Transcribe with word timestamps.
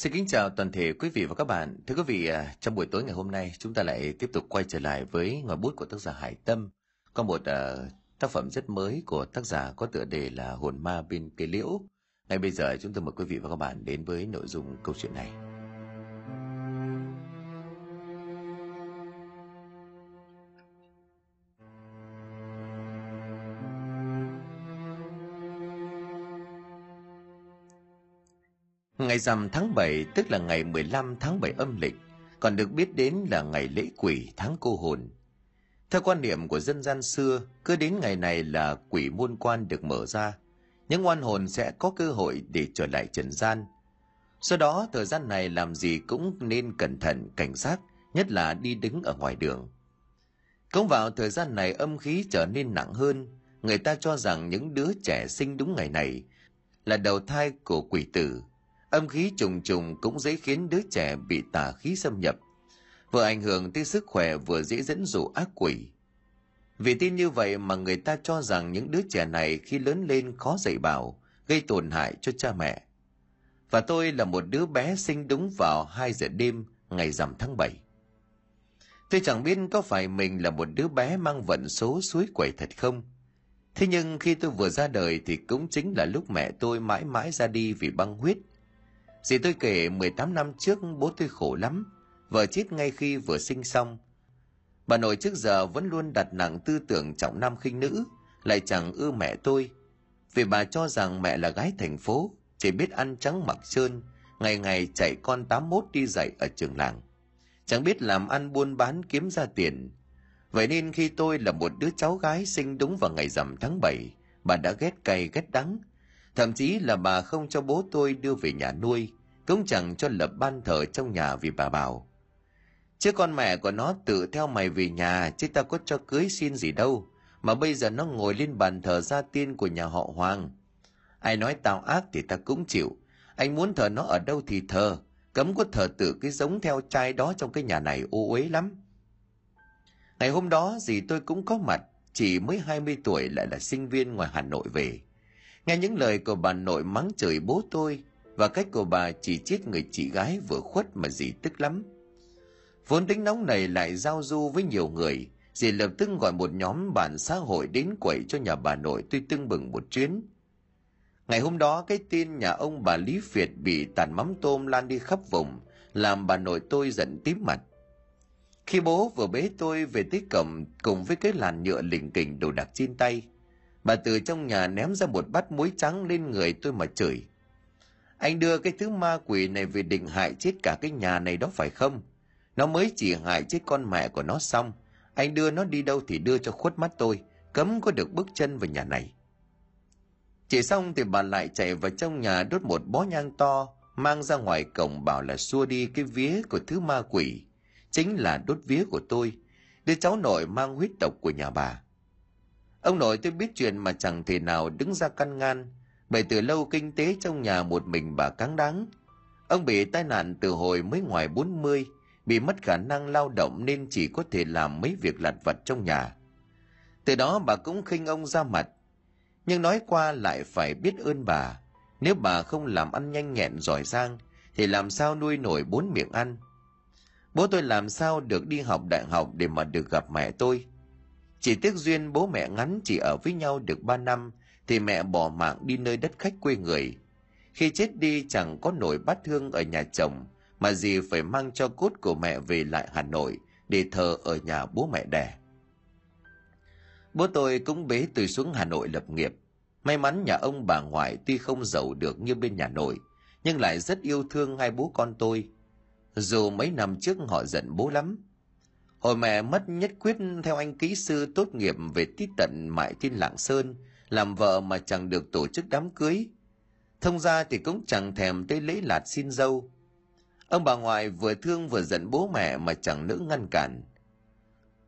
Xin 0.00 0.12
kính 0.12 0.26
chào 0.26 0.50
toàn 0.50 0.72
thể 0.72 0.92
quý 0.92 1.08
vị 1.08 1.24
và 1.24 1.34
các 1.34 1.44
bạn. 1.44 1.76
Thưa 1.86 1.94
quý 1.94 2.02
vị, 2.06 2.26
à, 2.26 2.54
trong 2.60 2.74
buổi 2.74 2.86
tối 2.86 3.04
ngày 3.04 3.12
hôm 3.12 3.30
nay 3.30 3.52
chúng 3.58 3.74
ta 3.74 3.82
lại 3.82 4.14
tiếp 4.18 4.30
tục 4.32 4.44
quay 4.48 4.64
trở 4.68 4.78
lại 4.78 5.04
với 5.04 5.42
ngòi 5.42 5.56
bút 5.56 5.76
của 5.76 5.84
tác 5.84 6.00
giả 6.00 6.12
Hải 6.12 6.34
Tâm. 6.34 6.70
Có 7.14 7.22
một 7.22 7.40
uh, 7.40 7.92
tác 8.18 8.30
phẩm 8.30 8.50
rất 8.50 8.70
mới 8.70 9.02
của 9.06 9.24
tác 9.24 9.46
giả 9.46 9.72
có 9.76 9.86
tựa 9.86 10.04
đề 10.04 10.30
là 10.30 10.52
Hồn 10.52 10.82
ma 10.82 11.02
bên 11.02 11.30
cây 11.36 11.48
liễu. 11.48 11.80
Ngay 12.28 12.38
bây 12.38 12.50
giờ 12.50 12.76
chúng 12.80 12.92
tôi 12.92 13.04
mời 13.04 13.12
quý 13.16 13.24
vị 13.24 13.38
và 13.38 13.48
các 13.48 13.56
bạn 13.56 13.84
đến 13.84 14.04
với 14.04 14.26
nội 14.26 14.46
dung 14.46 14.76
câu 14.82 14.94
chuyện 14.98 15.14
này. 15.14 15.49
Ngày 29.10 29.18
rằm 29.18 29.48
tháng 29.50 29.74
7 29.74 30.04
tức 30.14 30.30
là 30.30 30.38
ngày 30.38 30.64
15 30.64 31.16
tháng 31.20 31.40
7 31.40 31.52
âm 31.58 31.80
lịch, 31.80 31.94
còn 32.40 32.56
được 32.56 32.72
biết 32.72 32.94
đến 32.94 33.14
là 33.30 33.42
ngày 33.42 33.68
lễ 33.68 33.86
quỷ 33.96 34.28
tháng 34.36 34.56
cô 34.60 34.76
hồn. 34.76 35.08
Theo 35.90 36.00
quan 36.00 36.20
niệm 36.20 36.48
của 36.48 36.60
dân 36.60 36.82
gian 36.82 37.02
xưa, 37.02 37.40
cứ 37.64 37.76
đến 37.76 38.00
ngày 38.00 38.16
này 38.16 38.44
là 38.44 38.76
quỷ 38.88 39.10
môn 39.10 39.36
quan 39.36 39.68
được 39.68 39.84
mở 39.84 40.06
ra, 40.06 40.36
những 40.88 41.06
oan 41.06 41.22
hồn 41.22 41.48
sẽ 41.48 41.72
có 41.78 41.90
cơ 41.90 42.12
hội 42.12 42.42
để 42.48 42.66
trở 42.74 42.86
lại 42.86 43.06
trần 43.12 43.32
gian. 43.32 43.64
Do 44.40 44.56
đó, 44.56 44.88
thời 44.92 45.04
gian 45.04 45.28
này 45.28 45.48
làm 45.48 45.74
gì 45.74 45.98
cũng 45.98 46.36
nên 46.40 46.76
cẩn 46.76 47.00
thận, 47.00 47.28
cảnh 47.36 47.54
giác, 47.54 47.80
nhất 48.14 48.30
là 48.30 48.54
đi 48.54 48.74
đứng 48.74 49.02
ở 49.02 49.14
ngoài 49.14 49.36
đường. 49.36 49.68
Cũng 50.72 50.88
vào 50.88 51.10
thời 51.10 51.30
gian 51.30 51.54
này 51.54 51.72
âm 51.72 51.98
khí 51.98 52.24
trở 52.30 52.46
nên 52.46 52.74
nặng 52.74 52.94
hơn, 52.94 53.38
người 53.62 53.78
ta 53.78 53.94
cho 53.94 54.16
rằng 54.16 54.50
những 54.50 54.74
đứa 54.74 54.88
trẻ 55.02 55.26
sinh 55.28 55.56
đúng 55.56 55.74
ngày 55.76 55.88
này 55.88 56.22
là 56.84 56.96
đầu 56.96 57.20
thai 57.20 57.52
của 57.64 57.82
quỷ 57.82 58.06
tử 58.12 58.42
âm 58.90 59.08
khí 59.08 59.32
trùng 59.36 59.62
trùng 59.62 60.00
cũng 60.00 60.18
dễ 60.18 60.36
khiến 60.36 60.68
đứa 60.68 60.80
trẻ 60.90 61.16
bị 61.16 61.42
tà 61.52 61.72
khí 61.72 61.96
xâm 61.96 62.20
nhập, 62.20 62.36
vừa 63.12 63.22
ảnh 63.22 63.42
hưởng 63.42 63.72
tới 63.72 63.84
sức 63.84 64.04
khỏe, 64.06 64.36
vừa 64.36 64.62
dễ 64.62 64.82
dẫn 64.82 65.04
dụ 65.04 65.26
ác 65.34 65.48
quỷ 65.54 65.86
vì 66.78 66.94
tin 66.94 67.16
như 67.16 67.30
vậy 67.30 67.58
mà 67.58 67.76
người 67.76 67.96
ta 67.96 68.16
cho 68.22 68.42
rằng 68.42 68.72
những 68.72 68.90
đứa 68.90 69.00
trẻ 69.10 69.26
này 69.26 69.58
khi 69.58 69.78
lớn 69.78 70.06
lên 70.08 70.36
khó 70.36 70.56
dạy 70.58 70.78
bảo, 70.78 71.20
gây 71.48 71.60
tổn 71.60 71.90
hại 71.90 72.14
cho 72.20 72.32
cha 72.38 72.52
mẹ 72.52 72.82
và 73.70 73.80
tôi 73.80 74.12
là 74.12 74.24
một 74.24 74.44
đứa 74.50 74.66
bé 74.66 74.96
sinh 74.96 75.28
đúng 75.28 75.50
vào 75.58 75.84
2 75.84 76.12
giờ 76.12 76.28
đêm 76.28 76.64
ngày 76.90 77.10
rằm 77.10 77.34
tháng 77.38 77.56
7. 77.56 77.70
Tôi 79.10 79.20
chẳng 79.24 79.42
biết 79.42 79.58
có 79.70 79.82
phải 79.82 80.08
mình 80.08 80.42
là 80.42 80.50
một 80.50 80.68
đứa 80.74 80.88
bé 80.88 81.16
mang 81.16 81.44
vận 81.46 81.68
số 81.68 82.00
suối 82.00 82.26
quẩy 82.34 82.52
thật 82.52 82.68
không. 82.76 83.02
Thế 83.74 83.86
nhưng 83.86 84.18
khi 84.18 84.34
tôi 84.34 84.50
vừa 84.50 84.68
ra 84.68 84.88
đời 84.88 85.20
thì 85.26 85.36
cũng 85.36 85.68
chính 85.68 85.94
là 85.96 86.04
lúc 86.04 86.30
mẹ 86.30 86.50
tôi 86.50 86.80
mãi 86.80 87.04
mãi 87.04 87.32
ra 87.32 87.46
đi 87.46 87.72
vì 87.72 87.90
băng 87.90 88.14
huyết 88.16 88.38
Dì 89.22 89.38
tôi 89.38 89.54
kể 89.60 89.88
18 89.88 90.34
năm 90.34 90.52
trước 90.58 90.78
bố 90.98 91.10
tôi 91.16 91.28
khổ 91.28 91.54
lắm, 91.54 91.92
vợ 92.28 92.46
chết 92.46 92.72
ngay 92.72 92.90
khi 92.90 93.16
vừa 93.16 93.38
sinh 93.38 93.64
xong. 93.64 93.98
Bà 94.86 94.96
nội 94.96 95.16
trước 95.16 95.34
giờ 95.34 95.66
vẫn 95.66 95.88
luôn 95.88 96.12
đặt 96.12 96.34
nặng 96.34 96.58
tư 96.64 96.78
tưởng 96.88 97.14
trọng 97.14 97.40
nam 97.40 97.56
khinh 97.56 97.80
nữ, 97.80 98.04
lại 98.44 98.60
chẳng 98.60 98.92
ưa 98.92 99.10
mẹ 99.10 99.36
tôi. 99.36 99.70
Vì 100.34 100.44
bà 100.44 100.64
cho 100.64 100.88
rằng 100.88 101.22
mẹ 101.22 101.36
là 101.36 101.50
gái 101.50 101.72
thành 101.78 101.98
phố, 101.98 102.30
chỉ 102.58 102.70
biết 102.70 102.90
ăn 102.90 103.16
trắng 103.16 103.46
mặc 103.46 103.58
trơn, 103.68 104.02
ngày 104.40 104.58
ngày 104.58 104.88
chạy 104.94 105.16
con 105.22 105.44
tám 105.44 105.70
mốt 105.70 105.84
đi 105.92 106.06
dạy 106.06 106.30
ở 106.38 106.48
trường 106.56 106.76
làng. 106.76 107.00
Chẳng 107.66 107.84
biết 107.84 108.02
làm 108.02 108.28
ăn 108.28 108.52
buôn 108.52 108.76
bán 108.76 109.04
kiếm 109.04 109.30
ra 109.30 109.46
tiền. 109.46 109.90
Vậy 110.50 110.66
nên 110.68 110.92
khi 110.92 111.08
tôi 111.08 111.38
là 111.38 111.52
một 111.52 111.72
đứa 111.78 111.88
cháu 111.96 112.16
gái 112.16 112.46
sinh 112.46 112.78
đúng 112.78 112.96
vào 113.00 113.10
ngày 113.16 113.28
rằm 113.28 113.56
tháng 113.60 113.80
7, 113.80 114.14
bà 114.44 114.56
đã 114.56 114.72
ghét 114.78 114.94
cay 115.04 115.30
ghét 115.32 115.50
đắng, 115.50 115.78
Thậm 116.34 116.52
chí 116.52 116.78
là 116.78 116.96
bà 116.96 117.20
không 117.20 117.48
cho 117.48 117.60
bố 117.60 117.84
tôi 117.90 118.14
đưa 118.14 118.34
về 118.34 118.52
nhà 118.52 118.72
nuôi, 118.72 119.12
cũng 119.46 119.66
chẳng 119.66 119.96
cho 119.96 120.08
lập 120.08 120.30
ban 120.38 120.62
thờ 120.62 120.84
trong 120.84 121.12
nhà 121.12 121.36
vì 121.36 121.50
bà 121.50 121.68
bảo. 121.68 122.06
Chứ 122.98 123.12
con 123.12 123.36
mẹ 123.36 123.56
của 123.56 123.70
nó 123.70 123.94
tự 124.04 124.26
theo 124.26 124.46
mày 124.46 124.68
về 124.68 124.90
nhà, 124.90 125.30
chứ 125.30 125.48
ta 125.48 125.62
có 125.62 125.78
cho 125.84 125.98
cưới 125.98 126.28
xin 126.28 126.56
gì 126.56 126.72
đâu, 126.72 127.08
mà 127.42 127.54
bây 127.54 127.74
giờ 127.74 127.90
nó 127.90 128.04
ngồi 128.04 128.34
lên 128.34 128.58
bàn 128.58 128.82
thờ 128.82 129.00
gia 129.00 129.22
tiên 129.22 129.56
của 129.56 129.66
nhà 129.66 129.84
họ 129.84 130.10
Hoàng. 130.14 130.50
Ai 131.18 131.36
nói 131.36 131.56
tao 131.62 131.80
ác 131.80 132.04
thì 132.12 132.22
ta 132.22 132.36
cũng 132.36 132.64
chịu, 132.66 132.96
anh 133.36 133.54
muốn 133.54 133.74
thờ 133.74 133.88
nó 133.88 134.02
ở 134.02 134.18
đâu 134.18 134.42
thì 134.46 134.62
thờ, 134.68 134.98
cấm 135.32 135.54
có 135.54 135.64
thờ 135.72 135.88
tự 135.98 136.18
cái 136.20 136.30
giống 136.30 136.60
theo 136.60 136.80
trai 136.88 137.12
đó 137.12 137.32
trong 137.36 137.52
cái 137.52 137.64
nhà 137.64 137.80
này 137.80 138.04
ô 138.10 138.28
uế 138.30 138.48
lắm. 138.48 138.70
Ngày 140.18 140.28
hôm 140.28 140.48
đó 140.48 140.78
dì 140.80 141.00
tôi 141.00 141.20
cũng 141.20 141.44
có 141.44 141.58
mặt, 141.58 141.80
chỉ 142.12 142.40
mới 142.40 142.58
20 142.58 142.98
tuổi 143.04 143.28
lại 143.28 143.46
là 143.50 143.58
sinh 143.58 143.88
viên 143.88 144.14
ngoài 144.14 144.30
Hà 144.32 144.42
Nội 144.42 144.68
về. 144.72 145.00
Nghe 145.70 145.76
những 145.76 145.98
lời 145.98 146.18
của 146.18 146.34
bà 146.34 146.52
nội 146.52 146.84
mắng 146.84 147.08
chửi 147.16 147.40
bố 147.40 147.62
tôi 147.70 148.02
và 148.36 148.48
cách 148.48 148.66
của 148.70 148.84
bà 148.84 149.12
chỉ 149.12 149.38
chết 149.38 149.68
người 149.68 149.86
chị 149.92 150.10
gái 150.10 150.40
vừa 150.48 150.60
khuất 150.60 150.96
mà 150.96 151.08
dì 151.08 151.32
tức 151.42 151.60
lắm. 151.60 151.84
Vốn 152.88 153.06
tính 153.06 153.24
nóng 153.24 153.46
này 153.46 153.68
lại 153.68 153.96
giao 153.96 154.22
du 154.22 154.48
với 154.48 154.62
nhiều 154.62 154.88
người, 154.88 155.28
dì 155.54 155.72
lập 155.72 155.90
tức 155.98 156.10
gọi 156.20 156.32
một 156.32 156.52
nhóm 156.52 156.94
bạn 156.94 157.18
xã 157.18 157.34
hội 157.34 157.66
đến 157.66 157.94
quậy 158.00 158.20
cho 158.28 158.38
nhà 158.38 158.54
bà 158.54 158.76
nội 158.76 159.04
tôi 159.10 159.24
tưng 159.28 159.48
bừng 159.48 159.72
một 159.72 159.84
chuyến. 159.90 160.22
Ngày 161.28 161.40
hôm 161.40 161.58
đó 161.58 161.82
cái 161.82 161.98
tin 161.98 162.38
nhà 162.38 162.50
ông 162.50 162.82
bà 162.82 162.96
Lý 162.96 163.20
Việt 163.32 163.50
bị 163.56 163.84
tàn 163.84 164.12
mắm 164.16 164.34
tôm 164.42 164.66
lan 164.66 164.88
đi 164.88 164.98
khắp 164.98 165.20
vùng, 165.30 165.60
làm 165.92 166.26
bà 166.26 166.36
nội 166.36 166.60
tôi 166.70 166.90
giận 166.90 167.20
tím 167.24 167.38
mặt. 167.46 167.60
Khi 168.66 168.80
bố 168.80 169.12
vừa 169.16 169.26
bế 169.26 169.50
tôi 169.58 169.84
về 169.84 170.02
tới 170.02 170.22
cổng 170.30 170.64
cùng 170.82 171.04
với 171.04 171.16
cái 171.16 171.32
làn 171.32 171.62
nhựa 171.62 171.82
lình 171.82 172.10
kình 172.10 172.38
đồ 172.38 172.52
đạc 172.52 172.70
trên 172.74 172.96
tay, 172.96 173.22
Bà 173.84 173.96
từ 173.96 174.20
trong 174.20 174.46
nhà 174.46 174.66
ném 174.66 174.94
ra 174.94 175.06
một 175.06 175.28
bát 175.28 175.52
muối 175.52 175.72
trắng 175.76 176.06
lên 176.06 176.30
người 176.30 176.52
tôi 176.52 176.72
mà 176.72 176.86
chửi. 176.86 177.24
Anh 178.18 178.38
đưa 178.38 178.58
cái 178.58 178.72
thứ 178.78 178.88
ma 178.88 179.18
quỷ 179.26 179.48
này 179.48 179.66
về 179.66 179.82
định 179.82 180.06
hại 180.06 180.34
chết 180.38 180.52
cả 180.62 180.76
cái 180.80 180.90
nhà 180.90 181.18
này 181.18 181.36
đó 181.36 181.50
phải 181.52 181.70
không? 181.70 182.02
Nó 182.56 182.66
mới 182.66 182.92
chỉ 182.96 183.14
hại 183.14 183.42
chết 183.42 183.58
con 183.66 183.90
mẹ 183.90 184.08
của 184.08 184.22
nó 184.22 184.38
xong. 184.38 184.72
Anh 185.14 185.34
đưa 185.34 185.50
nó 185.50 185.64
đi 185.64 185.82
đâu 185.82 186.00
thì 186.08 186.18
đưa 186.18 186.38
cho 186.38 186.52
khuất 186.52 186.78
mắt 186.78 186.92
tôi. 186.98 187.20
Cấm 187.52 187.80
có 187.80 187.90
được 187.90 188.12
bước 188.12 188.26
chân 188.34 188.58
vào 188.58 188.70
nhà 188.70 188.84
này. 188.84 189.12
Chỉ 190.48 190.62
xong 190.62 190.94
thì 190.94 191.04
bà 191.04 191.22
lại 191.22 191.48
chạy 191.48 191.74
vào 191.74 191.90
trong 191.90 192.20
nhà 192.20 192.42
đốt 192.42 192.62
một 192.62 192.82
bó 192.86 193.02
nhang 193.02 193.36
to, 193.36 193.68
mang 193.96 194.22
ra 194.22 194.36
ngoài 194.36 194.64
cổng 194.64 195.04
bảo 195.04 195.22
là 195.22 195.36
xua 195.36 195.66
đi 195.66 195.86
cái 195.86 196.04
vía 196.04 196.42
của 196.50 196.58
thứ 196.66 196.80
ma 196.80 197.02
quỷ. 197.02 197.44
Chính 197.90 198.16
là 198.16 198.38
đốt 198.46 198.58
vía 198.64 198.84
của 198.90 199.00
tôi, 199.08 199.32
đứa 199.84 199.94
cháu 199.94 200.16
nội 200.16 200.46
mang 200.46 200.74
huyết 200.74 200.90
tộc 201.00 201.14
của 201.20 201.30
nhà 201.30 201.50
bà. 201.50 201.80
Ông 202.82 202.98
nội 202.98 203.18
tôi 203.18 203.32
biết 203.32 203.50
chuyện 203.54 203.78
mà 203.78 203.92
chẳng 203.92 204.24
thể 204.24 204.38
nào 204.38 204.70
đứng 204.70 204.94
ra 204.94 205.08
căn 205.08 205.38
ngăn, 205.38 205.72
bởi 206.10 206.22
từ 206.22 206.40
lâu 206.40 206.64
kinh 206.64 206.92
tế 206.92 207.16
trong 207.20 207.42
nhà 207.42 207.62
một 207.62 207.86
mình 207.86 208.16
bà 208.16 208.28
cáng 208.30 208.56
đáng. 208.56 208.86
Ông 209.48 209.64
bị 209.64 209.84
tai 209.84 210.04
nạn 210.04 210.34
từ 210.40 210.50
hồi 210.50 210.82
mới 210.82 211.00
ngoài 211.00 211.28
40, 211.28 211.86
bị 212.26 212.40
mất 212.40 212.62
khả 212.62 212.76
năng 212.76 213.08
lao 213.08 213.28
động 213.28 213.64
nên 213.64 213.86
chỉ 213.90 214.08
có 214.08 214.22
thể 214.30 214.44
làm 214.44 214.80
mấy 214.80 214.96
việc 215.00 215.20
lặt 215.20 215.34
vặt 215.44 215.56
trong 215.64 215.84
nhà. 215.84 216.14
Từ 217.04 217.14
đó 217.14 217.38
bà 217.38 217.56
cũng 217.56 217.84
khinh 217.84 218.06
ông 218.06 218.26
ra 218.26 218.42
mặt. 218.42 218.68
Nhưng 219.46 219.62
nói 219.62 219.80
qua 219.86 220.12
lại 220.12 220.44
phải 220.44 220.74
biết 220.74 220.98
ơn 220.98 221.24
bà. 221.24 221.60
Nếu 222.00 222.14
bà 222.14 222.42
không 222.42 222.66
làm 222.66 222.92
ăn 222.92 223.12
nhanh 223.12 223.34
nhẹn 223.34 223.58
giỏi 223.58 223.84
giang, 223.84 224.18
thì 224.54 224.66
làm 224.66 224.90
sao 224.90 225.14
nuôi 225.14 225.36
nổi 225.36 225.64
bốn 225.64 225.90
miệng 225.94 226.12
ăn. 226.12 226.36
Bố 227.34 227.46
tôi 227.46 227.62
làm 227.62 227.88
sao 227.88 228.20
được 228.20 228.46
đi 228.46 228.60
học 228.60 228.82
đại 228.90 229.04
học 229.04 229.30
để 229.34 229.48
mà 229.48 229.64
được 229.64 229.90
gặp 229.90 230.10
mẹ 230.10 230.30
tôi. 230.30 230.66
Chỉ 231.40 231.54
tiếc 231.54 231.74
duyên 231.74 232.12
bố 232.12 232.26
mẹ 232.26 232.48
ngắn 232.48 232.80
chỉ 232.84 232.98
ở 232.98 233.16
với 233.24 233.32
nhau 233.32 233.58
được 233.58 233.82
ba 233.82 233.96
năm 233.96 234.32
thì 234.66 234.78
mẹ 234.78 235.02
bỏ 235.02 235.28
mạng 235.28 235.58
đi 235.66 235.76
nơi 235.76 235.96
đất 235.96 236.12
khách 236.18 236.34
quê 236.40 236.56
người. 236.56 236.96
Khi 237.52 237.70
chết 237.70 237.96
đi 237.96 238.26
chẳng 238.28 238.58
có 238.60 238.72
nổi 238.72 238.98
bát 238.98 239.18
thương 239.24 239.52
ở 239.52 239.62
nhà 239.62 239.82
chồng 239.82 240.26
mà 240.60 240.72
gì 240.72 241.00
phải 241.10 241.22
mang 241.22 241.52
cho 241.52 241.68
cốt 241.68 241.92
của 242.00 242.14
mẹ 242.14 242.38
về 242.38 242.64
lại 242.64 242.88
Hà 242.92 243.02
Nội 243.02 243.38
để 243.68 243.84
thờ 243.92 244.16
ở 244.24 244.36
nhà 244.36 244.66
bố 244.66 244.88
mẹ 244.92 245.04
đẻ. 245.10 245.34
Bố 247.14 247.26
tôi 247.26 247.58
cũng 247.58 247.88
bế 247.88 248.06
tôi 248.14 248.28
xuống 248.28 248.52
Hà 248.52 248.64
Nội 248.64 248.88
lập 248.88 249.10
nghiệp. 249.10 249.34
May 249.84 249.98
mắn 249.98 250.24
nhà 250.24 250.36
ông 250.36 250.66
bà 250.66 250.80
ngoại 250.80 251.18
tuy 251.26 251.38
không 251.38 251.64
giàu 251.64 251.94
được 251.94 252.20
như 252.20 252.34
bên 252.34 252.56
nhà 252.56 252.68
nội, 252.68 252.98
nhưng 253.44 253.60
lại 253.60 253.80
rất 253.80 254.02
yêu 254.02 254.24
thương 254.30 254.58
hai 254.58 254.70
bố 254.70 254.90
con 254.94 255.14
tôi. 255.18 255.48
Dù 256.16 256.50
mấy 256.50 256.70
năm 256.70 256.96
trước 257.00 257.16
họ 257.28 257.44
giận 257.44 257.76
bố 257.76 257.88
lắm, 257.88 258.18
Hồi 259.00 259.16
mẹ 259.16 259.42
mất 259.42 259.68
nhất 259.68 259.90
quyết 260.00 260.16
theo 260.44 260.56
anh 260.56 260.78
kỹ 260.78 260.94
sư 260.94 261.32
tốt 261.34 261.54
nghiệp 261.54 261.76
về 261.94 262.06
tí 262.16 262.28
tận 262.36 262.68
mại 262.68 262.94
thiên 263.00 263.18
Lạng 263.18 263.38
Sơn, 263.38 263.74
làm 264.08 264.34
vợ 264.34 264.60
mà 264.60 264.78
chẳng 264.78 265.10
được 265.10 265.32
tổ 265.32 265.46
chức 265.46 265.68
đám 265.68 265.90
cưới. 265.90 266.28
Thông 267.00 267.18
ra 267.18 267.44
thì 267.44 267.58
cũng 267.58 267.84
chẳng 267.86 268.14
thèm 268.14 268.46
tới 268.46 268.60
lễ 268.60 268.80
lạt 268.82 269.02
xin 269.06 269.30
dâu. 269.30 269.70
Ông 270.48 270.64
bà 270.64 270.76
ngoại 270.76 271.08
vừa 271.08 271.34
thương 271.34 271.68
vừa 271.68 271.82
giận 271.82 272.10
bố 272.10 272.30
mẹ 272.34 272.56
mà 272.56 272.74
chẳng 272.74 273.06
nỡ 273.06 273.16
ngăn 273.16 273.46
cản. 273.50 273.82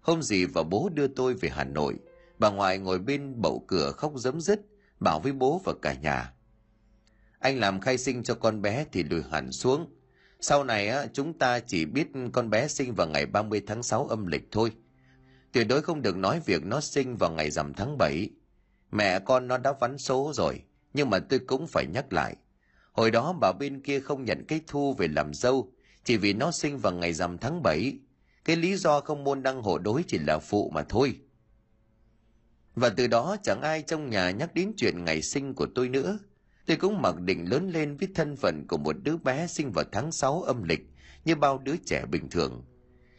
Hôm 0.01 0.23
gì 0.23 0.45
và 0.45 0.63
bố 0.63 0.89
đưa 0.95 1.09
tôi 1.09 1.35
về 1.35 1.49
Hà 1.49 1.65
Nội, 1.65 1.99
bà 2.39 2.51
ngoại 2.51 2.79
ngồi 2.79 2.99
bên 2.99 3.41
bậu 3.41 3.65
cửa 3.69 3.93
khóc 3.93 4.13
giấm 4.17 4.41
dứt, 4.41 4.61
bảo 5.01 5.21
với 5.21 5.33
bố 5.33 5.61
và 5.65 5.73
cả 5.83 5.95
nhà. 5.95 6.33
Anh 7.39 7.59
làm 7.59 7.81
khai 7.81 7.99
sinh 7.99 8.23
cho 8.23 8.35
con 8.35 8.63
bé 8.63 8.87
thì 8.93 9.03
lùi 9.03 9.23
hẳn 9.31 9.53
xuống, 9.53 9.87
sau 10.43 10.65
này 10.65 10.89
á, 10.89 11.07
chúng 11.13 11.39
ta 11.39 11.61
chỉ 11.61 11.85
biết 11.85 12.09
con 12.33 12.51
bé 12.51 12.69
sinh 12.69 12.95
vào 12.95 13.07
ngày 13.07 13.27
30 13.27 13.63
tháng 13.67 13.83
6 13.83 14.07
âm 14.07 14.27
lịch 14.27 14.49
thôi. 14.51 14.73
Tuyệt 15.53 15.69
đối 15.69 15.83
không 15.83 16.03
được 16.03 16.17
nói 16.17 16.41
việc 16.47 16.65
nó 16.65 16.81
sinh 16.81 17.17
vào 17.17 17.31
ngày 17.31 17.51
rằm 17.51 17.75
tháng 17.75 17.99
7. 17.99 18.31
Mẹ 18.93 19.19
con 19.19 19.49
nó 19.49 19.59
đã 19.59 19.73
vắn 19.81 19.99
số 19.99 20.33
rồi, 20.35 20.63
nhưng 20.95 21.11
mà 21.11 21.19
tôi 21.19 21.39
cũng 21.39 21.67
phải 21.67 21.87
nhắc 21.87 22.13
lại. 22.13 22.37
Hồi 22.93 23.11
đó 23.11 23.33
bà 23.41 23.53
bên 23.53 23.81
kia 23.81 24.01
không 24.01 24.25
nhận 24.25 24.45
cái 24.49 24.61
thu 24.67 24.95
về 24.95 25.09
làm 25.09 25.35
dâu, 25.35 25.73
chỉ 26.05 26.17
vì 26.17 26.33
nó 26.33 26.51
sinh 26.51 26.79
vào 26.79 26.93
ngày 26.93 27.13
rằm 27.13 27.39
tháng 27.39 27.63
7. 27.63 27.99
Cái 28.45 28.57
lý 28.57 28.77
do 28.77 29.01
không 29.01 29.25
môn 29.25 29.43
đăng 29.43 29.63
hộ 29.63 29.79
đối 29.79 30.05
chỉ 30.09 30.19
là 30.19 30.39
phụ 30.39 30.71
mà 30.75 30.83
thôi. 30.83 31.17
Và 32.75 32.89
từ 32.89 33.07
đó 33.07 33.37
chẳng 33.43 33.61
ai 33.63 33.83
trong 33.83 34.11
nhà 34.11 34.31
nhắc 34.31 34.55
đến 34.55 34.73
chuyện 34.77 35.05
ngày 35.05 35.23
sinh 35.23 35.55
của 35.55 35.67
tôi 35.75 35.89
nữa. 35.89 36.19
Tôi 36.67 36.77
cũng 36.77 37.03
mặc 37.03 37.21
định 37.21 37.51
lớn 37.51 37.71
lên 37.71 37.97
với 37.97 38.09
thân 38.15 38.37
phận 38.37 38.67
của 38.67 38.79
một 38.79 38.97
đứa 39.03 39.17
bé 39.17 39.47
sinh 39.47 39.73
vào 39.73 39.85
tháng 39.93 40.13
6 40.13 40.43
âm 40.43 40.63
lịch 40.63 40.87
như 41.25 41.35
bao 41.35 41.59
đứa 41.59 41.77
trẻ 41.77 42.05
bình 42.11 42.31
thường. 42.31 42.65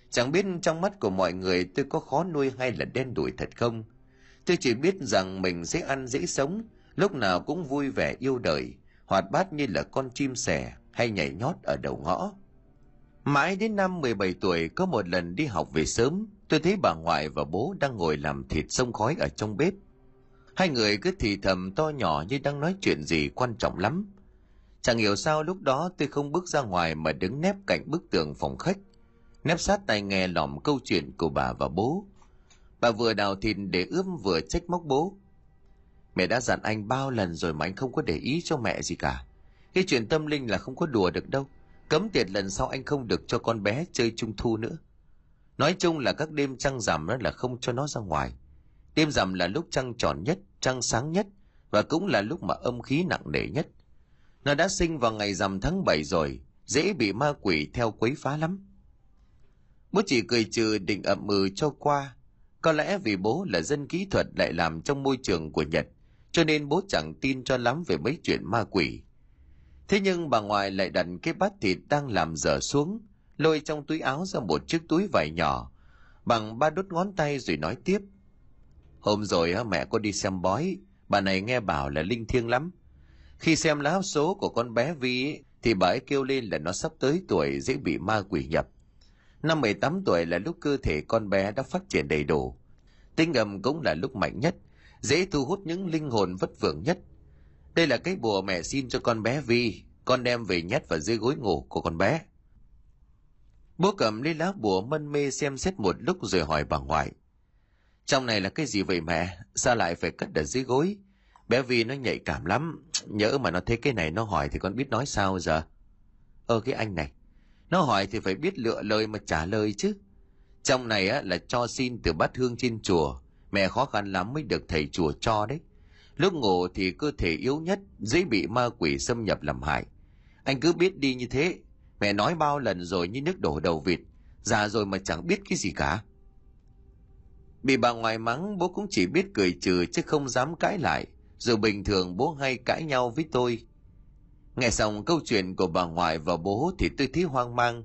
Chẳng 0.09 0.31
biết 0.31 0.45
trong 0.61 0.81
mắt 0.81 0.99
của 0.99 1.09
mọi 1.09 1.33
người 1.33 1.65
tôi 1.75 1.85
có 1.89 1.99
khó 1.99 2.23
nuôi 2.23 2.51
hay 2.57 2.71
là 2.71 2.85
đen 2.85 3.13
đủi 3.13 3.31
thật 3.37 3.49
không. 3.55 3.83
Tôi 4.45 4.57
chỉ 4.57 4.73
biết 4.73 4.95
rằng 5.01 5.41
mình 5.41 5.65
sẽ 5.65 5.79
ăn 5.79 6.07
dễ 6.07 6.25
sống, 6.25 6.63
lúc 6.95 7.11
nào 7.11 7.39
cũng 7.39 7.63
vui 7.63 7.89
vẻ 7.89 8.15
yêu 8.19 8.37
đời, 8.37 8.73
hoạt 9.05 9.31
bát 9.31 9.53
như 9.53 9.67
là 9.69 9.83
con 9.83 10.09
chim 10.13 10.35
sẻ 10.35 10.73
hay 10.91 11.09
nhảy 11.09 11.31
nhót 11.31 11.55
ở 11.63 11.77
đầu 11.83 12.01
ngõ. 12.03 12.33
Mãi 13.23 13.55
đến 13.55 13.75
năm 13.75 14.01
17 14.01 14.33
tuổi 14.33 14.69
có 14.69 14.85
một 14.85 15.07
lần 15.07 15.35
đi 15.35 15.45
học 15.45 15.69
về 15.73 15.85
sớm, 15.85 16.27
tôi 16.49 16.59
thấy 16.59 16.75
bà 16.81 16.93
ngoại 16.93 17.29
và 17.29 17.43
bố 17.43 17.75
đang 17.79 17.97
ngồi 17.97 18.17
làm 18.17 18.47
thịt 18.47 18.65
sông 18.69 18.93
khói 18.93 19.15
ở 19.19 19.27
trong 19.27 19.57
bếp. 19.57 19.73
Hai 20.55 20.69
người 20.69 20.97
cứ 20.97 21.11
thì 21.19 21.37
thầm 21.37 21.71
to 21.71 21.89
nhỏ 21.89 22.23
như 22.29 22.39
đang 22.39 22.59
nói 22.59 22.75
chuyện 22.81 23.03
gì 23.03 23.29
quan 23.29 23.55
trọng 23.55 23.79
lắm. 23.79 24.13
Chẳng 24.81 24.97
hiểu 24.97 25.15
sao 25.15 25.43
lúc 25.43 25.61
đó 25.61 25.89
tôi 25.97 26.07
không 26.07 26.31
bước 26.31 26.47
ra 26.47 26.61
ngoài 26.61 26.95
mà 26.95 27.11
đứng 27.11 27.41
nép 27.41 27.55
cạnh 27.67 27.83
bức 27.85 28.03
tường 28.11 28.33
phòng 28.35 28.57
khách, 28.57 28.77
nép 29.43 29.59
sát 29.59 29.79
tai 29.87 30.01
nghe 30.01 30.27
lỏm 30.27 30.59
câu 30.63 30.79
chuyện 30.83 31.11
của 31.17 31.29
bà 31.29 31.53
và 31.53 31.67
bố. 31.67 32.05
Bà 32.81 32.91
vừa 32.91 33.13
đào 33.13 33.35
thịt 33.35 33.57
để 33.69 33.85
ướm 33.89 34.17
vừa 34.17 34.41
trách 34.41 34.69
móc 34.69 34.81
bố. 34.85 35.17
Mẹ 36.15 36.27
đã 36.27 36.41
dặn 36.41 36.59
anh 36.63 36.87
bao 36.87 37.11
lần 37.11 37.35
rồi 37.35 37.53
mà 37.53 37.65
anh 37.65 37.75
không 37.75 37.91
có 37.91 38.01
để 38.01 38.15
ý 38.15 38.41
cho 38.43 38.57
mẹ 38.57 38.81
gì 38.81 38.95
cả. 38.95 39.25
Cái 39.73 39.83
chuyện 39.87 40.07
tâm 40.07 40.25
linh 40.25 40.51
là 40.51 40.57
không 40.57 40.75
có 40.75 40.85
đùa 40.85 41.11
được 41.11 41.29
đâu. 41.29 41.47
Cấm 41.89 42.09
tiệt 42.09 42.29
lần 42.29 42.49
sau 42.49 42.67
anh 42.67 42.85
không 42.85 43.07
được 43.07 43.21
cho 43.27 43.39
con 43.39 43.63
bé 43.63 43.85
chơi 43.91 44.13
trung 44.15 44.33
thu 44.37 44.57
nữa. 44.57 44.77
Nói 45.57 45.75
chung 45.79 45.99
là 45.99 46.13
các 46.13 46.31
đêm 46.31 46.57
trăng 46.57 46.81
rằm 46.81 47.07
đó 47.07 47.17
là 47.19 47.31
không 47.31 47.57
cho 47.59 47.71
nó 47.71 47.87
ra 47.87 48.01
ngoài. 48.01 48.33
Đêm 48.95 49.11
rằm 49.11 49.33
là 49.33 49.47
lúc 49.47 49.67
trăng 49.71 49.93
tròn 49.97 50.23
nhất, 50.23 50.39
trăng 50.59 50.81
sáng 50.81 51.11
nhất 51.11 51.27
và 51.71 51.81
cũng 51.81 52.07
là 52.07 52.21
lúc 52.21 52.43
mà 52.43 52.53
âm 52.53 52.81
khí 52.81 53.03
nặng 53.03 53.31
nề 53.31 53.47
nhất. 53.47 53.67
Nó 54.43 54.55
đã 54.55 54.67
sinh 54.67 54.99
vào 54.99 55.11
ngày 55.11 55.33
rằm 55.33 55.61
tháng 55.61 55.83
7 55.85 56.03
rồi, 56.03 56.39
dễ 56.65 56.93
bị 56.93 57.13
ma 57.13 57.33
quỷ 57.41 57.69
theo 57.73 57.91
quấy 57.91 58.15
phá 58.17 58.37
lắm. 58.37 58.67
Bố 59.91 60.01
chỉ 60.05 60.21
cười 60.21 60.43
trừ 60.43 60.77
định 60.77 61.03
ậm 61.03 61.27
ừ 61.27 61.49
cho 61.55 61.69
qua. 61.69 62.15
Có 62.61 62.71
lẽ 62.71 62.97
vì 62.97 63.17
bố 63.17 63.45
là 63.49 63.61
dân 63.61 63.87
kỹ 63.87 64.07
thuật 64.11 64.27
lại 64.37 64.53
làm 64.53 64.81
trong 64.81 65.03
môi 65.03 65.17
trường 65.23 65.51
của 65.51 65.63
Nhật, 65.63 65.87
cho 66.31 66.43
nên 66.43 66.69
bố 66.69 66.81
chẳng 66.87 67.13
tin 67.21 67.43
cho 67.43 67.57
lắm 67.57 67.83
về 67.87 67.97
mấy 67.97 68.17
chuyện 68.23 68.41
ma 68.45 68.63
quỷ. 68.63 69.01
Thế 69.87 69.99
nhưng 69.99 70.29
bà 70.29 70.39
ngoại 70.39 70.71
lại 70.71 70.89
đặt 70.89 71.05
cái 71.21 71.33
bát 71.33 71.53
thịt 71.61 71.77
đang 71.89 72.09
làm 72.09 72.35
dở 72.35 72.59
xuống, 72.59 72.99
lôi 73.37 73.59
trong 73.59 73.85
túi 73.85 73.99
áo 73.99 74.25
ra 74.25 74.39
một 74.39 74.67
chiếc 74.67 74.81
túi 74.89 75.07
vải 75.13 75.31
nhỏ, 75.31 75.71
bằng 76.25 76.59
ba 76.59 76.69
đốt 76.69 76.85
ngón 76.89 77.15
tay 77.15 77.39
rồi 77.39 77.57
nói 77.57 77.77
tiếp. 77.85 77.99
Hôm 79.03 79.23
rồi 79.25 79.55
mẹ 79.65 79.85
có 79.85 79.99
đi 79.99 80.13
xem 80.13 80.41
bói, 80.41 80.77
bà 81.09 81.21
này 81.21 81.41
nghe 81.41 81.59
bảo 81.59 81.89
là 81.89 82.01
linh 82.01 82.25
thiêng 82.25 82.49
lắm. 82.49 82.71
Khi 83.37 83.55
xem 83.55 83.79
lá 83.79 84.01
số 84.01 84.33
của 84.33 84.49
con 84.49 84.73
bé 84.73 84.93
Vi 84.93 85.43
thì 85.61 85.73
bà 85.73 85.87
ấy 85.87 85.99
kêu 85.99 86.23
lên 86.23 86.45
là 86.45 86.57
nó 86.57 86.71
sắp 86.71 86.91
tới 86.99 87.21
tuổi 87.27 87.59
dễ 87.59 87.77
bị 87.77 87.97
ma 87.97 88.21
quỷ 88.29 88.47
nhập. 88.47 88.67
Năm 89.43 89.61
18 89.61 90.03
tuổi 90.05 90.25
là 90.25 90.37
lúc 90.37 90.57
cơ 90.61 90.77
thể 90.83 91.01
con 91.01 91.29
bé 91.29 91.51
đã 91.51 91.63
phát 91.63 91.89
triển 91.89 92.07
đầy 92.07 92.23
đủ. 92.23 92.57
Tinh 93.15 93.33
âm 93.33 93.61
cũng 93.61 93.81
là 93.81 93.93
lúc 93.93 94.15
mạnh 94.15 94.39
nhất, 94.39 94.55
dễ 95.01 95.25
thu 95.25 95.45
hút 95.45 95.59
những 95.65 95.87
linh 95.87 96.09
hồn 96.09 96.35
vất 96.35 96.49
vưởng 96.59 96.83
nhất. 96.83 96.99
Đây 97.75 97.87
là 97.87 97.97
cái 97.97 98.15
bùa 98.15 98.41
mẹ 98.41 98.61
xin 98.61 98.89
cho 98.89 98.99
con 98.99 99.23
bé 99.23 99.41
Vi, 99.41 99.83
con 100.05 100.23
đem 100.23 100.45
về 100.45 100.61
nhét 100.61 100.89
vào 100.89 100.99
dưới 100.99 101.17
gối 101.17 101.35
ngủ 101.35 101.65
của 101.69 101.81
con 101.81 101.97
bé. 101.97 102.21
Bố 103.77 103.91
cầm 103.91 104.21
lấy 104.21 104.33
lá 104.33 104.51
bùa 104.55 104.81
mân 104.81 105.11
mê 105.11 105.31
xem 105.31 105.57
xét 105.57 105.79
một 105.79 105.95
lúc 105.99 106.17
rồi 106.21 106.43
hỏi 106.43 106.63
bà 106.63 106.77
ngoại. 106.77 107.11
Trong 108.05 108.25
này 108.25 108.41
là 108.41 108.49
cái 108.49 108.65
gì 108.65 108.81
vậy 108.81 109.01
mẹ? 109.01 109.37
Sao 109.55 109.75
lại 109.75 109.95
phải 109.95 110.11
cất 110.11 110.29
ở 110.35 110.43
dưới 110.43 110.63
gối? 110.63 110.97
Bé 111.47 111.61
Vi 111.61 111.83
nó 111.83 111.93
nhạy 111.93 112.19
cảm 112.19 112.45
lắm. 112.45 112.85
Nhớ 113.05 113.37
mà 113.37 113.51
nó 113.51 113.59
thấy 113.59 113.77
cái 113.77 113.93
này 113.93 114.11
nó 114.11 114.23
hỏi 114.23 114.49
thì 114.49 114.59
con 114.59 114.75
biết 114.75 114.89
nói 114.89 115.05
sao 115.05 115.39
giờ? 115.39 115.61
Ơ 116.47 116.59
cái 116.59 116.75
anh 116.75 116.95
này. 116.95 117.11
Nó 117.69 117.81
hỏi 117.81 118.07
thì 118.07 118.19
phải 118.19 118.35
biết 118.35 118.59
lựa 118.59 118.81
lời 118.81 119.07
mà 119.07 119.19
trả 119.25 119.45
lời 119.45 119.73
chứ. 119.77 119.95
Trong 120.63 120.87
này 120.87 121.09
á, 121.09 121.21
là 121.21 121.37
cho 121.47 121.67
xin 121.67 122.01
từ 122.03 122.13
bát 122.13 122.37
hương 122.37 122.57
trên 122.57 122.81
chùa. 122.81 123.19
Mẹ 123.51 123.67
khó 123.67 123.85
khăn 123.85 124.11
lắm 124.11 124.33
mới 124.33 124.43
được 124.43 124.63
thầy 124.67 124.87
chùa 124.91 125.11
cho 125.21 125.45
đấy. 125.45 125.59
Lúc 126.15 126.33
ngủ 126.33 126.67
thì 126.67 126.91
cơ 126.91 127.11
thể 127.17 127.29
yếu 127.29 127.59
nhất, 127.59 127.79
dễ 127.99 128.23
bị 128.23 128.47
ma 128.47 128.69
quỷ 128.77 128.99
xâm 128.99 129.23
nhập 129.23 129.41
làm 129.41 129.61
hại. 129.61 129.85
Anh 130.43 130.59
cứ 130.59 130.73
biết 130.73 130.97
đi 130.97 131.15
như 131.15 131.27
thế. 131.27 131.59
Mẹ 131.99 132.13
nói 132.13 132.35
bao 132.35 132.59
lần 132.59 132.85
rồi 132.85 133.07
như 133.07 133.21
nước 133.21 133.39
đổ 133.39 133.59
đầu 133.59 133.79
vịt. 133.79 133.99
Già 134.41 134.67
rồi 134.67 134.85
mà 134.85 134.97
chẳng 134.97 135.27
biết 135.27 135.39
cái 135.49 135.57
gì 135.57 135.71
cả. 135.71 136.03
Bị 137.63 137.77
bà 137.77 137.91
ngoại 137.91 138.17
mắng, 138.17 138.57
bố 138.57 138.67
cũng 138.67 138.87
chỉ 138.89 139.07
biết 139.07 139.25
cười 139.33 139.57
trừ 139.61 139.85
chứ 139.85 140.01
không 140.05 140.29
dám 140.29 140.55
cãi 140.55 140.77
lại. 140.79 141.07
Dù 141.37 141.57
bình 141.57 141.83
thường 141.83 142.17
bố 142.17 142.33
hay 142.33 142.57
cãi 142.65 142.83
nhau 142.83 143.09
với 143.09 143.25
tôi. 143.31 143.59
Nghe 144.55 144.69
xong 144.69 145.05
câu 145.05 145.19
chuyện 145.25 145.55
của 145.55 145.67
bà 145.67 145.85
ngoại 145.85 146.19
và 146.19 146.37
bố 146.37 146.71
thì 146.79 146.89
tôi 146.97 147.09
thấy 147.13 147.23
hoang 147.23 147.55
mang. 147.55 147.83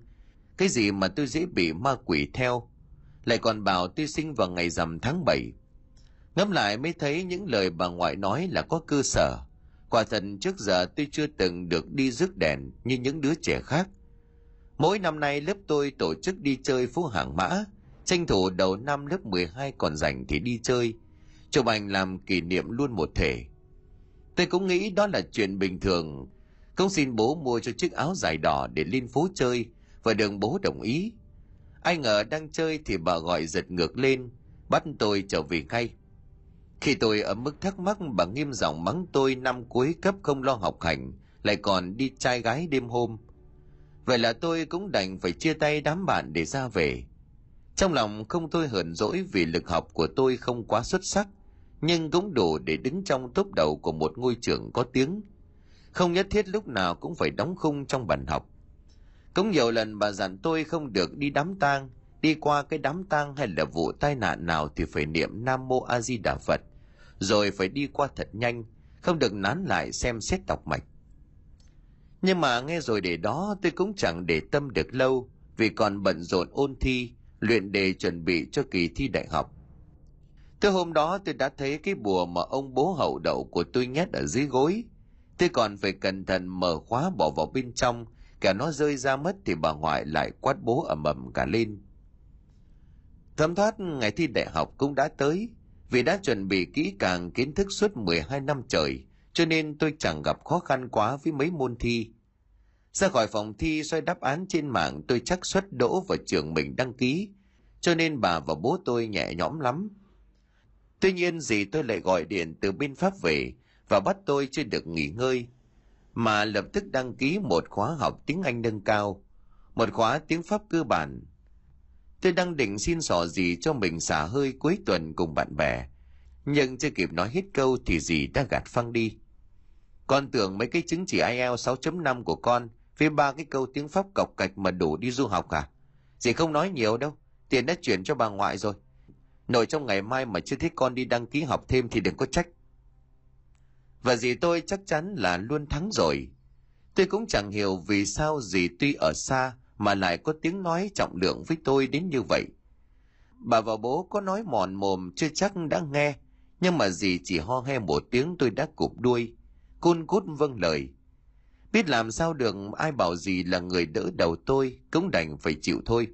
Cái 0.56 0.68
gì 0.68 0.92
mà 0.92 1.08
tôi 1.08 1.26
dễ 1.26 1.46
bị 1.46 1.72
ma 1.72 1.96
quỷ 2.04 2.28
theo? 2.34 2.68
Lại 3.24 3.38
còn 3.38 3.64
bảo 3.64 3.88
tôi 3.88 4.06
sinh 4.06 4.34
vào 4.34 4.50
ngày 4.50 4.70
rằm 4.70 5.00
tháng 5.00 5.24
7. 5.24 5.52
Ngẫm 6.34 6.50
lại 6.50 6.76
mới 6.76 6.92
thấy 6.92 7.24
những 7.24 7.46
lời 7.46 7.70
bà 7.70 7.88
ngoại 7.88 8.16
nói 8.16 8.48
là 8.50 8.62
có 8.62 8.80
cơ 8.86 9.02
sở. 9.02 9.38
Quả 9.90 10.04
thật 10.04 10.22
trước 10.40 10.58
giờ 10.58 10.86
tôi 10.96 11.08
chưa 11.12 11.26
từng 11.26 11.68
được 11.68 11.92
đi 11.92 12.10
rước 12.10 12.36
đèn 12.36 12.70
như 12.84 12.96
những 12.96 13.20
đứa 13.20 13.34
trẻ 13.34 13.60
khác. 13.64 13.88
Mỗi 14.78 14.98
năm 14.98 15.20
nay 15.20 15.40
lớp 15.40 15.56
tôi 15.66 15.92
tổ 15.98 16.14
chức 16.22 16.38
đi 16.38 16.58
chơi 16.62 16.86
phố 16.86 17.06
hàng 17.06 17.36
mã, 17.36 17.64
tranh 18.08 18.26
thủ 18.26 18.50
đầu 18.50 18.76
năm 18.76 19.06
lớp 19.06 19.26
12 19.26 19.72
còn 19.78 19.96
rảnh 19.96 20.26
thì 20.26 20.38
đi 20.38 20.60
chơi, 20.62 20.94
chụp 21.50 21.66
ảnh 21.66 21.88
làm 21.88 22.18
kỷ 22.18 22.40
niệm 22.40 22.70
luôn 22.70 22.92
một 22.92 23.10
thể. 23.14 23.44
Tôi 24.36 24.46
cũng 24.46 24.66
nghĩ 24.66 24.90
đó 24.90 25.06
là 25.06 25.20
chuyện 25.32 25.58
bình 25.58 25.80
thường, 25.80 26.28
cũng 26.76 26.90
xin 26.90 27.16
bố 27.16 27.34
mua 27.34 27.60
cho 27.60 27.72
chiếc 27.72 27.92
áo 27.92 28.14
dài 28.14 28.36
đỏ 28.36 28.66
để 28.74 28.84
lên 28.84 29.08
phố 29.08 29.28
chơi, 29.34 29.66
và 30.02 30.14
đường 30.14 30.40
bố 30.40 30.58
đồng 30.62 30.80
ý. 30.80 31.12
Ai 31.82 31.98
ngờ 31.98 32.24
đang 32.30 32.52
chơi 32.52 32.80
thì 32.84 32.96
bà 32.96 33.18
gọi 33.18 33.46
giật 33.46 33.70
ngược 33.70 33.98
lên, 33.98 34.30
bắt 34.68 34.82
tôi 34.98 35.24
trở 35.28 35.42
về 35.42 35.64
ngay. 35.70 35.90
Khi 36.80 36.94
tôi 36.94 37.20
ở 37.20 37.34
mức 37.34 37.60
thắc 37.60 37.78
mắc 37.78 37.98
bà 38.16 38.24
nghiêm 38.24 38.52
giọng 38.52 38.84
mắng 38.84 39.06
tôi 39.12 39.34
năm 39.34 39.64
cuối 39.64 39.94
cấp 40.02 40.14
không 40.22 40.42
lo 40.42 40.52
học 40.52 40.82
hành, 40.82 41.12
lại 41.42 41.56
còn 41.56 41.96
đi 41.96 42.12
trai 42.18 42.40
gái 42.40 42.66
đêm 42.70 42.88
hôm. 42.88 43.16
Vậy 44.04 44.18
là 44.18 44.32
tôi 44.32 44.66
cũng 44.66 44.92
đành 44.92 45.18
phải 45.18 45.32
chia 45.32 45.52
tay 45.54 45.80
đám 45.80 46.06
bạn 46.06 46.32
để 46.32 46.44
ra 46.44 46.68
về. 46.68 47.07
Trong 47.78 47.92
lòng 47.92 48.24
không 48.28 48.50
tôi 48.50 48.68
hờn 48.68 48.94
dỗi 48.94 49.24
vì 49.32 49.44
lực 49.46 49.68
học 49.68 49.88
của 49.92 50.06
tôi 50.16 50.36
không 50.36 50.64
quá 50.64 50.82
xuất 50.82 51.04
sắc, 51.04 51.28
nhưng 51.80 52.10
cũng 52.10 52.34
đủ 52.34 52.58
để 52.58 52.76
đứng 52.76 53.04
trong 53.04 53.32
top 53.32 53.54
đầu 53.54 53.76
của 53.76 53.92
một 53.92 54.18
ngôi 54.18 54.36
trường 54.40 54.70
có 54.72 54.82
tiếng. 54.82 55.22
Không 55.90 56.12
nhất 56.12 56.26
thiết 56.30 56.48
lúc 56.48 56.68
nào 56.68 56.94
cũng 56.94 57.14
phải 57.14 57.30
đóng 57.30 57.56
khung 57.56 57.86
trong 57.86 58.06
bàn 58.06 58.26
học. 58.26 58.46
Cũng 59.34 59.50
nhiều 59.50 59.70
lần 59.70 59.98
bà 59.98 60.10
dặn 60.10 60.38
tôi 60.38 60.64
không 60.64 60.92
được 60.92 61.16
đi 61.16 61.30
đám 61.30 61.54
tang, 61.54 61.90
đi 62.20 62.34
qua 62.34 62.62
cái 62.62 62.78
đám 62.78 63.04
tang 63.04 63.36
hay 63.36 63.48
là 63.48 63.64
vụ 63.64 63.92
tai 63.92 64.14
nạn 64.14 64.46
nào 64.46 64.68
thì 64.76 64.84
phải 64.84 65.06
niệm 65.06 65.44
Nam 65.44 65.68
Mô 65.68 65.80
A 65.80 66.00
Di 66.00 66.18
Đà 66.18 66.36
Phật, 66.36 66.60
rồi 67.18 67.50
phải 67.50 67.68
đi 67.68 67.86
qua 67.86 68.08
thật 68.16 68.28
nhanh, 68.32 68.64
không 69.00 69.18
được 69.18 69.32
nán 69.32 69.64
lại 69.64 69.92
xem 69.92 70.20
xét 70.20 70.40
đọc 70.46 70.66
mạch. 70.66 70.84
Nhưng 72.22 72.40
mà 72.40 72.60
nghe 72.60 72.80
rồi 72.80 73.00
để 73.00 73.16
đó 73.16 73.56
tôi 73.62 73.72
cũng 73.72 73.94
chẳng 73.94 74.26
để 74.26 74.40
tâm 74.50 74.70
được 74.70 74.94
lâu, 74.94 75.30
vì 75.56 75.68
còn 75.68 76.02
bận 76.02 76.22
rộn 76.22 76.48
ôn 76.52 76.74
thi, 76.80 77.12
luyện 77.40 77.72
đề 77.72 77.92
chuẩn 77.92 78.24
bị 78.24 78.48
cho 78.52 78.62
kỳ 78.70 78.88
thi 78.88 79.08
đại 79.08 79.26
học. 79.30 79.54
Thứ 80.60 80.70
hôm 80.70 80.92
đó 80.92 81.18
tôi 81.24 81.34
đã 81.34 81.48
thấy 81.48 81.78
cái 81.78 81.94
bùa 81.94 82.26
mà 82.26 82.40
ông 82.40 82.74
bố 82.74 82.92
hậu 82.92 83.18
đậu 83.18 83.48
của 83.50 83.64
tôi 83.72 83.86
nhét 83.86 84.12
ở 84.12 84.26
dưới 84.26 84.46
gối. 84.46 84.84
Tôi 85.38 85.48
còn 85.48 85.76
phải 85.76 85.92
cẩn 85.92 86.24
thận 86.24 86.46
mở 86.46 86.78
khóa 86.78 87.10
bỏ 87.10 87.30
vào 87.36 87.46
bên 87.46 87.72
trong, 87.72 88.06
cả 88.40 88.52
nó 88.52 88.70
rơi 88.70 88.96
ra 88.96 89.16
mất 89.16 89.36
thì 89.44 89.54
bà 89.54 89.72
ngoại 89.72 90.06
lại 90.06 90.30
quát 90.40 90.56
bố 90.62 90.82
ầm 90.82 91.04
ầm 91.04 91.32
cả 91.32 91.46
lên. 91.46 91.82
Thấm 93.36 93.54
thoát 93.54 93.80
ngày 93.80 94.10
thi 94.10 94.26
đại 94.26 94.46
học 94.50 94.74
cũng 94.76 94.94
đã 94.94 95.08
tới, 95.08 95.48
vì 95.90 96.02
đã 96.02 96.16
chuẩn 96.22 96.48
bị 96.48 96.64
kỹ 96.64 96.94
càng 96.98 97.30
kiến 97.30 97.54
thức 97.54 97.66
suốt 97.70 97.96
12 97.96 98.40
năm 98.40 98.62
trời, 98.68 99.04
cho 99.32 99.44
nên 99.44 99.78
tôi 99.78 99.94
chẳng 99.98 100.22
gặp 100.22 100.44
khó 100.44 100.58
khăn 100.58 100.88
quá 100.88 101.16
với 101.16 101.32
mấy 101.32 101.50
môn 101.50 101.76
thi. 101.76 102.10
Ra 102.92 103.08
khỏi 103.08 103.26
phòng 103.26 103.54
thi 103.58 103.82
xoay 103.84 104.02
đáp 104.02 104.20
án 104.20 104.46
trên 104.48 104.68
mạng 104.68 105.02
tôi 105.08 105.22
chắc 105.24 105.46
suất 105.46 105.72
đỗ 105.72 106.00
vào 106.00 106.18
trường 106.26 106.54
mình 106.54 106.76
đăng 106.76 106.92
ký, 106.92 107.28
cho 107.80 107.94
nên 107.94 108.20
bà 108.20 108.40
và 108.40 108.54
bố 108.54 108.78
tôi 108.84 109.08
nhẹ 109.08 109.34
nhõm 109.34 109.60
lắm. 109.60 109.90
Tuy 111.00 111.12
nhiên 111.12 111.40
dì 111.40 111.64
tôi 111.64 111.84
lại 111.84 112.00
gọi 112.00 112.24
điện 112.24 112.54
từ 112.60 112.72
bên 112.72 112.94
Pháp 112.94 113.12
về 113.22 113.52
và 113.88 114.00
bắt 114.00 114.16
tôi 114.26 114.48
chưa 114.52 114.62
được 114.62 114.86
nghỉ 114.86 115.08
ngơi, 115.08 115.46
mà 116.14 116.44
lập 116.44 116.64
tức 116.72 116.84
đăng 116.90 117.14
ký 117.14 117.38
một 117.38 117.68
khóa 117.68 117.94
học 117.94 118.22
tiếng 118.26 118.42
Anh 118.42 118.62
nâng 118.62 118.80
cao, 118.80 119.24
một 119.74 119.92
khóa 119.92 120.18
tiếng 120.18 120.42
Pháp 120.42 120.62
cơ 120.68 120.84
bản. 120.84 121.20
Tôi 122.20 122.32
đang 122.32 122.56
định 122.56 122.78
xin 122.78 123.02
sỏ 123.02 123.26
gì 123.26 123.56
cho 123.60 123.72
mình 123.72 124.00
xả 124.00 124.24
hơi 124.24 124.52
cuối 124.58 124.78
tuần 124.86 125.12
cùng 125.14 125.34
bạn 125.34 125.56
bè, 125.56 125.86
nhưng 126.44 126.78
chưa 126.78 126.90
kịp 126.90 127.12
nói 127.12 127.30
hết 127.30 127.42
câu 127.54 127.78
thì 127.86 128.00
dì 128.00 128.26
đã 128.26 128.46
gạt 128.50 128.62
phăng 128.66 128.92
đi. 128.92 129.18
Con 130.06 130.30
tưởng 130.30 130.58
mấy 130.58 130.68
cái 130.68 130.82
chứng 130.86 131.06
chỉ 131.06 131.20
IELTS 131.20 131.68
6.5 131.68 132.24
của 132.24 132.36
con 132.36 132.68
Phía 132.98 133.08
ba 133.08 133.32
cái 133.32 133.44
câu 133.44 133.66
tiếng 133.74 133.88
Pháp 133.88 134.06
cọc 134.14 134.36
cạch 134.36 134.58
mà 134.58 134.70
đủ 134.70 134.96
đi 134.96 135.10
du 135.10 135.26
học 135.26 135.50
à? 135.50 135.68
Dì 136.18 136.32
không 136.32 136.52
nói 136.52 136.70
nhiều 136.70 136.96
đâu, 136.96 137.16
tiền 137.48 137.66
đã 137.66 137.74
chuyển 137.82 138.04
cho 138.04 138.14
bà 138.14 138.28
ngoại 138.28 138.58
rồi. 138.58 138.74
Nội 139.48 139.66
trong 139.66 139.86
ngày 139.86 140.02
mai 140.02 140.26
mà 140.26 140.40
chưa 140.40 140.56
thích 140.56 140.72
con 140.76 140.94
đi 140.94 141.04
đăng 141.04 141.26
ký 141.26 141.42
học 141.42 141.64
thêm 141.68 141.88
thì 141.88 142.00
đừng 142.00 142.16
có 142.16 142.26
trách. 142.26 142.46
Và 144.02 144.16
dì 144.16 144.34
tôi 144.34 144.62
chắc 144.66 144.80
chắn 144.86 145.14
là 145.14 145.36
luôn 145.36 145.66
thắng 145.66 145.90
rồi. 145.92 146.28
Tôi 146.94 147.06
cũng 147.06 147.26
chẳng 147.26 147.50
hiểu 147.50 147.76
vì 147.76 148.06
sao 148.06 148.40
dì 148.40 148.68
tuy 148.78 148.94
ở 148.94 149.12
xa 149.14 149.52
mà 149.78 149.94
lại 149.94 150.18
có 150.18 150.34
tiếng 150.42 150.62
nói 150.62 150.90
trọng 150.94 151.16
lượng 151.16 151.44
với 151.46 151.56
tôi 151.64 151.86
đến 151.86 152.08
như 152.08 152.22
vậy. 152.22 152.44
Bà 153.38 153.60
và 153.60 153.76
bố 153.76 154.02
có 154.10 154.20
nói 154.20 154.42
mòn 154.42 154.74
mồm 154.74 155.10
chưa 155.16 155.28
chắc 155.34 155.52
đã 155.56 155.82
nghe, 155.92 156.14
nhưng 156.60 156.78
mà 156.78 156.88
dì 156.88 157.20
chỉ 157.24 157.38
ho 157.38 157.60
he 157.60 157.78
một 157.78 158.02
tiếng 158.10 158.36
tôi 158.38 158.50
đã 158.50 158.68
cụp 158.76 159.00
đuôi, 159.00 159.32
côn 159.80 160.06
cút 160.06 160.22
vâng 160.26 160.60
lời. 160.60 160.88
Biết 161.72 161.88
làm 161.88 162.10
sao 162.10 162.32
được 162.32 162.56
ai 162.76 162.92
bảo 162.92 163.16
gì 163.16 163.44
là 163.44 163.58
người 163.58 163.86
đỡ 163.86 164.10
đầu 164.14 164.36
tôi, 164.46 164.78
cũng 164.90 165.10
đành 165.10 165.38
phải 165.38 165.56
chịu 165.62 165.80
thôi. 165.86 166.08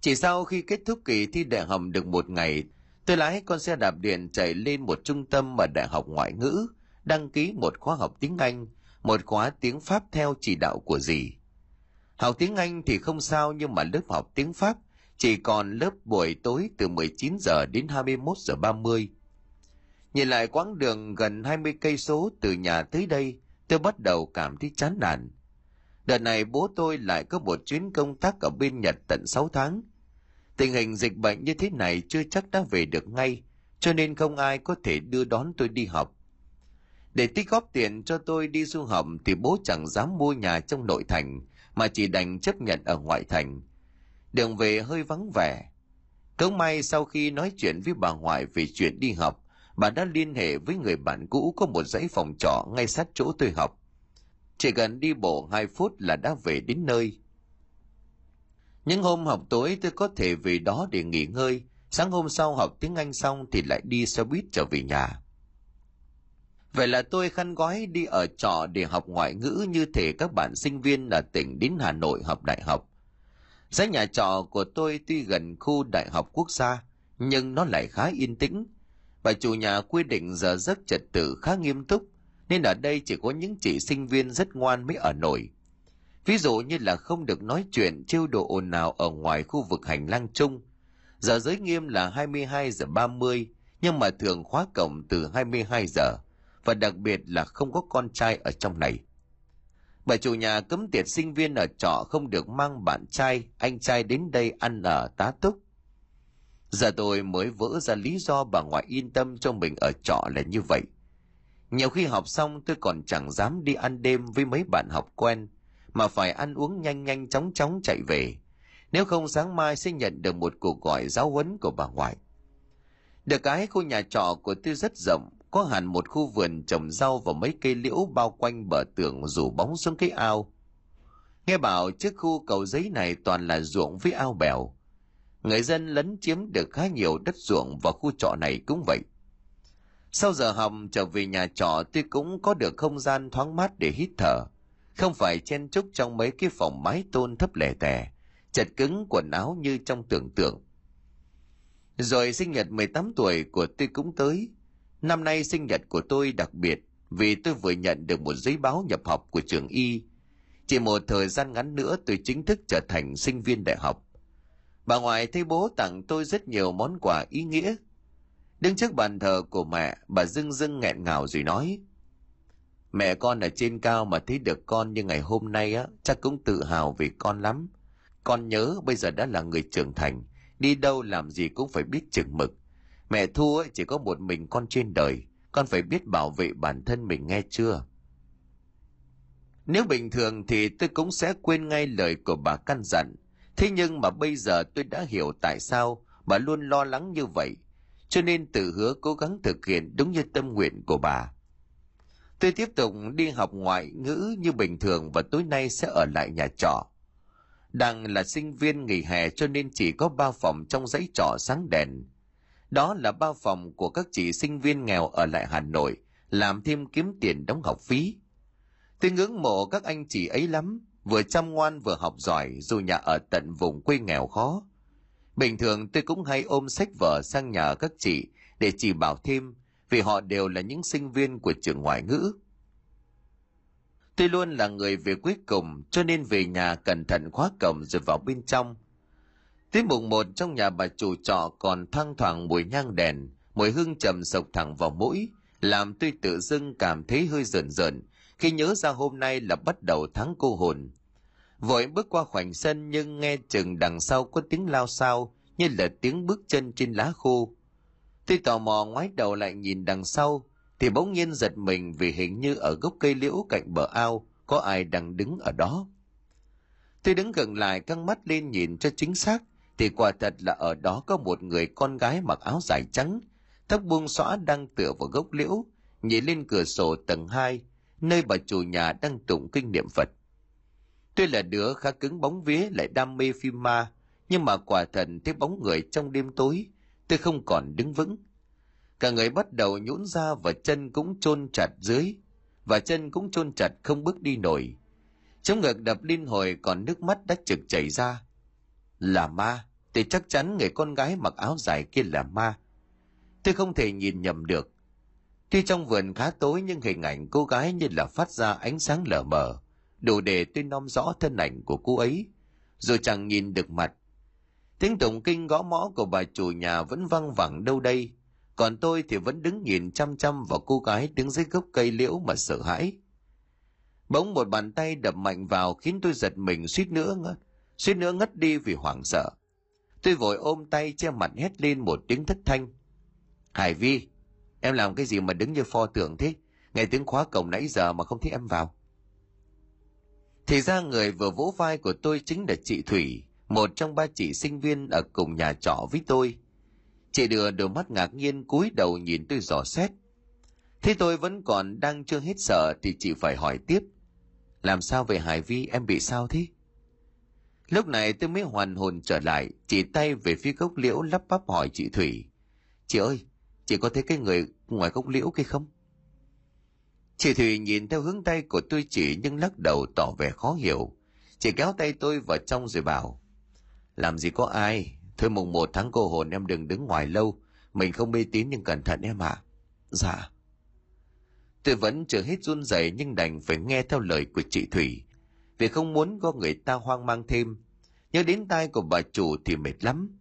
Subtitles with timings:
[0.00, 2.64] Chỉ sau khi kết thúc kỳ thi đại học được một ngày,
[3.06, 6.32] tôi lái con xe đạp điện chạy lên một trung tâm ở đại học ngoại
[6.32, 6.66] ngữ,
[7.04, 8.66] đăng ký một khóa học tiếng Anh,
[9.02, 11.32] một khóa tiếng Pháp theo chỉ đạo của dì.
[12.16, 14.76] Học tiếng Anh thì không sao nhưng mà lớp học tiếng Pháp
[15.16, 19.08] chỉ còn lớp buổi tối từ 19 giờ đến 21 giờ 30.
[20.14, 23.38] Nhìn lại quãng đường gần 20 cây số từ nhà tới đây,
[23.74, 25.30] tôi bắt đầu cảm thấy chán nản.
[26.06, 29.48] Đợt này bố tôi lại có một chuyến công tác ở bên Nhật tận 6
[29.52, 29.82] tháng.
[30.56, 33.42] Tình hình dịch bệnh như thế này chưa chắc đã về được ngay,
[33.80, 36.16] cho nên không ai có thể đưa đón tôi đi học.
[37.14, 40.60] Để tích góp tiền cho tôi đi du học thì bố chẳng dám mua nhà
[40.60, 41.40] trong nội thành,
[41.74, 43.60] mà chỉ đành chấp nhận ở ngoại thành.
[44.32, 45.70] Đường về hơi vắng vẻ.
[46.36, 49.43] Cống may sau khi nói chuyện với bà ngoại về chuyện đi học,
[49.76, 53.08] bà đã liên hệ với người bạn cũ có một dãy phòng trọ ngay sát
[53.14, 53.78] chỗ tôi học.
[54.58, 57.18] Chỉ cần đi bộ 2 phút là đã về đến nơi.
[58.84, 62.54] Những hôm học tối tôi có thể về đó để nghỉ ngơi, sáng hôm sau
[62.54, 65.20] học tiếng Anh xong thì lại đi xe buýt trở về nhà.
[66.72, 70.32] Vậy là tôi khăn gói đi ở trọ để học ngoại ngữ như thể các
[70.32, 72.88] bạn sinh viên ở tỉnh đến Hà Nội học đại học.
[73.70, 76.82] Giá nhà trọ của tôi tuy gần khu đại học quốc gia,
[77.18, 78.66] nhưng nó lại khá yên tĩnh.
[79.24, 82.02] Bà chủ nhà quy định giờ giấc trật tự khá nghiêm túc,
[82.48, 85.48] nên ở đây chỉ có những chị sinh viên rất ngoan mới ở nổi.
[86.24, 89.62] Ví dụ như là không được nói chuyện trêu đồ ồn nào ở ngoài khu
[89.62, 90.62] vực hành lang chung.
[91.18, 93.48] Giờ giới nghiêm là 22 giờ 30,
[93.80, 96.16] nhưng mà thường khóa cổng từ 22 giờ,
[96.64, 98.98] và đặc biệt là không có con trai ở trong này.
[100.06, 103.78] Bà chủ nhà cấm tiệt sinh viên ở trọ không được mang bạn trai, anh
[103.78, 105.63] trai đến đây ăn ở tá túc.
[106.74, 110.22] Giờ tôi mới vỡ ra lý do bà ngoại yên tâm cho mình ở trọ
[110.34, 110.80] là như vậy.
[111.70, 115.12] Nhiều khi học xong tôi còn chẳng dám đi ăn đêm với mấy bạn học
[115.16, 115.48] quen,
[115.92, 118.36] mà phải ăn uống nhanh nhanh chóng chóng chạy về.
[118.92, 122.16] Nếu không sáng mai sẽ nhận được một cuộc gọi giáo huấn của bà ngoại.
[123.24, 126.90] Được cái khu nhà trọ của tôi rất rộng, có hẳn một khu vườn trồng
[126.90, 130.52] rau và mấy cây liễu bao quanh bờ tường rủ bóng xuống cái ao.
[131.46, 134.74] Nghe bảo trước khu cầu giấy này toàn là ruộng với ao bèo.
[135.44, 138.98] Người dân lấn chiếm được khá nhiều đất ruộng và khu trọ này cũng vậy.
[140.12, 143.78] Sau giờ học trở về nhà trọ tôi cũng có được không gian thoáng mát
[143.78, 144.44] để hít thở.
[144.96, 148.10] Không phải chen chúc trong mấy cái phòng mái tôn thấp lẻ tẻ,
[148.52, 150.62] chật cứng quần áo như trong tưởng tượng.
[151.98, 154.50] Rồi sinh nhật 18 tuổi của tôi cũng tới.
[155.02, 156.78] Năm nay sinh nhật của tôi đặc biệt
[157.10, 160.02] vì tôi vừa nhận được một giấy báo nhập học của trường Y.
[160.66, 164.03] Chỉ một thời gian ngắn nữa tôi chính thức trở thành sinh viên đại học.
[164.86, 167.74] Bà ngoại thấy bố tặng tôi rất nhiều món quà ý nghĩa.
[168.60, 171.80] Đứng trước bàn thờ của mẹ, bà dưng dưng nghẹn ngào rồi nói.
[172.92, 176.20] Mẹ con ở trên cao mà thấy được con như ngày hôm nay á, chắc
[176.20, 177.68] cũng tự hào vì con lắm.
[178.24, 180.22] Con nhớ bây giờ đã là người trưởng thành,
[180.58, 182.52] đi đâu làm gì cũng phải biết chừng mực.
[183.10, 185.22] Mẹ Thu ấy chỉ có một mình con trên đời,
[185.52, 187.84] con phải biết bảo vệ bản thân mình nghe chưa?
[189.66, 193.14] Nếu bình thường thì tôi cũng sẽ quên ngay lời của bà căn dặn.
[193.56, 197.26] Thế nhưng mà bây giờ tôi đã hiểu tại sao bà luôn lo lắng như
[197.26, 197.56] vậy.
[198.08, 201.30] Cho nên tự hứa cố gắng thực hiện đúng như tâm nguyện của bà.
[202.38, 206.06] Tôi tiếp tục đi học ngoại ngữ như bình thường và tối nay sẽ ở
[206.14, 206.86] lại nhà trọ.
[207.72, 211.36] Đang là sinh viên nghỉ hè cho nên chỉ có ba phòng trong dãy trọ
[211.38, 211.88] sáng đèn.
[212.70, 215.96] Đó là ba phòng của các chị sinh viên nghèo ở lại Hà Nội,
[216.30, 218.16] làm thêm kiếm tiền đóng học phí.
[219.00, 222.80] Tôi ngưỡng mộ các anh chị ấy lắm, vừa chăm ngoan vừa học giỏi dù
[222.80, 224.62] nhà ở tận vùng quê nghèo khó.
[225.36, 228.26] Bình thường tôi cũng hay ôm sách vở sang nhà các chị
[228.58, 229.54] để chỉ bảo thêm
[229.90, 232.32] vì họ đều là những sinh viên của trường ngoại ngữ.
[234.16, 237.84] Tôi luôn là người về cuối cùng cho nên về nhà cẩn thận khóa cổng
[237.84, 238.76] rồi vào bên trong.
[239.70, 243.70] Tới mùng một trong nhà bà chủ trọ còn thăng thoảng mùi nhang đèn, mùi
[243.70, 245.30] hương trầm sộc thẳng vào mũi,
[245.60, 248.02] làm tôi tự dưng cảm thấy hơi rợn rợn
[248.44, 250.90] khi nhớ ra hôm nay là bắt đầu tháng cô hồn.
[251.58, 255.68] Vội bước qua khoảnh sân nhưng nghe chừng đằng sau có tiếng lao sao như
[255.78, 257.54] là tiếng bước chân trên lá khô.
[258.26, 260.44] Tôi tò mò ngoái đầu lại nhìn đằng sau,
[260.78, 264.26] thì bỗng nhiên giật mình vì hình như ở gốc cây liễu cạnh bờ ao
[264.46, 265.86] có ai đang đứng ở đó.
[267.02, 269.42] Tôi đứng gần lại căng mắt lên nhìn cho chính xác
[269.78, 273.20] thì quả thật là ở đó có một người con gái mặc áo dài trắng,
[273.68, 275.64] tóc buông xõa đang tựa vào gốc liễu,
[276.02, 277.60] nhìn lên cửa sổ tầng 2,
[278.08, 280.08] nơi bà chủ nhà đang tụng kinh niệm Phật.
[281.14, 283.92] Tuy là đứa khá cứng bóng vía lại đam mê phim ma,
[284.28, 286.66] nhưng mà quả thần thấy bóng người trong đêm tối,
[287.08, 288.16] tôi không còn đứng vững.
[289.00, 292.14] Cả người bắt đầu nhũn ra và chân cũng chôn chặt dưới,
[292.64, 294.76] và chân cũng chôn chặt không bước đi nổi.
[295.42, 298.22] Trong ngực đập liên hồi còn nước mắt đã trực chảy ra.
[298.98, 302.58] Là ma, thì chắc chắn người con gái mặc áo dài kia là ma.
[303.42, 304.70] Tôi không thể nhìn nhầm được.
[305.50, 308.78] Tuy trong vườn khá tối nhưng hình ảnh cô gái như là phát ra ánh
[308.78, 309.58] sáng lờ mờ,
[310.00, 312.26] đủ để tôi nom rõ thân ảnh của cô ấy,
[312.78, 313.92] rồi chẳng nhìn được mặt.
[314.78, 318.10] Tiếng tụng kinh gõ mõ của bà chủ nhà vẫn văng vẳng đâu đây,
[318.56, 321.92] còn tôi thì vẫn đứng nhìn chăm chăm vào cô gái đứng dưới gốc cây
[321.92, 322.92] liễu mà sợ hãi.
[324.08, 327.38] Bỗng một bàn tay đập mạnh vào khiến tôi giật mình suýt nữa ngất,
[327.78, 329.30] suýt nữa ngất đi vì hoảng sợ.
[330.02, 332.68] Tôi vội ôm tay che mặt hét lên một tiếng thất thanh.
[333.52, 334.08] Hải Vi,
[334.64, 336.34] em làm cái gì mà đứng như pho tượng thế?
[336.74, 338.74] Nghe tiếng khóa cổng nãy giờ mà không thấy em vào.
[340.46, 344.06] Thì ra người vừa vỗ vai của tôi chính là chị Thủy, một trong ba
[344.14, 346.36] chị sinh viên ở cùng nhà trọ với tôi.
[347.12, 349.90] Chị đưa đôi mắt ngạc nhiên cúi đầu nhìn tôi dò xét.
[350.82, 353.80] Thế tôi vẫn còn đang chưa hết sợ thì chị phải hỏi tiếp.
[354.62, 356.46] Làm sao về Hải Vi em bị sao thế?
[357.68, 361.22] Lúc này tôi mới hoàn hồn trở lại, chỉ tay về phía gốc liễu lắp
[361.28, 362.24] bắp hỏi chị Thủy.
[362.86, 363.26] Chị ơi,
[363.66, 365.66] chị có thấy cái người ngoài gốc liễu kia không?
[367.16, 370.52] Chị Thủy nhìn theo hướng tay của tôi chỉ nhưng lắc đầu tỏ vẻ khó
[370.52, 370.92] hiểu.
[371.38, 373.20] Chị kéo tay tôi vào trong rồi bảo.
[373.96, 377.38] Làm gì có ai, thôi mùng một tháng cô hồn em đừng đứng ngoài lâu,
[377.72, 379.28] mình không mê tín nhưng cẩn thận em ạ.
[379.28, 379.42] À.
[379.90, 380.30] Dạ.
[381.62, 385.02] Tôi vẫn chưa hết run rẩy nhưng đành phải nghe theo lời của chị Thủy,
[385.58, 387.56] vì không muốn có người ta hoang mang thêm.
[388.12, 390.18] Nhớ đến tai của bà chủ thì mệt lắm.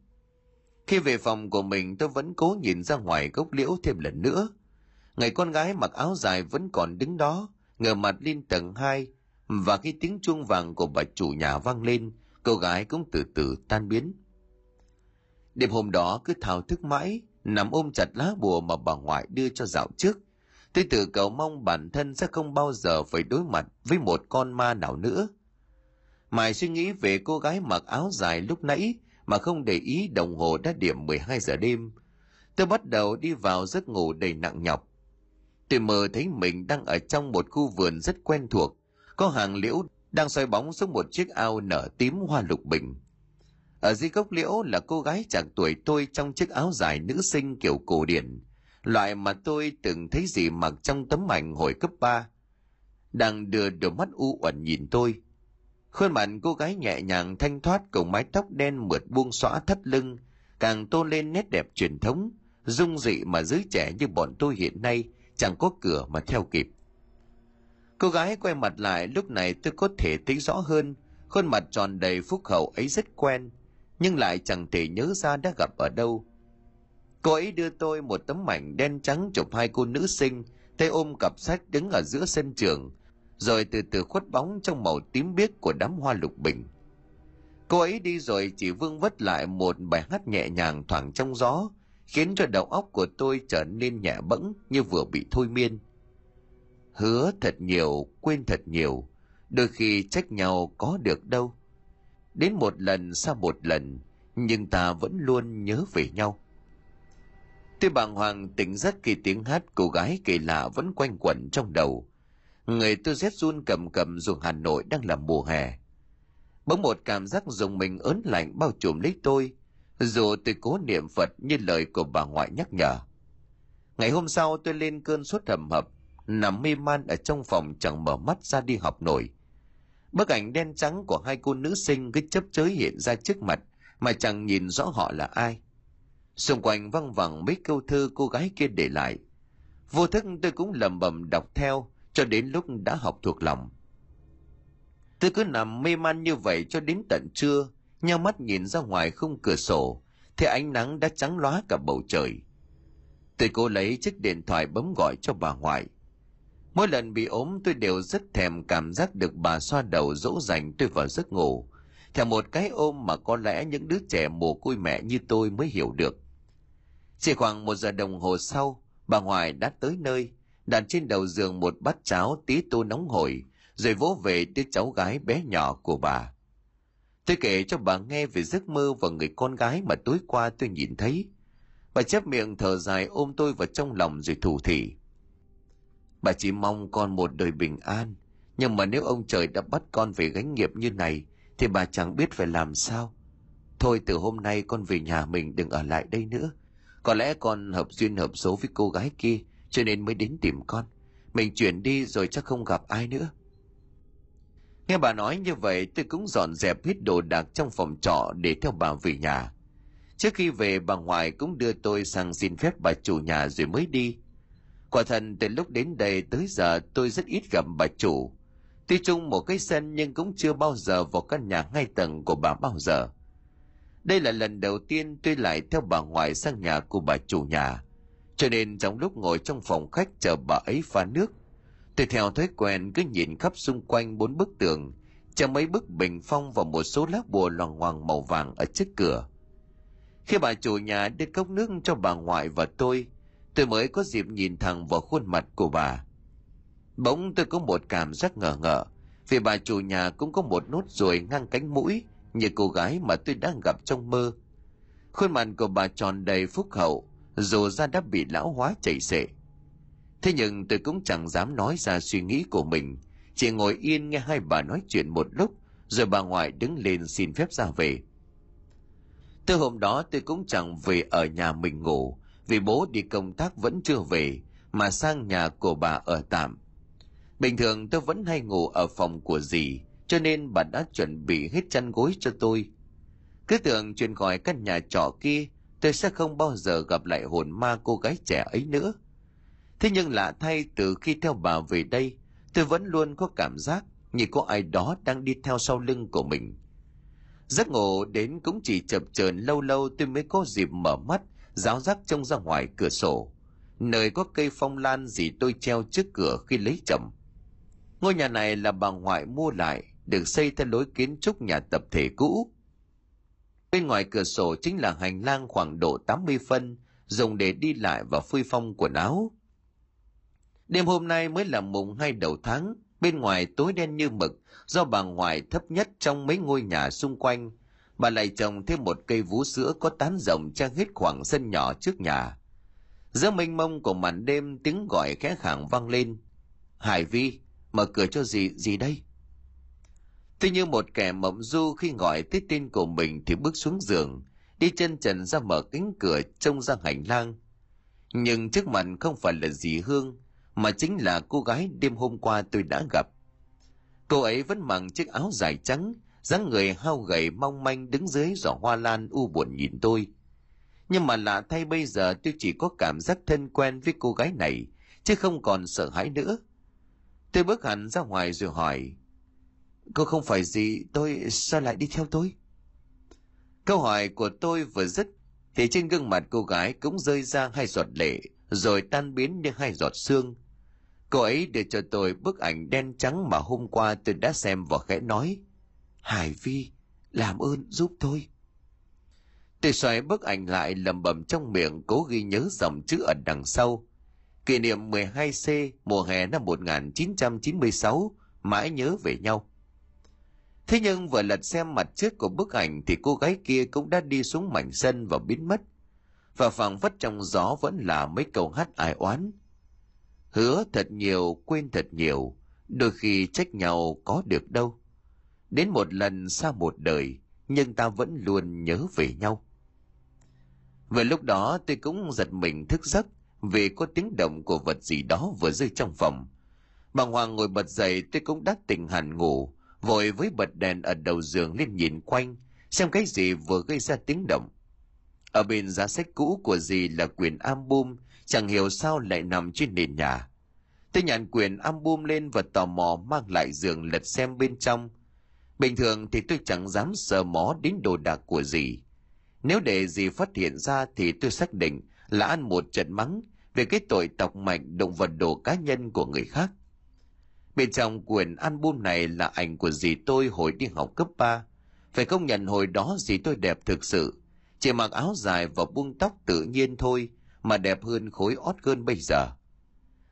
[0.87, 4.21] Khi về phòng của mình tôi vẫn cố nhìn ra ngoài gốc liễu thêm lần
[4.21, 4.49] nữa.
[5.15, 9.07] Người con gái mặc áo dài vẫn còn đứng đó, ngửa mặt lên tầng hai
[9.47, 12.11] và khi tiếng chuông vàng của bà chủ nhà vang lên,
[12.43, 14.13] cô gái cũng từ từ tan biến.
[15.55, 19.27] Đêm hôm đó cứ thao thức mãi, nằm ôm chặt lá bùa mà bà ngoại
[19.29, 20.19] đưa cho dạo trước–
[20.73, 24.21] Tôi tự cầu mong bản thân sẽ không bao giờ phải đối mặt với một
[24.29, 25.27] con ma nào nữa.
[26.29, 30.07] Mài suy nghĩ về cô gái mặc áo dài lúc nãy mà không để ý
[30.07, 31.91] đồng hồ đã điểm 12 giờ đêm.
[32.55, 34.87] Tôi bắt đầu đi vào giấc ngủ đầy nặng nhọc.
[35.69, 38.77] Tôi mơ thấy mình đang ở trong một khu vườn rất quen thuộc.
[39.17, 42.95] Có hàng liễu đang xoay bóng xuống một chiếc ao nở tím hoa lục bình.
[43.81, 47.21] Ở dưới gốc liễu là cô gái chạc tuổi tôi trong chiếc áo dài nữ
[47.21, 48.39] sinh kiểu cổ điển
[48.83, 52.27] loại mà tôi từng thấy gì mặc trong tấm ảnh hồi cấp 3.
[53.13, 55.15] Đang đưa đôi mắt u uẩn nhìn tôi.
[55.93, 59.59] Khuôn mặt cô gái nhẹ nhàng thanh thoát cùng mái tóc đen mượt buông xõa
[59.59, 60.17] thắt lưng,
[60.59, 62.31] càng tôn lên nét đẹp truyền thống,
[62.65, 65.03] dung dị mà giới trẻ như bọn tôi hiện nay
[65.35, 66.67] chẳng có cửa mà theo kịp.
[67.97, 70.95] Cô gái quay mặt lại lúc này tôi có thể thấy rõ hơn,
[71.29, 73.49] khuôn mặt tròn đầy phúc hậu ấy rất quen,
[73.99, 76.25] nhưng lại chẳng thể nhớ ra đã gặp ở đâu
[77.21, 80.43] Cô ấy đưa tôi một tấm mảnh đen trắng chụp hai cô nữ sinh,
[80.77, 82.91] tay ôm cặp sách đứng ở giữa sân trường,
[83.37, 86.67] rồi từ từ khuất bóng trong màu tím biếc của đám hoa lục bình.
[87.67, 91.35] Cô ấy đi rồi chỉ vương vất lại một bài hát nhẹ nhàng thoảng trong
[91.35, 91.69] gió,
[92.05, 95.79] khiến cho đầu óc của tôi trở nên nhẹ bẫng như vừa bị thôi miên.
[96.93, 99.07] Hứa thật nhiều, quên thật nhiều,
[99.49, 101.53] đôi khi trách nhau có được đâu.
[102.33, 103.99] Đến một lần sau một lần,
[104.35, 106.39] nhưng ta vẫn luôn nhớ về nhau.
[107.79, 111.49] Tôi bàng hoàng tỉnh giấc khi tiếng hát cô gái kỳ lạ vẫn quanh quẩn
[111.51, 112.07] trong đầu.
[112.67, 115.77] Người tôi rét run cầm cầm ruộng Hà Nội đang là mùa hè.
[116.65, 119.53] Bỗng một cảm giác dùng mình ớn lạnh bao trùm lấy tôi,
[119.99, 122.97] dù tôi cố niệm Phật như lời của bà ngoại nhắc nhở.
[123.97, 125.87] Ngày hôm sau tôi lên cơn sốt hầm hập,
[126.27, 129.29] nằm mê man ở trong phòng chẳng mở mắt ra đi học nổi.
[130.11, 133.41] Bức ảnh đen trắng của hai cô nữ sinh cứ chấp chới hiện ra trước
[133.41, 133.59] mặt
[133.99, 135.59] mà chẳng nhìn rõ họ là ai.
[136.35, 139.17] Xung quanh văng vẳng mấy câu thơ cô gái kia để lại.
[139.91, 143.69] Vô thức tôi cũng lầm bầm đọc theo cho đến lúc đã học thuộc lòng.
[145.19, 147.67] Tôi cứ nằm mê man như vậy cho đến tận trưa,
[148.01, 150.03] nhau mắt nhìn ra ngoài khung cửa sổ,
[150.37, 152.31] thì ánh nắng đã trắng lóa cả bầu trời.
[153.37, 155.85] Tôi cố lấy chiếc điện thoại bấm gọi cho bà ngoại.
[156.73, 160.39] Mỗi lần bị ốm tôi đều rất thèm cảm giác được bà xoa đầu dỗ
[160.41, 161.69] dành tôi vào giấc ngủ.
[162.13, 165.49] Theo một cái ôm mà có lẽ những đứa trẻ mồ côi mẹ như tôi
[165.49, 166.15] mới hiểu được.
[167.19, 170.31] Chỉ khoảng một giờ đồng hồ sau, bà Hoài đã tới nơi,
[170.67, 173.43] đặt trên đầu giường một bát cháo tí tô nóng hổi,
[173.75, 176.33] rồi vỗ về đứa cháu gái bé nhỏ của bà.
[177.25, 180.49] Tôi kể cho bà nghe về giấc mơ và người con gái mà tối qua
[180.49, 181.27] tôi nhìn thấy.
[181.93, 184.93] Bà chép miệng thở dài ôm tôi vào trong lòng rồi thủ thị.
[186.21, 188.15] Bà chỉ mong con một đời bình an,
[188.57, 191.25] nhưng mà nếu ông trời đã bắt con về gánh nghiệp như này,
[191.57, 193.13] thì bà chẳng biết phải làm sao.
[193.79, 196.51] Thôi từ hôm nay con về nhà mình đừng ở lại đây nữa.
[197.03, 199.39] Có lẽ con hợp duyên hợp số với cô gái kia,
[199.73, 200.85] cho nên mới đến tìm con.
[201.33, 203.29] Mình chuyển đi rồi chắc không gặp ai nữa.
[204.87, 208.33] Nghe bà nói như vậy, tôi cũng dọn dẹp hết đồ đạc trong phòng trọ
[208.35, 209.53] để theo bà về nhà.
[210.17, 213.67] Trước khi về, bà ngoại cũng đưa tôi sang xin phép bà chủ nhà rồi
[213.67, 214.17] mới đi.
[214.89, 218.31] Quả thật, từ lúc đến đây tới giờ, tôi rất ít gặp bà chủ.
[218.87, 222.25] Tuy chung một cái sân nhưng cũng chưa bao giờ vào căn nhà hai tầng
[222.25, 223.09] của bà bao giờ.
[224.03, 227.41] Đây là lần đầu tiên tôi lại theo bà ngoại sang nhà của bà chủ
[227.41, 227.82] nhà.
[228.35, 231.31] Cho nên trong lúc ngồi trong phòng khách chờ bà ấy pha nước,
[231.95, 234.93] tôi theo thói quen cứ nhìn khắp xung quanh bốn bức tường,
[235.35, 238.65] chờ mấy bức bình phong và một số lá bùa loằng ngoằng màu vàng ở
[238.65, 239.27] trước cửa.
[240.25, 243.07] Khi bà chủ nhà đưa cốc nước cho bà ngoại và tôi,
[243.55, 246.03] tôi mới có dịp nhìn thẳng vào khuôn mặt của bà.
[246.97, 248.85] Bỗng tôi có một cảm giác ngờ ngợ,
[249.29, 252.99] vì bà chủ nhà cũng có một nốt ruồi ngang cánh mũi như cô gái
[252.99, 254.31] mà tôi đang gặp trong mơ.
[255.11, 258.99] Khuôn mặt của bà tròn đầy phúc hậu, dù da đã bị lão hóa chảy
[258.99, 259.27] xệ.
[260.21, 262.97] Thế nhưng tôi cũng chẳng dám nói ra suy nghĩ của mình,
[263.35, 265.51] chỉ ngồi yên nghe hai bà nói chuyện một lúc,
[265.87, 267.99] rồi bà ngoại đứng lên xin phép ra về.
[269.45, 272.17] Từ hôm đó tôi cũng chẳng về ở nhà mình ngủ,
[272.47, 274.39] vì bố đi công tác vẫn chưa về,
[274.71, 276.59] mà sang nhà của bà ở tạm.
[277.39, 281.25] Bình thường tôi vẫn hay ngủ ở phòng của dì, cho nên bà đã chuẩn
[281.25, 282.69] bị hết chăn gối cho tôi.
[283.47, 285.47] Cứ tưởng chuyển khỏi căn nhà trọ kia,
[285.83, 288.93] tôi sẽ không bao giờ gặp lại hồn ma cô gái trẻ ấy nữa.
[289.79, 292.17] Thế nhưng lạ thay từ khi theo bà về đây,
[292.53, 296.07] tôi vẫn luôn có cảm giác như có ai đó đang đi theo sau lưng
[296.11, 296.55] của mình.
[297.47, 301.21] Giấc ngủ đến cũng chỉ chập chờn lâu lâu tôi mới có dịp mở mắt,
[301.53, 303.31] giáo giác trông ra ngoài cửa sổ.
[303.79, 307.11] Nơi có cây phong lan gì tôi treo trước cửa khi lấy chồng.
[308.01, 311.59] Ngôi nhà này là bà ngoại mua lại, được xây theo lối kiến trúc nhà
[311.59, 312.51] tập thể cũ.
[313.73, 317.73] Bên ngoài cửa sổ chính là hành lang khoảng độ 80 phân, dùng để đi
[317.73, 319.31] lại và phơi phong quần áo.
[320.67, 324.31] Đêm hôm nay mới là mùng hai đầu tháng, bên ngoài tối đen như mực,
[324.65, 327.51] do bà ngoại thấp nhất trong mấy ngôi nhà xung quanh.
[327.97, 331.49] Bà lại trồng thêm một cây vú sữa có tán rộng trang hết khoảng sân
[331.51, 332.37] nhỏ trước nhà.
[333.11, 336.17] Giữa mênh mông của màn đêm tiếng gọi khẽ khàng vang lên.
[336.77, 337.39] Hải Vi,
[337.71, 339.02] mở cửa cho gì, gì đây?
[340.43, 343.81] Tuy như một kẻ mộng du khi gọi tới tên của mình thì bước xuống
[343.81, 344.23] giường,
[344.59, 347.35] đi chân trần ra mở cánh cửa trông ra hành lang.
[348.13, 350.17] Nhưng trước mặt không phải là dì Hương,
[350.55, 353.07] mà chính là cô gái đêm hôm qua tôi đã gặp.
[354.07, 358.07] Cô ấy vẫn mặc chiếc áo dài trắng, dáng người hao gầy mong manh đứng
[358.07, 360.07] dưới giỏ hoa lan u buồn nhìn tôi.
[360.89, 364.13] Nhưng mà lạ thay bây giờ tôi chỉ có cảm giác thân quen với cô
[364.13, 364.67] gái này,
[365.03, 366.37] chứ không còn sợ hãi nữa.
[367.31, 368.95] Tôi bước hẳn ra ngoài rồi hỏi,
[369.93, 372.33] Cô không phải gì, tôi sao lại đi theo tôi?
[373.65, 375.07] Câu hỏi của tôi vừa dứt,
[375.55, 379.41] thì trên gương mặt cô gái cũng rơi ra hai giọt lệ, rồi tan biến
[379.41, 380.35] như hai giọt xương.
[381.09, 384.65] Cô ấy đưa cho tôi bức ảnh đen trắng mà hôm qua tôi đã xem
[384.65, 385.39] và khẽ nói.
[386.01, 386.71] Hải Vi,
[387.11, 388.27] làm ơn giúp tôi.
[389.61, 393.13] Tôi xoay bức ảnh lại lầm bầm trong miệng cố ghi nhớ dòng chữ ở
[393.25, 393.87] đằng sau.
[394.45, 399.49] Kỷ niệm 12C mùa hè năm 1996, mãi nhớ về nhau.
[400.67, 403.89] Thế nhưng vừa lật xem mặt trước của bức ảnh thì cô gái kia cũng
[403.89, 405.61] đã đi xuống mảnh sân và biến mất.
[406.37, 409.31] Và phảng phất trong gió vẫn là mấy câu hát ai oán.
[410.29, 412.35] Hứa thật nhiều, quên thật nhiều,
[412.67, 414.79] đôi khi trách nhau có được đâu.
[415.49, 419.45] Đến một lần xa một đời, nhưng ta vẫn luôn nhớ về nhau.
[420.89, 423.07] về lúc đó tôi cũng giật mình thức giấc
[423.41, 426.27] vì có tiếng động của vật gì đó vừa rơi trong phòng.
[426.93, 430.81] Bà Hoàng ngồi bật dậy tôi cũng đã tỉnh hẳn ngủ, vội với bật đèn
[430.81, 432.35] ở đầu giường lên nhìn quanh,
[432.71, 434.49] xem cái gì vừa gây ra tiếng động.
[435.31, 439.51] Ở bên giá sách cũ của dì là quyển album, chẳng hiểu sao lại nằm
[439.51, 440.29] trên nền nhà.
[440.91, 444.89] Tôi nhàn quyển album lên và tò mò mang lại giường lật xem bên trong.
[445.59, 448.79] Bình thường thì tôi chẳng dám sờ mó đến đồ đạc của dì.
[449.43, 453.21] Nếu để dì phát hiện ra thì tôi xác định là ăn một trận mắng
[453.53, 456.51] về cái tội tọc mạch động vật đồ cá nhân của người khác.
[457.55, 461.45] Bên trong quyển album này là ảnh của dì tôi hồi đi học cấp 3.
[461.93, 464.13] Phải công nhận hồi đó dì tôi đẹp thực sự.
[464.59, 467.09] Chỉ mặc áo dài và buông tóc tự nhiên thôi
[467.43, 469.27] mà đẹp hơn khối ót gơn bây giờ.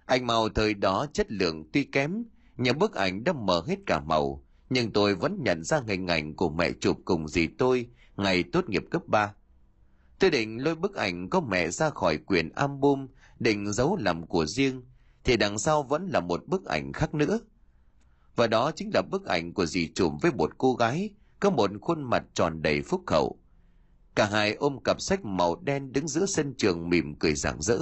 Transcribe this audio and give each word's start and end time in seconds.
Ảnh 0.05 0.27
màu 0.27 0.49
thời 0.49 0.73
đó 0.73 1.05
chất 1.13 1.31
lượng 1.31 1.69
tuy 1.73 1.83
kém, 1.83 2.23
nhưng 2.57 2.79
bức 2.79 2.93
ảnh 2.95 3.23
đã 3.23 3.33
mở 3.33 3.63
hết 3.67 3.75
cả 3.85 3.99
màu, 3.99 4.45
nhưng 4.69 4.91
tôi 4.91 5.15
vẫn 5.15 5.37
nhận 5.43 5.63
ra 5.63 5.81
hình 5.87 6.07
ảnh 6.07 6.35
của 6.35 6.49
mẹ 6.49 6.71
chụp 6.79 6.97
cùng 7.05 7.27
dì 7.27 7.47
tôi 7.47 7.89
ngày 8.17 8.43
tốt 8.43 8.69
nghiệp 8.69 8.83
cấp 8.91 9.01
3. 9.07 9.33
Tôi 10.19 10.29
định 10.29 10.63
lôi 10.63 10.75
bức 10.75 10.95
ảnh 10.95 11.29
có 11.29 11.39
mẹ 11.41 11.69
ra 11.69 11.89
khỏi 11.89 12.17
quyển 12.17 12.49
album, 12.49 13.07
định 13.39 13.73
giấu 13.73 13.97
làm 13.97 14.27
của 14.27 14.45
riêng, 14.45 14.81
thì 15.23 15.37
đằng 15.37 15.59
sau 15.59 15.83
vẫn 15.83 16.07
là 16.07 16.19
một 16.19 16.47
bức 16.47 16.65
ảnh 16.65 16.93
khác 16.93 17.13
nữa. 17.13 17.39
Và 18.35 18.47
đó 18.47 18.71
chính 18.71 18.91
là 18.93 19.01
bức 19.11 19.25
ảnh 19.25 19.53
của 19.53 19.65
dì 19.65 19.87
trùm 19.87 20.17
với 20.21 20.31
một 20.31 20.57
cô 20.57 20.73
gái, 20.73 21.09
có 21.39 21.49
một 21.49 21.71
khuôn 21.81 22.03
mặt 22.03 22.23
tròn 22.33 22.61
đầy 22.61 22.81
phúc 22.81 23.03
hậu. 23.07 23.39
Cả 24.15 24.25
hai 24.25 24.53
ôm 24.53 24.77
cặp 24.83 25.01
sách 25.01 25.25
màu 25.25 25.55
đen 25.55 25.93
đứng 25.93 26.07
giữa 26.07 26.25
sân 26.25 26.53
trường 26.57 26.89
mỉm 26.89 27.15
cười 27.15 27.35
rạng 27.35 27.61
rỡ. 27.61 27.79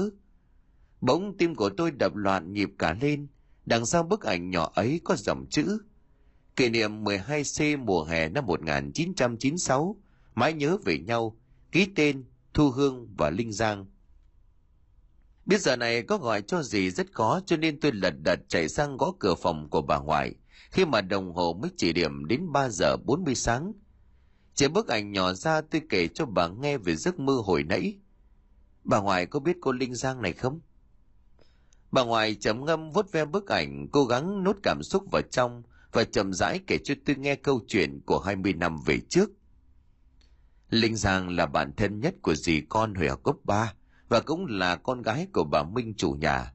Bỗng 1.01 1.37
tim 1.37 1.55
của 1.55 1.69
tôi 1.69 1.91
đập 1.91 2.15
loạn 2.15 2.53
nhịp 2.53 2.69
cả 2.77 2.95
lên, 3.01 3.27
đằng 3.65 3.85
sau 3.85 4.03
bức 4.03 4.21
ảnh 4.21 4.49
nhỏ 4.49 4.71
ấy 4.75 5.01
có 5.03 5.15
dòng 5.15 5.45
chữ 5.49 5.79
Kỷ 6.59 6.69
niệm 6.69 7.03
12C 7.03 7.83
mùa 7.85 8.03
hè 8.03 8.29
năm 8.29 8.45
1996, 8.45 9.95
mãi 10.35 10.53
nhớ 10.53 10.77
về 10.85 10.99
nhau, 10.99 11.37
ký 11.71 11.87
tên 11.95 12.23
Thu 12.53 12.71
Hương 12.71 13.07
và 13.17 13.29
Linh 13.29 13.51
Giang. 13.51 13.85
Biết 15.49 15.61
giờ 15.61 15.75
này 15.75 16.01
có 16.01 16.17
gọi 16.17 16.41
cho 16.41 16.63
gì 16.63 16.89
rất 16.89 17.07
khó 17.13 17.39
cho 17.45 17.57
nên 17.57 17.79
tôi 17.79 17.91
lật 17.91 18.13
đật 18.23 18.39
chạy 18.47 18.69
sang 18.69 18.97
gõ 18.97 19.13
cửa 19.19 19.35
phòng 19.35 19.69
của 19.69 19.81
bà 19.81 19.99
ngoại 19.99 20.35
khi 20.71 20.85
mà 20.85 21.01
đồng 21.01 21.33
hồ 21.33 21.53
mới 21.61 21.71
chỉ 21.77 21.93
điểm 21.93 22.25
đến 22.25 22.51
3 22.51 22.69
giờ 22.69 22.97
40 22.97 23.35
sáng. 23.35 23.73
Chỉ 24.53 24.67
bức 24.67 24.87
ảnh 24.87 25.11
nhỏ 25.11 25.33
ra 25.33 25.61
tôi 25.61 25.81
kể 25.89 26.07
cho 26.07 26.25
bà 26.25 26.47
nghe 26.47 26.77
về 26.77 26.95
giấc 26.95 27.19
mơ 27.19 27.33
hồi 27.45 27.63
nãy. 27.63 27.99
Bà 28.83 28.99
ngoại 28.99 29.25
có 29.25 29.39
biết 29.39 29.57
cô 29.61 29.71
Linh 29.71 29.95
Giang 29.95 30.21
này 30.21 30.33
không? 30.33 30.61
Bà 31.91 32.03
ngoại 32.03 32.35
chấm 32.35 32.65
ngâm 32.65 32.91
vuốt 32.91 33.11
ve 33.11 33.25
bức 33.25 33.47
ảnh, 33.47 33.87
cố 33.91 34.05
gắng 34.05 34.43
nốt 34.43 34.55
cảm 34.63 34.83
xúc 34.83 35.03
vào 35.11 35.21
trong 35.21 35.63
và 35.91 36.03
chậm 36.03 36.33
rãi 36.33 36.59
kể 36.67 36.77
cho 36.83 36.95
tôi 37.05 37.15
nghe 37.15 37.35
câu 37.35 37.61
chuyện 37.67 38.01
của 38.05 38.19
20 38.19 38.53
năm 38.53 38.77
về 38.85 38.99
trước. 39.09 39.29
Linh 40.69 40.95
Giang 40.95 41.29
là 41.29 41.45
bạn 41.45 41.73
thân 41.77 41.99
nhất 41.99 42.15
của 42.21 42.35
dì 42.35 42.61
con 42.69 42.95
hồi 42.95 43.09
học 43.09 43.23
cấp 43.23 43.35
3 43.43 43.73
và 44.09 44.19
cũng 44.19 44.45
là 44.45 44.75
con 44.75 45.01
gái 45.01 45.27
của 45.33 45.43
bà 45.43 45.63
Minh 45.63 45.93
chủ 45.97 46.11
nhà. 46.11 46.53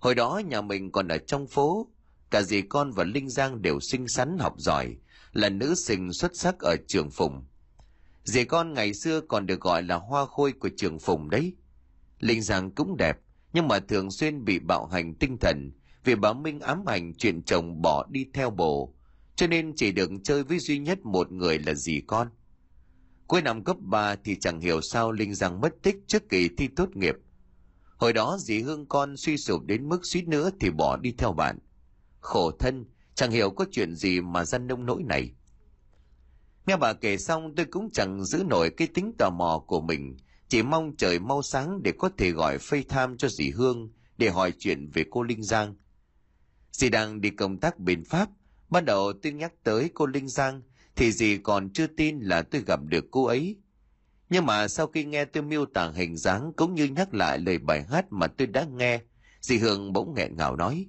Hồi 0.00 0.14
đó 0.14 0.40
nhà 0.46 0.60
mình 0.60 0.92
còn 0.92 1.08
ở 1.08 1.18
trong 1.18 1.46
phố, 1.46 1.88
cả 2.30 2.42
dì 2.42 2.62
con 2.62 2.90
và 2.92 3.04
Linh 3.04 3.28
Giang 3.28 3.62
đều 3.62 3.80
xinh 3.80 4.08
xắn 4.08 4.38
học 4.38 4.54
giỏi, 4.56 4.96
là 5.32 5.48
nữ 5.48 5.74
sinh 5.74 6.12
xuất 6.12 6.36
sắc 6.36 6.58
ở 6.58 6.76
trường 6.88 7.10
Phùng. 7.10 7.44
Dì 8.24 8.44
con 8.44 8.74
ngày 8.74 8.94
xưa 8.94 9.20
còn 9.20 9.46
được 9.46 9.60
gọi 9.60 9.82
là 9.82 9.96
hoa 9.96 10.26
khôi 10.26 10.52
của 10.52 10.70
trường 10.76 10.98
Phùng 10.98 11.30
đấy. 11.30 11.56
Linh 12.18 12.42
Giang 12.42 12.70
cũng 12.70 12.96
đẹp, 12.96 13.18
nhưng 13.52 13.68
mà 13.68 13.78
thường 13.80 14.10
xuyên 14.10 14.44
bị 14.44 14.58
bạo 14.58 14.86
hành 14.86 15.14
tinh 15.14 15.38
thần 15.40 15.72
vì 16.04 16.14
bà 16.14 16.32
Minh 16.32 16.60
ám 16.60 16.84
ảnh 16.86 17.14
chuyện 17.14 17.42
chồng 17.42 17.82
bỏ 17.82 18.06
đi 18.10 18.26
theo 18.34 18.50
bồ, 18.50 18.94
cho 19.36 19.46
nên 19.46 19.72
chỉ 19.76 19.92
được 19.92 20.10
chơi 20.24 20.44
với 20.44 20.58
duy 20.58 20.78
nhất 20.78 20.98
một 21.04 21.32
người 21.32 21.58
là 21.58 21.74
dì 21.74 22.00
con. 22.06 22.28
Cuối 23.26 23.42
năm 23.42 23.64
cấp 23.64 23.76
3 23.80 24.16
thì 24.24 24.36
chẳng 24.40 24.60
hiểu 24.60 24.80
sao 24.80 25.12
Linh 25.12 25.34
Giang 25.34 25.60
mất 25.60 25.74
tích 25.82 25.96
trước 26.06 26.28
kỳ 26.28 26.48
thi 26.56 26.68
tốt 26.68 26.96
nghiệp. 26.96 27.14
Hồi 27.96 28.12
đó 28.12 28.36
dì 28.40 28.60
Hương 28.60 28.86
con 28.86 29.16
suy 29.16 29.36
sụp 29.36 29.62
đến 29.66 29.88
mức 29.88 30.00
suýt 30.06 30.28
nữa 30.28 30.50
thì 30.60 30.70
bỏ 30.70 30.96
đi 30.96 31.12
theo 31.18 31.32
bạn. 31.32 31.58
Khổ 32.20 32.50
thân, 32.50 32.84
chẳng 33.14 33.30
hiểu 33.30 33.50
có 33.50 33.64
chuyện 33.70 33.94
gì 33.94 34.20
mà 34.20 34.44
dân 34.44 34.66
nông 34.66 34.86
nỗi 34.86 35.02
này. 35.02 35.30
Nghe 36.66 36.76
bà 36.76 36.92
kể 36.92 37.18
xong 37.18 37.54
tôi 37.54 37.66
cũng 37.66 37.90
chẳng 37.90 38.24
giữ 38.24 38.44
nổi 38.46 38.70
cái 38.70 38.88
tính 38.88 39.12
tò 39.18 39.30
mò 39.30 39.64
của 39.66 39.80
mình, 39.80 40.16
chỉ 40.48 40.62
mong 40.62 40.96
trời 40.96 41.18
mau 41.18 41.42
sáng 41.42 41.82
để 41.82 41.92
có 41.98 42.10
thể 42.18 42.30
gọi 42.30 42.58
FaceTime 42.58 43.16
cho 43.16 43.28
dì 43.28 43.50
Hương 43.50 43.92
để 44.18 44.30
hỏi 44.30 44.52
chuyện 44.58 44.90
về 44.94 45.04
cô 45.10 45.22
Linh 45.22 45.42
Giang. 45.42 45.74
Dì 46.72 46.88
đang 46.88 47.20
đi 47.20 47.30
công 47.30 47.58
tác 47.58 47.78
bên 47.78 48.04
Pháp, 48.04 48.28
ban 48.68 48.84
đầu 48.84 49.12
tôi 49.22 49.32
nhắc 49.32 49.52
tới 49.64 49.90
cô 49.94 50.06
Linh 50.06 50.28
Giang 50.28 50.62
thì 50.96 51.12
dì 51.12 51.38
còn 51.38 51.70
chưa 51.70 51.86
tin 51.86 52.20
là 52.20 52.42
tôi 52.42 52.62
gặp 52.66 52.80
được 52.84 53.04
cô 53.10 53.24
ấy. 53.24 53.56
Nhưng 54.30 54.46
mà 54.46 54.68
sau 54.68 54.86
khi 54.86 55.04
nghe 55.04 55.24
tôi 55.24 55.42
miêu 55.42 55.66
tả 55.66 55.90
hình 55.94 56.16
dáng 56.16 56.52
cũng 56.56 56.74
như 56.74 56.84
nhắc 56.84 57.14
lại 57.14 57.38
lời 57.38 57.58
bài 57.58 57.84
hát 57.90 58.12
mà 58.12 58.26
tôi 58.26 58.46
đã 58.46 58.64
nghe, 58.64 59.00
dì 59.40 59.58
Hương 59.58 59.92
bỗng 59.92 60.14
nghẹn 60.14 60.36
ngào 60.36 60.56
nói. 60.56 60.86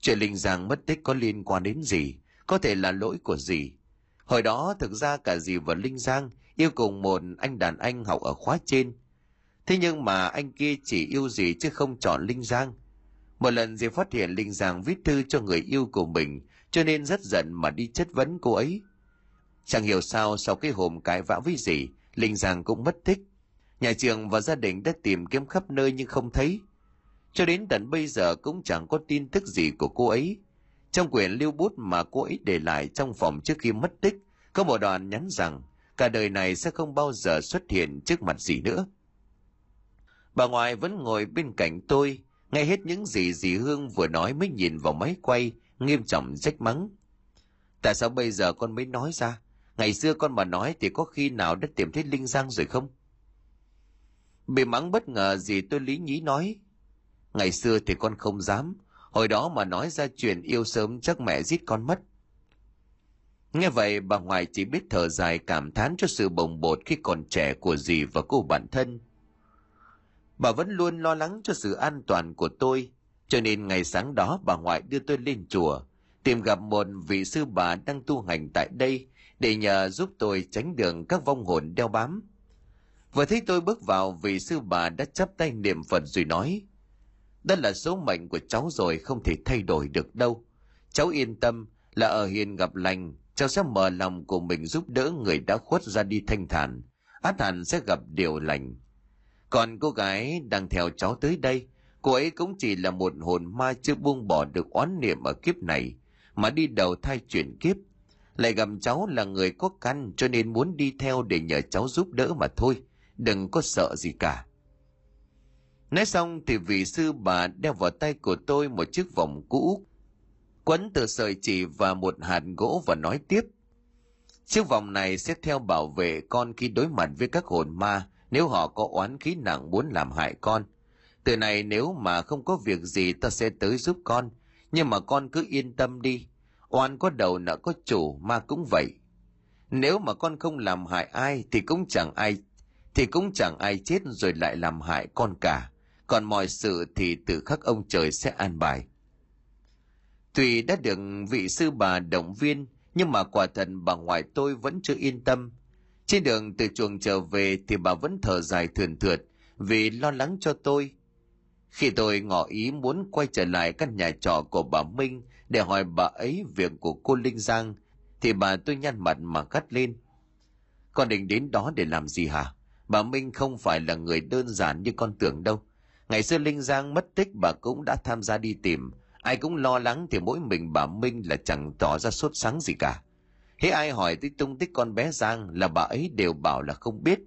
Chuyện 0.00 0.18
Linh 0.18 0.36
Giang 0.36 0.68
mất 0.68 0.86
tích 0.86 1.00
có 1.04 1.14
liên 1.14 1.44
quan 1.44 1.62
đến 1.62 1.82
gì? 1.82 2.14
Có 2.46 2.58
thể 2.58 2.74
là 2.74 2.92
lỗi 2.92 3.18
của 3.22 3.36
dì. 3.36 3.72
Hồi 4.24 4.42
đó 4.42 4.74
thực 4.78 4.92
ra 4.92 5.16
cả 5.16 5.38
dì 5.38 5.56
và 5.56 5.74
Linh 5.74 5.98
Giang 5.98 6.30
yêu 6.56 6.70
cùng 6.74 7.02
một 7.02 7.22
anh 7.38 7.58
đàn 7.58 7.78
anh 7.78 8.04
học 8.04 8.22
ở 8.22 8.34
khóa 8.34 8.58
trên. 8.64 8.92
Thế 9.66 9.78
nhưng 9.78 10.04
mà 10.04 10.26
anh 10.26 10.52
kia 10.52 10.74
chỉ 10.84 11.06
yêu 11.06 11.28
dì 11.28 11.54
chứ 11.54 11.70
không 11.70 11.98
chọn 12.00 12.26
Linh 12.26 12.42
Giang. 12.42 12.74
Một 13.38 13.50
lần 13.50 13.76
dì 13.76 13.88
phát 13.88 14.12
hiện 14.12 14.30
Linh 14.30 14.52
Giang 14.52 14.82
viết 14.82 14.98
thư 15.04 15.22
cho 15.22 15.40
người 15.40 15.60
yêu 15.60 15.88
của 15.92 16.06
mình 16.06 16.40
cho 16.72 16.84
nên 16.84 17.06
rất 17.06 17.20
giận 17.20 17.52
mà 17.52 17.70
đi 17.70 17.86
chất 17.86 18.08
vấn 18.12 18.38
cô 18.38 18.52
ấy. 18.52 18.82
Chẳng 19.64 19.82
hiểu 19.82 20.00
sao 20.00 20.36
sau 20.36 20.56
cái 20.56 20.70
hôm 20.70 21.00
cãi 21.00 21.22
vã 21.22 21.40
với 21.44 21.56
dì, 21.56 21.88
Linh 22.14 22.36
Giang 22.36 22.64
cũng 22.64 22.84
mất 22.84 22.96
tích. 23.04 23.18
Nhà 23.80 23.92
trường 23.92 24.30
và 24.30 24.40
gia 24.40 24.54
đình 24.54 24.82
đã 24.82 24.92
tìm 25.02 25.26
kiếm 25.26 25.46
khắp 25.46 25.70
nơi 25.70 25.92
nhưng 25.92 26.06
không 26.06 26.30
thấy. 26.30 26.60
Cho 27.32 27.46
đến 27.46 27.66
tận 27.68 27.90
bây 27.90 28.06
giờ 28.06 28.34
cũng 28.36 28.62
chẳng 28.62 28.86
có 28.88 28.98
tin 29.08 29.28
tức 29.28 29.46
gì 29.46 29.70
của 29.70 29.88
cô 29.88 30.08
ấy. 30.08 30.38
Trong 30.90 31.10
quyển 31.10 31.32
lưu 31.32 31.52
bút 31.52 31.72
mà 31.76 32.02
cô 32.04 32.22
ấy 32.22 32.38
để 32.44 32.58
lại 32.58 32.88
trong 32.88 33.14
phòng 33.14 33.40
trước 33.44 33.58
khi 33.58 33.72
mất 33.72 33.92
tích, 34.00 34.14
có 34.52 34.64
một 34.64 34.78
đoạn 34.78 35.10
nhắn 35.10 35.26
rằng 35.30 35.62
cả 35.96 36.08
đời 36.08 36.28
này 36.28 36.56
sẽ 36.56 36.70
không 36.70 36.94
bao 36.94 37.12
giờ 37.12 37.40
xuất 37.40 37.62
hiện 37.70 38.00
trước 38.04 38.22
mặt 38.22 38.40
gì 38.40 38.60
nữa. 38.60 38.86
Bà 40.34 40.46
ngoại 40.46 40.76
vẫn 40.76 41.02
ngồi 41.02 41.26
bên 41.26 41.52
cạnh 41.56 41.80
tôi, 41.88 42.18
nghe 42.52 42.64
hết 42.64 42.80
những 42.86 43.06
gì 43.06 43.32
dì 43.32 43.54
Hương 43.56 43.88
vừa 43.88 44.06
nói 44.06 44.32
mới 44.32 44.48
nhìn 44.48 44.78
vào 44.78 44.92
máy 44.92 45.16
quay, 45.22 45.52
nghiêm 45.86 46.04
trọng 46.04 46.34
trách 46.36 46.60
mắng. 46.60 46.88
Tại 47.82 47.94
sao 47.94 48.08
bây 48.08 48.30
giờ 48.30 48.52
con 48.52 48.74
mới 48.74 48.86
nói 48.86 49.12
ra? 49.12 49.40
Ngày 49.76 49.94
xưa 49.94 50.14
con 50.14 50.34
mà 50.34 50.44
nói 50.44 50.74
thì 50.80 50.88
có 50.88 51.04
khi 51.04 51.30
nào 51.30 51.56
đã 51.56 51.68
tìm 51.76 51.92
thấy 51.92 52.04
Linh 52.04 52.26
Giang 52.26 52.50
rồi 52.50 52.66
không? 52.66 52.88
Bị 54.46 54.64
mắng 54.64 54.90
bất 54.90 55.08
ngờ 55.08 55.36
gì 55.36 55.60
tôi 55.60 55.80
lý 55.80 55.98
nhí 55.98 56.20
nói. 56.20 56.56
Ngày 57.34 57.52
xưa 57.52 57.78
thì 57.78 57.94
con 57.94 58.18
không 58.18 58.42
dám, 58.42 58.76
hồi 59.10 59.28
đó 59.28 59.48
mà 59.48 59.64
nói 59.64 59.90
ra 59.90 60.06
chuyện 60.16 60.42
yêu 60.42 60.64
sớm 60.64 61.00
chắc 61.00 61.20
mẹ 61.20 61.42
giết 61.42 61.62
con 61.66 61.86
mất. 61.86 62.00
Nghe 63.52 63.70
vậy 63.70 64.00
bà 64.00 64.18
ngoại 64.18 64.46
chỉ 64.52 64.64
biết 64.64 64.82
thở 64.90 65.08
dài 65.08 65.38
cảm 65.38 65.72
thán 65.72 65.96
cho 65.98 66.06
sự 66.06 66.28
bồng 66.28 66.60
bột 66.60 66.78
khi 66.86 66.96
còn 67.02 67.24
trẻ 67.28 67.54
của 67.54 67.76
dì 67.76 68.04
và 68.04 68.22
cô 68.28 68.42
bản 68.42 68.66
thân. 68.70 69.00
Bà 70.38 70.52
vẫn 70.52 70.70
luôn 70.70 71.02
lo 71.02 71.14
lắng 71.14 71.40
cho 71.44 71.54
sự 71.54 71.72
an 71.72 72.02
toàn 72.06 72.34
của 72.34 72.48
tôi, 72.48 72.92
cho 73.32 73.40
nên 73.40 73.68
ngày 73.68 73.84
sáng 73.84 74.14
đó 74.14 74.40
bà 74.44 74.56
ngoại 74.56 74.82
đưa 74.88 74.98
tôi 74.98 75.18
lên 75.18 75.46
chùa, 75.48 75.80
tìm 76.22 76.42
gặp 76.42 76.60
một 76.60 76.86
vị 77.08 77.24
sư 77.24 77.44
bà 77.44 77.74
đang 77.74 78.02
tu 78.02 78.22
hành 78.22 78.48
tại 78.54 78.68
đây 78.78 79.06
để 79.40 79.56
nhờ 79.56 79.88
giúp 79.88 80.10
tôi 80.18 80.46
tránh 80.50 80.76
đường 80.76 81.06
các 81.06 81.24
vong 81.24 81.44
hồn 81.44 81.74
đeo 81.74 81.88
bám. 81.88 82.22
Vừa 83.12 83.24
thấy 83.24 83.42
tôi 83.46 83.60
bước 83.60 83.82
vào 83.82 84.12
vị 84.12 84.40
sư 84.40 84.60
bà 84.60 84.88
đã 84.88 85.04
chắp 85.04 85.30
tay 85.36 85.52
niệm 85.52 85.82
Phật 85.84 86.02
rồi 86.06 86.24
nói 86.24 86.62
Đó 87.44 87.54
là 87.58 87.72
số 87.72 87.96
mệnh 87.96 88.28
của 88.28 88.38
cháu 88.48 88.68
rồi 88.70 88.98
không 88.98 89.22
thể 89.22 89.34
thay 89.44 89.62
đổi 89.62 89.88
được 89.88 90.14
đâu. 90.14 90.44
Cháu 90.90 91.08
yên 91.08 91.40
tâm 91.40 91.66
là 91.94 92.06
ở 92.06 92.26
hiền 92.26 92.56
gặp 92.56 92.74
lành 92.74 93.14
cháu 93.34 93.48
sẽ 93.48 93.62
mở 93.62 93.90
lòng 93.90 94.24
của 94.24 94.40
mình 94.40 94.66
giúp 94.66 94.88
đỡ 94.88 95.10
người 95.10 95.38
đã 95.38 95.56
khuất 95.56 95.82
ra 95.82 96.02
đi 96.02 96.22
thanh 96.26 96.48
thản. 96.48 96.82
Át 97.22 97.40
hẳn 97.40 97.64
sẽ 97.64 97.80
gặp 97.86 98.00
điều 98.08 98.38
lành. 98.38 98.74
Còn 99.50 99.78
cô 99.78 99.90
gái 99.90 100.40
đang 100.48 100.68
theo 100.68 100.90
cháu 100.90 101.14
tới 101.14 101.36
đây 101.36 101.66
cô 102.02 102.12
ấy 102.12 102.30
cũng 102.30 102.58
chỉ 102.58 102.76
là 102.76 102.90
một 102.90 103.12
hồn 103.20 103.56
ma 103.58 103.72
chưa 103.82 103.94
buông 103.94 104.28
bỏ 104.28 104.44
được 104.44 104.70
oán 104.70 105.00
niệm 105.00 105.22
ở 105.22 105.32
kiếp 105.32 105.56
này, 105.56 105.94
mà 106.34 106.50
đi 106.50 106.66
đầu 106.66 106.94
thai 106.94 107.20
chuyển 107.28 107.56
kiếp. 107.60 107.76
Lại 108.36 108.52
gặp 108.52 108.68
cháu 108.80 109.06
là 109.06 109.24
người 109.24 109.50
có 109.50 109.68
căn 109.80 110.12
cho 110.16 110.28
nên 110.28 110.52
muốn 110.52 110.76
đi 110.76 110.94
theo 110.98 111.22
để 111.22 111.40
nhờ 111.40 111.60
cháu 111.70 111.88
giúp 111.88 112.08
đỡ 112.12 112.34
mà 112.34 112.46
thôi, 112.56 112.82
đừng 113.16 113.50
có 113.50 113.62
sợ 113.62 113.94
gì 113.96 114.12
cả. 114.12 114.46
Nói 115.90 116.04
xong 116.04 116.40
thì 116.46 116.56
vị 116.56 116.84
sư 116.84 117.12
bà 117.12 117.46
đeo 117.46 117.72
vào 117.72 117.90
tay 117.90 118.14
của 118.14 118.36
tôi 118.46 118.68
một 118.68 118.92
chiếc 118.92 119.14
vòng 119.14 119.42
cũ, 119.48 119.86
quấn 120.64 120.90
từ 120.94 121.06
sợi 121.06 121.36
chỉ 121.42 121.64
và 121.64 121.94
một 121.94 122.16
hạt 122.20 122.42
gỗ 122.56 122.82
và 122.86 122.94
nói 122.94 123.18
tiếp. 123.28 123.40
Chiếc 124.46 124.68
vòng 124.68 124.92
này 124.92 125.18
sẽ 125.18 125.34
theo 125.42 125.58
bảo 125.58 125.88
vệ 125.88 126.20
con 126.28 126.52
khi 126.56 126.68
đối 126.68 126.88
mặt 126.88 127.10
với 127.18 127.28
các 127.28 127.44
hồn 127.44 127.78
ma, 127.78 128.08
nếu 128.30 128.48
họ 128.48 128.68
có 128.68 128.88
oán 128.92 129.18
khí 129.18 129.34
nặng 129.34 129.70
muốn 129.70 129.88
làm 129.90 130.12
hại 130.12 130.34
con 130.40 130.64
từ 131.24 131.36
này 131.36 131.62
nếu 131.62 131.92
mà 131.92 132.22
không 132.22 132.44
có 132.44 132.56
việc 132.56 132.80
gì 132.82 133.12
ta 133.12 133.30
sẽ 133.30 133.50
tới 133.50 133.76
giúp 133.76 133.98
con. 134.04 134.30
Nhưng 134.72 134.90
mà 134.90 135.00
con 135.00 135.28
cứ 135.28 135.46
yên 135.48 135.76
tâm 135.76 136.02
đi. 136.02 136.26
Oan 136.68 136.98
có 136.98 137.10
đầu 137.10 137.38
nợ 137.38 137.56
có 137.56 137.72
chủ 137.84 138.18
ma 138.22 138.38
cũng 138.38 138.66
vậy. 138.70 138.86
Nếu 139.70 139.98
mà 139.98 140.14
con 140.14 140.38
không 140.38 140.58
làm 140.58 140.86
hại 140.86 141.04
ai 141.04 141.44
thì 141.50 141.60
cũng 141.60 141.88
chẳng 141.88 142.12
ai, 142.16 142.36
thì 142.94 143.06
cũng 143.06 143.32
chẳng 143.34 143.58
ai 143.58 143.78
chết 143.78 144.02
rồi 144.04 144.32
lại 144.34 144.56
làm 144.56 144.80
hại 144.80 145.08
con 145.14 145.34
cả. 145.40 145.70
Còn 146.06 146.24
mọi 146.24 146.48
sự 146.48 146.86
thì 146.94 147.16
tự 147.26 147.42
khắc 147.46 147.60
ông 147.60 147.88
trời 147.88 148.12
sẽ 148.12 148.30
an 148.30 148.58
bài. 148.58 148.84
Tuy 150.34 150.62
đã 150.62 150.76
được 150.76 150.98
vị 151.30 151.48
sư 151.48 151.70
bà 151.70 151.98
động 151.98 152.34
viên, 152.34 152.66
nhưng 152.94 153.12
mà 153.12 153.24
quả 153.24 153.46
thật 153.46 153.68
bà 153.84 153.94
ngoại 153.94 154.22
tôi 154.34 154.54
vẫn 154.54 154.80
chưa 154.82 154.94
yên 154.94 155.24
tâm. 155.24 155.52
Trên 156.06 156.24
đường 156.24 156.56
từ 156.56 156.68
chuồng 156.74 156.98
trở 156.98 157.20
về 157.20 157.58
thì 157.68 157.76
bà 157.76 157.94
vẫn 157.94 158.18
thở 158.22 158.40
dài 158.40 158.68
thườn 158.68 158.98
thượt 158.98 159.22
vì 159.58 159.90
lo 159.90 160.10
lắng 160.10 160.36
cho 160.40 160.52
tôi. 160.52 160.94
Khi 161.72 161.90
tôi 161.90 162.20
ngỏ 162.20 162.44
ý 162.44 162.70
muốn 162.70 163.08
quay 163.10 163.26
trở 163.32 163.44
lại 163.44 163.72
căn 163.72 163.96
nhà 163.96 164.10
trọ 164.20 164.42
của 164.50 164.62
bà 164.62 164.82
Minh 164.82 165.22
để 165.48 165.60
hỏi 165.60 165.84
bà 165.84 166.04
ấy 166.04 166.44
việc 166.54 166.72
của 166.80 166.92
cô 166.92 167.14
Linh 167.14 167.38
Giang, 167.38 167.74
thì 168.20 168.32
bà 168.32 168.56
tôi 168.56 168.76
nhăn 168.76 168.98
mặt 168.98 169.18
mà 169.20 169.44
gắt 169.50 169.72
lên. 169.72 169.96
Con 170.92 171.08
định 171.08 171.28
đến 171.28 171.50
đó 171.50 171.72
để 171.76 171.84
làm 171.84 172.08
gì 172.08 172.26
hả? 172.26 172.52
Bà 172.88 173.02
Minh 173.02 173.32
không 173.32 173.58
phải 173.58 173.80
là 173.80 173.94
người 173.94 174.20
đơn 174.20 174.48
giản 174.48 174.82
như 174.82 174.92
con 174.96 175.14
tưởng 175.18 175.44
đâu. 175.44 175.62
Ngày 176.08 176.22
xưa 176.22 176.38
Linh 176.38 176.62
Giang 176.62 176.94
mất 176.94 177.06
tích 177.14 177.28
bà 177.34 177.52
cũng 177.52 177.84
đã 177.84 177.96
tham 178.04 178.22
gia 178.22 178.38
đi 178.38 178.54
tìm. 178.62 178.90
Ai 179.22 179.36
cũng 179.36 179.56
lo 179.56 179.78
lắng 179.78 180.06
thì 180.10 180.20
mỗi 180.20 180.40
mình 180.40 180.72
bà 180.72 180.86
Minh 180.86 181.22
là 181.24 181.36
chẳng 181.36 181.72
tỏ 181.78 181.98
ra 181.98 182.10
sốt 182.10 182.32
sáng 182.34 182.60
gì 182.60 182.74
cả. 182.74 183.02
Thế 183.60 183.68
ai 183.68 183.90
hỏi 183.90 184.16
tới 184.16 184.30
tung 184.38 184.58
tích 184.58 184.70
con 184.74 184.94
bé 184.94 185.10
Giang 185.10 185.48
là 185.52 185.68
bà 185.68 185.82
ấy 185.82 186.10
đều 186.14 186.32
bảo 186.32 186.62
là 186.62 186.74
không 186.74 187.02
biết. 187.02 187.18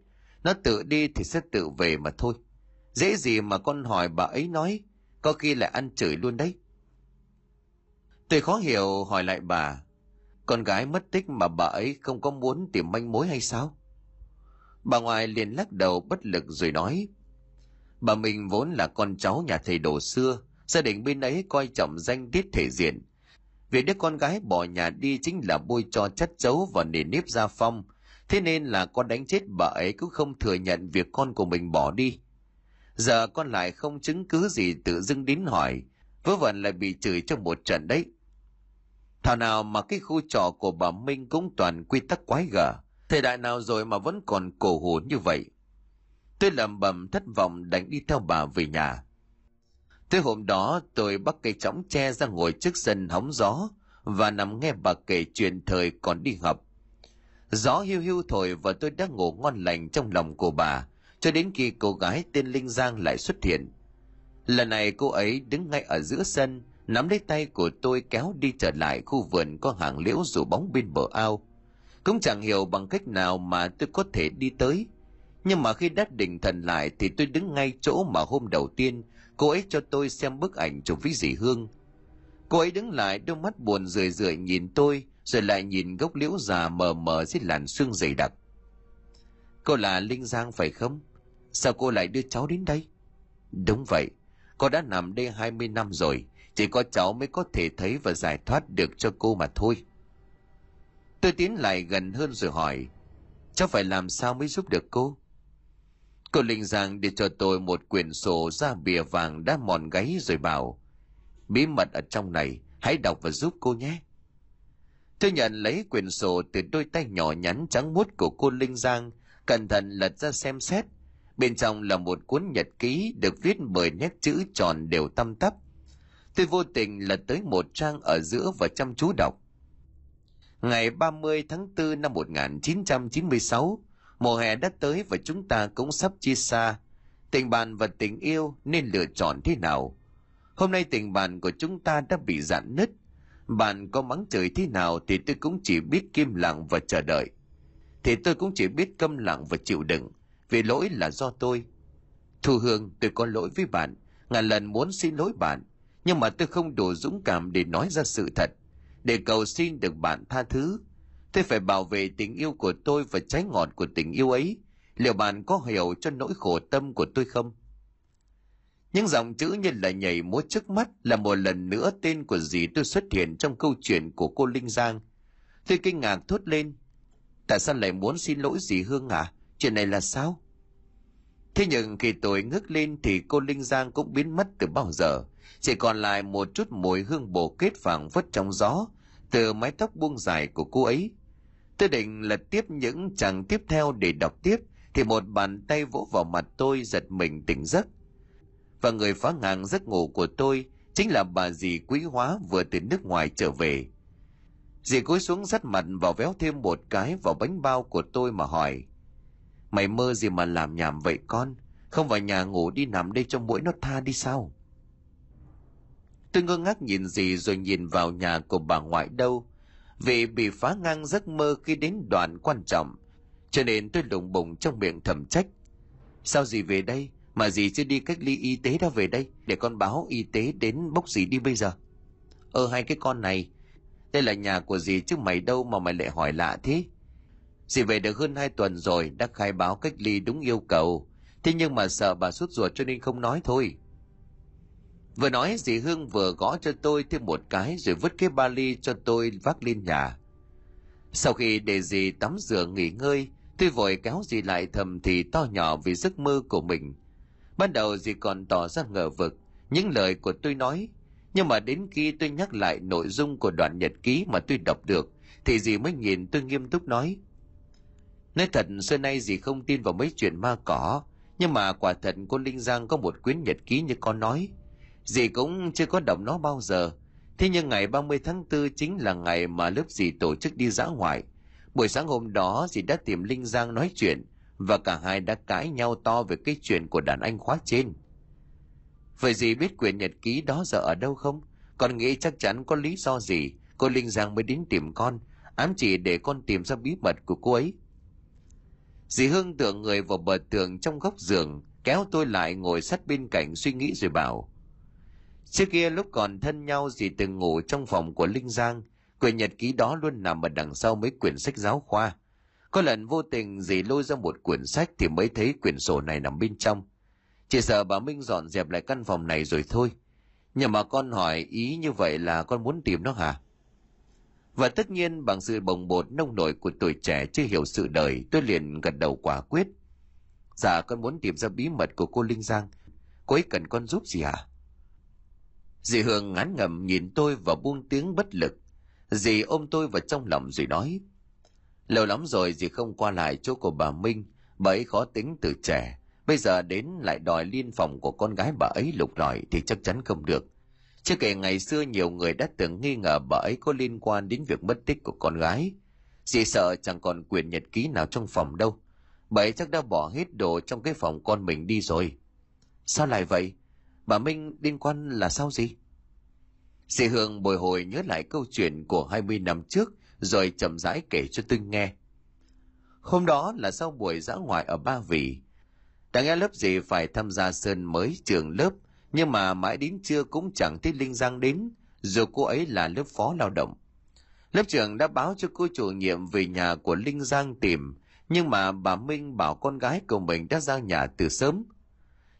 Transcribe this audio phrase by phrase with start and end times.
[0.44, 2.34] Nó tự đi thì sẽ tự về mà thôi.
[2.96, 4.80] Dễ gì mà con hỏi bà ấy nói,
[5.22, 6.56] có khi lại ăn chửi luôn đấy.
[8.30, 9.82] Tôi khó hiểu hỏi lại bà,
[10.46, 13.78] con gái mất tích mà bà ấy không có muốn tìm manh mối hay sao?
[14.84, 17.08] Bà ngoại liền lắc đầu bất lực rồi nói,
[18.02, 21.68] bà mình vốn là con cháu nhà thầy đồ xưa, gia đình bên ấy coi
[21.68, 23.02] trọng danh tiết thể diện.
[23.70, 27.04] Việc đứa con gái bỏ nhà đi chính là bôi cho chất chấu và nề
[27.04, 27.84] nếp gia phong,
[28.30, 31.46] thế nên là con đánh chết bà ấy cũng không thừa nhận việc con của
[31.46, 32.20] mình bỏ đi
[32.96, 35.84] giờ con lại không chứng cứ gì tự dưng đến hỏi,
[36.24, 38.06] vớ vẩn lại bị chửi trong một trận đấy.
[39.24, 42.74] Thảo nào mà cái khu trò của bà minh cũng toàn quy tắc quái gở,
[43.10, 45.46] thời đại nào rồi mà vẫn còn cổ hủ như vậy.
[46.40, 49.04] Tôi lẩm bẩm thất vọng đánh đi theo bà về nhà.
[50.10, 53.70] Tới hôm đó, tôi bắt cây chõng tre ra ngồi trước sân hóng gió
[54.04, 56.62] và nằm nghe bà kể chuyện thời còn đi học.
[57.52, 60.88] Gió hiu hiu thổi và tôi đã ngủ ngon lành trong lòng của bà
[61.26, 63.72] cho đến khi cô gái tên Linh Giang lại xuất hiện.
[64.46, 68.34] Lần này cô ấy đứng ngay ở giữa sân, nắm lấy tay của tôi kéo
[68.40, 71.42] đi trở lại khu vườn có hàng liễu rủ bóng bên bờ ao.
[72.04, 74.88] Cũng chẳng hiểu bằng cách nào mà tôi có thể đi tới.
[75.44, 78.70] Nhưng mà khi đắt định thần lại thì tôi đứng ngay chỗ mà hôm đầu
[78.76, 79.04] tiên
[79.38, 81.68] cô ấy cho tôi xem bức ảnh chụp với dì Hương.
[82.50, 86.16] Cô ấy đứng lại đôi mắt buồn rười rượi nhìn tôi rồi lại nhìn gốc
[86.16, 88.34] liễu già mờ mờ dưới làn xương dày đặc.
[89.64, 91.00] Cô là Linh Giang phải không?
[91.56, 92.88] Sao cô lại đưa cháu đến đây?
[93.52, 94.10] Đúng vậy,
[94.58, 98.14] cô đã nằm đây 20 năm rồi, chỉ có cháu mới có thể thấy và
[98.14, 99.86] giải thoát được cho cô mà thôi.
[101.22, 102.88] Tôi tiến lại gần hơn rồi hỏi,
[103.54, 105.18] cháu phải làm sao mới giúp được cô?
[106.32, 110.18] Cô Linh Giang để cho tôi một quyển sổ da bìa vàng đã mòn gáy
[110.20, 110.80] rồi bảo,
[111.48, 114.02] bí mật ở trong này, hãy đọc và giúp cô nhé.
[115.20, 118.76] Tôi nhận lấy quyển sổ từ đôi tay nhỏ nhắn trắng muốt của cô Linh
[118.76, 119.12] Giang,
[119.46, 120.86] cẩn thận lật ra xem xét
[121.38, 125.36] Bên trong là một cuốn nhật ký được viết bởi nét chữ tròn đều tăm
[125.36, 125.54] tắp.
[126.36, 129.34] Tôi vô tình lật tới một trang ở giữa và chăm chú đọc.
[130.62, 133.84] Ngày 30 tháng 4 năm 1996,
[134.20, 136.80] mùa hè đã tới và chúng ta cũng sắp chia xa.
[137.32, 139.98] Tình bạn và tình yêu nên lựa chọn thế nào?
[140.56, 142.90] Hôm nay tình bạn của chúng ta đã bị giãn nứt.
[143.48, 147.02] Bạn có mắng trời thế nào thì tôi cũng chỉ biết kim lặng và chờ
[147.02, 147.30] đợi.
[148.04, 150.10] Thì tôi cũng chỉ biết câm lặng và chịu đựng
[150.50, 151.64] vì lỗi là do tôi.
[152.44, 153.96] Thu Hương, tôi có lỗi với bạn,
[154.30, 155.64] ngàn lần muốn xin lỗi bạn,
[156.06, 158.52] nhưng mà tôi không đủ dũng cảm để nói ra sự thật,
[159.04, 160.80] để cầu xin được bạn tha thứ.
[161.32, 164.58] Tôi phải bảo vệ tình yêu của tôi và trái ngọt của tình yêu ấy.
[164.96, 167.54] Liệu bạn có hiểu cho nỗi khổ tâm của tôi không?
[168.94, 172.40] Những dòng chữ như là nhảy múa trước mắt là một lần nữa tên của
[172.40, 175.00] dì tôi xuất hiện trong câu chuyện của cô Linh Giang.
[175.68, 176.78] Tôi kinh ngạc thốt lên.
[177.48, 179.32] Tại sao lại muốn xin lỗi dì Hương à?
[179.58, 180.40] Chuyện này là sao?
[181.56, 184.92] Thế nhưng khi tôi ngước lên thì cô Linh Giang cũng biến mất từ bao
[184.92, 185.24] giờ.
[185.60, 188.88] Chỉ còn lại một chút mùi hương bổ kết vàng vất trong gió,
[189.32, 191.12] từ mái tóc buông dài của cô ấy.
[191.78, 194.58] Tôi định lật tiếp những trang tiếp theo để đọc tiếp,
[194.94, 197.88] thì một bàn tay vỗ vào mặt tôi giật mình tỉnh giấc.
[198.82, 202.64] Và người phá ngang giấc ngủ của tôi chính là bà dì quý hóa vừa
[202.64, 203.88] từ nước ngoài trở về.
[204.84, 208.32] Dì cúi xuống dắt mặt vào véo thêm một cái vào bánh bao của tôi
[208.32, 208.84] mà hỏi–
[209.72, 211.56] Mày mơ gì mà làm nhảm vậy con?
[211.90, 214.52] Không vào nhà ngủ đi nằm đây cho mũi nó tha đi sao?
[216.32, 219.48] Tôi ngơ ngác nhìn gì rồi nhìn vào nhà của bà ngoại đâu.
[220.00, 222.96] Vì bị phá ngang giấc mơ khi đến đoạn quan trọng.
[223.52, 225.48] Cho nên tôi lùng bùng trong miệng thầm trách.
[226.24, 227.10] Sao gì về đây?
[227.36, 229.30] Mà gì chưa đi cách ly y tế đã về đây?
[229.48, 231.72] Để con báo y tế đến bốc gì đi bây giờ?
[232.52, 233.50] Ờ hai cái con này.
[234.12, 236.84] Đây là nhà của gì chứ mày đâu mà mày lại hỏi lạ thế?
[237.68, 241.08] Dì về được hơn hai tuần rồi, đã khai báo cách ly đúng yêu cầu.
[241.44, 243.76] Thế nhưng mà sợ bà sút ruột cho nên không nói thôi.
[245.16, 248.48] Vừa nói dì Hương vừa gõ cho tôi thêm một cái rồi vứt cái ba
[248.48, 250.18] ly cho tôi vác lên nhà.
[251.14, 255.24] Sau khi để dì tắm rửa nghỉ ngơi, tôi vội kéo dì lại thầm thì
[255.24, 256.94] to nhỏ vì giấc mơ của mình.
[257.58, 259.38] Ban đầu dì còn tỏ ra ngờ vực,
[259.70, 260.90] những lời của tôi nói.
[261.34, 264.58] Nhưng mà đến khi tôi nhắc lại nội dung của đoạn nhật ký mà tôi
[264.58, 265.10] đọc được,
[265.46, 267.18] thì dì mới nhìn tôi nghiêm túc nói–
[268.36, 271.04] Nói thật xưa nay dì không tin vào mấy chuyện ma cỏ,
[271.40, 274.50] Nhưng mà quả thật cô Linh Giang có một quyển nhật ký như con nói.
[275.06, 276.92] Dì cũng chưa có động nó bao giờ.
[277.38, 280.70] Thế nhưng ngày 30 tháng 4 chính là ngày mà lớp dì tổ chức đi
[280.70, 281.24] dã ngoại.
[281.74, 284.26] Buổi sáng hôm đó dì đã tìm Linh Giang nói chuyện
[284.58, 287.94] và cả hai đã cãi nhau to về cái chuyện của đàn anh khóa trên.
[289.20, 291.42] Vậy dì biết quyển nhật ký đó giờ ở đâu không?
[291.78, 295.20] Con nghĩ chắc chắn có lý do gì cô Linh Giang mới đến tìm con,
[295.56, 297.74] ám chỉ để con tìm ra bí mật của cô ấy.
[299.16, 303.08] Dì Hương tựa người vào bờ tường trong góc giường, kéo tôi lại ngồi sát
[303.08, 304.50] bên cạnh suy nghĩ rồi bảo.
[305.46, 308.84] Trước kia lúc còn thân nhau dì từng ngủ trong phòng của Linh Giang,
[309.20, 312.16] quyển nhật ký đó luôn nằm ở đằng sau mấy quyển sách giáo khoa.
[312.72, 316.02] Có lần vô tình dì lôi ra một quyển sách thì mới thấy quyển sổ
[316.02, 316.84] này nằm bên trong.
[317.50, 319.92] Chỉ sợ bà Minh dọn dẹp lại căn phòng này rồi thôi.
[320.54, 323.40] Nhưng mà con hỏi ý như vậy là con muốn tìm nó hả?
[324.56, 327.88] Và tất nhiên bằng sự bồng bột nông nổi của tuổi trẻ chưa hiểu sự
[327.88, 329.68] đời, tôi liền gật đầu quả quyết.
[330.56, 332.68] Dạ con muốn tìm ra bí mật của cô Linh Giang.
[333.26, 334.48] Cô ấy cần con giúp gì hả?
[335.82, 338.54] Dì Hương ngán ngầm nhìn tôi và buông tiếng bất lực.
[339.12, 341.00] Dì ôm tôi vào trong lòng rồi nói.
[341.88, 344.26] Lâu lắm rồi dì không qua lại chỗ của bà Minh,
[344.58, 346.00] bà ấy khó tính từ trẻ.
[346.28, 349.62] Bây giờ đến lại đòi liên phòng của con gái bà ấy lục lọi thì
[349.66, 350.46] chắc chắn không được.
[351.06, 354.30] Chưa kể ngày xưa nhiều người đã từng nghi ngờ bà ấy có liên quan
[354.30, 355.74] đến việc mất tích của con gái.
[356.26, 358.80] Dì sợ chẳng còn quyền nhật ký nào trong phòng đâu.
[359.30, 362.18] Bà ấy chắc đã bỏ hết đồ trong cái phòng con mình đi rồi.
[362.86, 363.54] Sao lại vậy?
[364.06, 365.76] Bà Minh liên quan là sao gì?
[366.88, 371.02] Dì Hương bồi hồi nhớ lại câu chuyện của 20 năm trước, rồi chậm rãi
[371.10, 371.94] kể cho tôi nghe.
[373.02, 375.38] Hôm đó là sau buổi giã ngoại ở Ba Vì.
[376.14, 378.72] Đã nghe lớp gì phải tham gia sơn mới trường lớp
[379.16, 381.70] nhưng mà mãi đến trưa cũng chẳng thấy Linh Giang đến,
[382.02, 383.74] dù cô ấy là lớp phó lao động.
[384.52, 387.96] Lớp trưởng đã báo cho cô chủ nhiệm về nhà của Linh Giang tìm,
[388.30, 391.64] nhưng mà bà Minh bảo con gái của mình đã ra nhà từ sớm.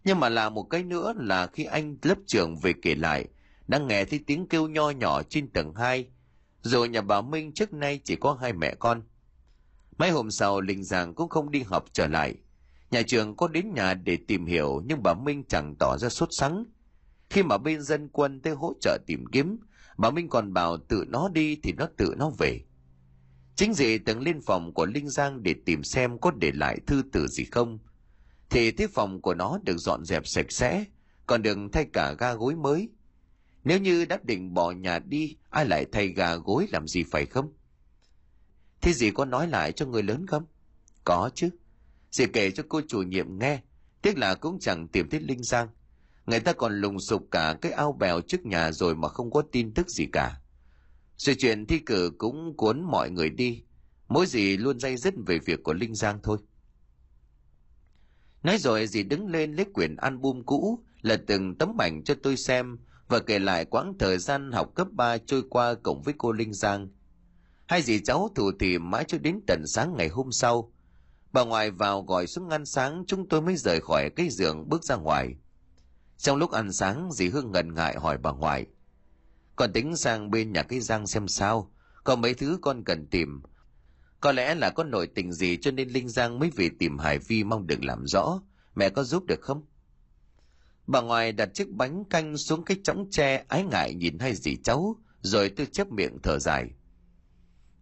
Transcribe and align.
Nhưng 0.04 0.20
mà 0.20 0.30
là 0.30 0.50
một 0.50 0.64
cái 0.64 0.84
nữa 0.84 1.14
là 1.18 1.48
khi 1.48 1.64
anh 1.64 1.98
lớp 2.02 2.16
trưởng 2.28 2.56
về 2.56 2.74
kể 2.82 2.96
lại, 2.96 3.26
đang 3.68 3.88
nghe 3.88 4.06
thấy 4.06 4.20
tiếng 4.28 4.48
kêu 4.48 4.68
nho 4.68 4.90
nhỏ 4.90 5.24
trên 5.24 5.48
tầng 5.48 5.74
2, 5.74 6.08
rồi 6.62 6.90
nhà 6.90 7.02
bà 7.02 7.22
Minh 7.22 7.52
trước 7.52 7.74
nay 7.74 8.00
chỉ 8.04 8.16
có 8.16 8.38
hai 8.42 8.54
mẹ 8.54 8.76
con. 8.76 9.02
Mấy 9.98 10.12
hôm 10.12 10.32
sau 10.32 10.62
Linh 10.62 10.84
Giang 10.84 11.14
cũng 11.14 11.30
không 11.30 11.52
đi 11.52 11.62
học 11.62 11.86
trở 11.94 12.08
lại, 12.08 12.36
Nhà 12.96 13.02
trường 13.02 13.36
có 13.36 13.48
đến 13.48 13.74
nhà 13.74 13.94
để 13.94 14.18
tìm 14.28 14.46
hiểu 14.46 14.82
nhưng 14.86 15.04
bà 15.04 15.14
Minh 15.14 15.44
chẳng 15.48 15.76
tỏ 15.80 15.98
ra 15.98 16.10
sốt 16.10 16.30
sắng. 16.32 16.66
Khi 17.30 17.44
mà 17.44 17.58
bên 17.58 17.82
dân 17.82 18.10
quân 18.10 18.42
tới 18.42 18.54
hỗ 18.54 18.74
trợ 18.82 18.98
tìm 19.08 19.26
kiếm, 19.32 19.58
bà 19.98 20.10
Minh 20.10 20.30
còn 20.30 20.54
bảo 20.54 20.78
tự 20.78 21.06
nó 21.08 21.30
đi 21.30 21.56
thì 21.64 21.74
nó 21.74 21.88
tự 21.98 22.16
nó 22.18 22.30
về. 22.30 22.62
Chính 23.56 23.74
dị 23.74 23.98
từng 23.98 24.22
lên 24.22 24.42
phòng 24.42 24.74
của 24.74 24.86
Linh 24.86 25.10
Giang 25.10 25.44
để 25.44 25.56
tìm 25.66 25.84
xem 25.84 26.20
có 26.20 26.32
để 26.32 26.52
lại 26.52 26.80
thư 26.88 27.04
tử 27.12 27.28
gì 27.28 27.46
không. 27.46 27.80
Thì 28.50 28.72
thấy 28.72 28.88
phòng 28.88 29.22
của 29.22 29.34
nó 29.34 29.60
được 29.64 29.78
dọn 29.78 30.06
dẹp 30.06 30.28
sạch 30.28 30.52
sẽ, 30.52 30.86
còn 31.28 31.42
đừng 31.42 31.72
thay 31.72 31.86
cả 31.94 32.14
ga 32.20 32.34
gối 32.34 32.56
mới. 32.56 32.90
Nếu 33.64 33.80
như 33.80 34.06
đã 34.06 34.20
định 34.24 34.54
bỏ 34.54 34.72
nhà 34.72 35.00
đi, 35.00 35.38
ai 35.50 35.66
lại 35.66 35.86
thay 35.92 36.08
gà 36.08 36.36
gối 36.36 36.68
làm 36.72 36.88
gì 36.88 37.04
phải 37.04 37.26
không? 37.26 37.54
Thế 38.82 38.94
gì 38.94 39.12
có 39.12 39.26
nói 39.26 39.48
lại 39.48 39.72
cho 39.72 39.86
người 39.86 40.04
lớn 40.04 40.28
không? 40.28 40.46
Có 41.04 41.30
chứ. 41.36 41.50
Dì 42.16 42.26
kể 42.34 42.52
cho 42.52 42.64
cô 42.70 42.82
chủ 42.88 43.02
nhiệm 43.02 43.40
nghe, 43.40 43.62
tiếc 44.02 44.18
là 44.18 44.36
cũng 44.36 44.60
chẳng 44.60 44.88
tìm 44.88 45.10
thấy 45.10 45.20
Linh 45.20 45.44
Giang. 45.44 45.68
Người 46.26 46.40
ta 46.40 46.54
còn 46.54 46.82
lùng 46.82 47.00
sục 47.00 47.28
cả 47.32 47.58
cái 47.62 47.72
ao 47.72 47.92
bèo 48.00 48.22
trước 48.22 48.46
nhà 48.46 48.72
rồi 48.72 48.96
mà 48.96 49.08
không 49.08 49.32
có 49.32 49.44
tin 49.52 49.74
tức 49.74 49.90
gì 49.90 50.06
cả. 50.14 50.42
sự 51.18 51.34
chuyện 51.34 51.66
thi 51.66 51.80
cử 51.80 52.12
cũng 52.18 52.58
cuốn 52.58 52.84
mọi 52.84 53.10
người 53.10 53.30
đi, 53.30 53.64
mỗi 54.08 54.26
gì 54.26 54.58
luôn 54.58 54.80
dây 54.80 54.98
dứt 54.98 55.14
về 55.28 55.40
việc 55.40 55.64
của 55.64 55.74
Linh 55.74 55.96
Giang 55.96 56.20
thôi. 56.24 56.38
Nói 58.44 58.58
rồi 58.58 58.88
dì 58.88 59.04
đứng 59.04 59.28
lên 59.28 59.54
lấy 59.54 59.66
quyển 59.74 59.96
album 59.96 60.44
cũ, 60.44 60.80
là 61.02 61.18
từng 61.28 61.56
tấm 61.56 61.82
ảnh 61.82 62.04
cho 62.04 62.16
tôi 62.24 62.38
xem 62.38 62.78
và 63.08 63.20
kể 63.20 63.40
lại 63.40 63.66
quãng 63.66 63.94
thời 64.00 64.18
gian 64.18 64.52
học 64.52 64.72
cấp 64.76 64.88
3 64.92 65.18
trôi 65.18 65.44
qua 65.50 65.74
cộng 65.74 66.02
với 66.02 66.14
cô 66.18 66.32
Linh 66.32 66.54
Giang. 66.54 66.90
Hai 67.68 67.82
dì 67.82 68.00
cháu 68.00 68.30
thủ 68.36 68.52
thì 68.60 68.78
mãi 68.78 69.04
cho 69.08 69.18
đến 69.18 69.40
tận 69.48 69.64
sáng 69.68 69.94
ngày 69.98 70.08
hôm 70.08 70.32
sau, 70.32 70.72
Bà 71.36 71.44
ngoại 71.44 71.72
vào 71.72 72.02
gọi 72.02 72.28
xuống 72.28 72.50
ăn 72.50 72.66
sáng 72.66 73.04
chúng 73.08 73.30
tôi 73.30 73.42
mới 73.42 73.58
rời 73.58 73.82
khỏi 73.82 74.10
cái 74.16 74.30
giường 74.30 74.70
bước 74.70 74.84
ra 74.84 74.96
ngoài. 74.96 75.36
Trong 76.18 76.38
lúc 76.38 76.52
ăn 76.52 76.72
sáng 76.72 77.12
dì 77.12 77.30
Hương 77.30 77.52
ngần 77.52 77.74
ngại 77.74 77.96
hỏi 78.00 78.18
bà 78.18 78.32
ngoại. 78.32 78.66
còn 79.56 79.74
tính 79.74 79.98
sang 79.98 80.32
bên 80.32 80.54
nhà 80.54 80.64
cái 80.64 80.80
giang 80.80 81.08
xem 81.08 81.28
sao, 81.28 81.72
có 82.04 82.16
mấy 82.16 82.34
thứ 82.34 82.60
con 82.62 82.84
cần 82.84 83.08
tìm. 83.08 83.42
Có 84.22 84.32
lẽ 84.32 84.56
là 84.56 84.70
có 84.70 84.84
nội 84.84 85.08
tình 85.08 85.32
gì 85.34 85.58
cho 85.58 85.72
nên 85.72 85.90
Linh 85.90 86.10
Giang 86.10 86.40
mới 86.40 86.50
về 86.56 86.70
tìm 86.80 86.98
Hải 86.98 87.20
Vi 87.20 87.44
mong 87.44 87.68
được 87.68 87.84
làm 87.84 88.08
rõ. 88.08 88.42
Mẹ 88.76 88.90
có 88.90 89.04
giúp 89.04 89.24
được 89.26 89.42
không? 89.42 89.66
Bà 90.88 91.02
ngoại 91.02 91.32
đặt 91.32 91.50
chiếc 91.54 91.70
bánh 91.70 92.04
canh 92.06 92.38
xuống 92.38 92.66
cái 92.66 92.78
chõng 92.84 93.08
tre 93.12 93.46
ái 93.48 93.64
ngại 93.64 93.94
nhìn 93.94 94.20
hai 94.20 94.36
dì 94.36 94.58
cháu, 94.64 94.96
rồi 95.22 95.50
tôi 95.50 95.66
chép 95.72 95.88
miệng 95.88 96.18
thở 96.24 96.40
dài. 96.40 96.66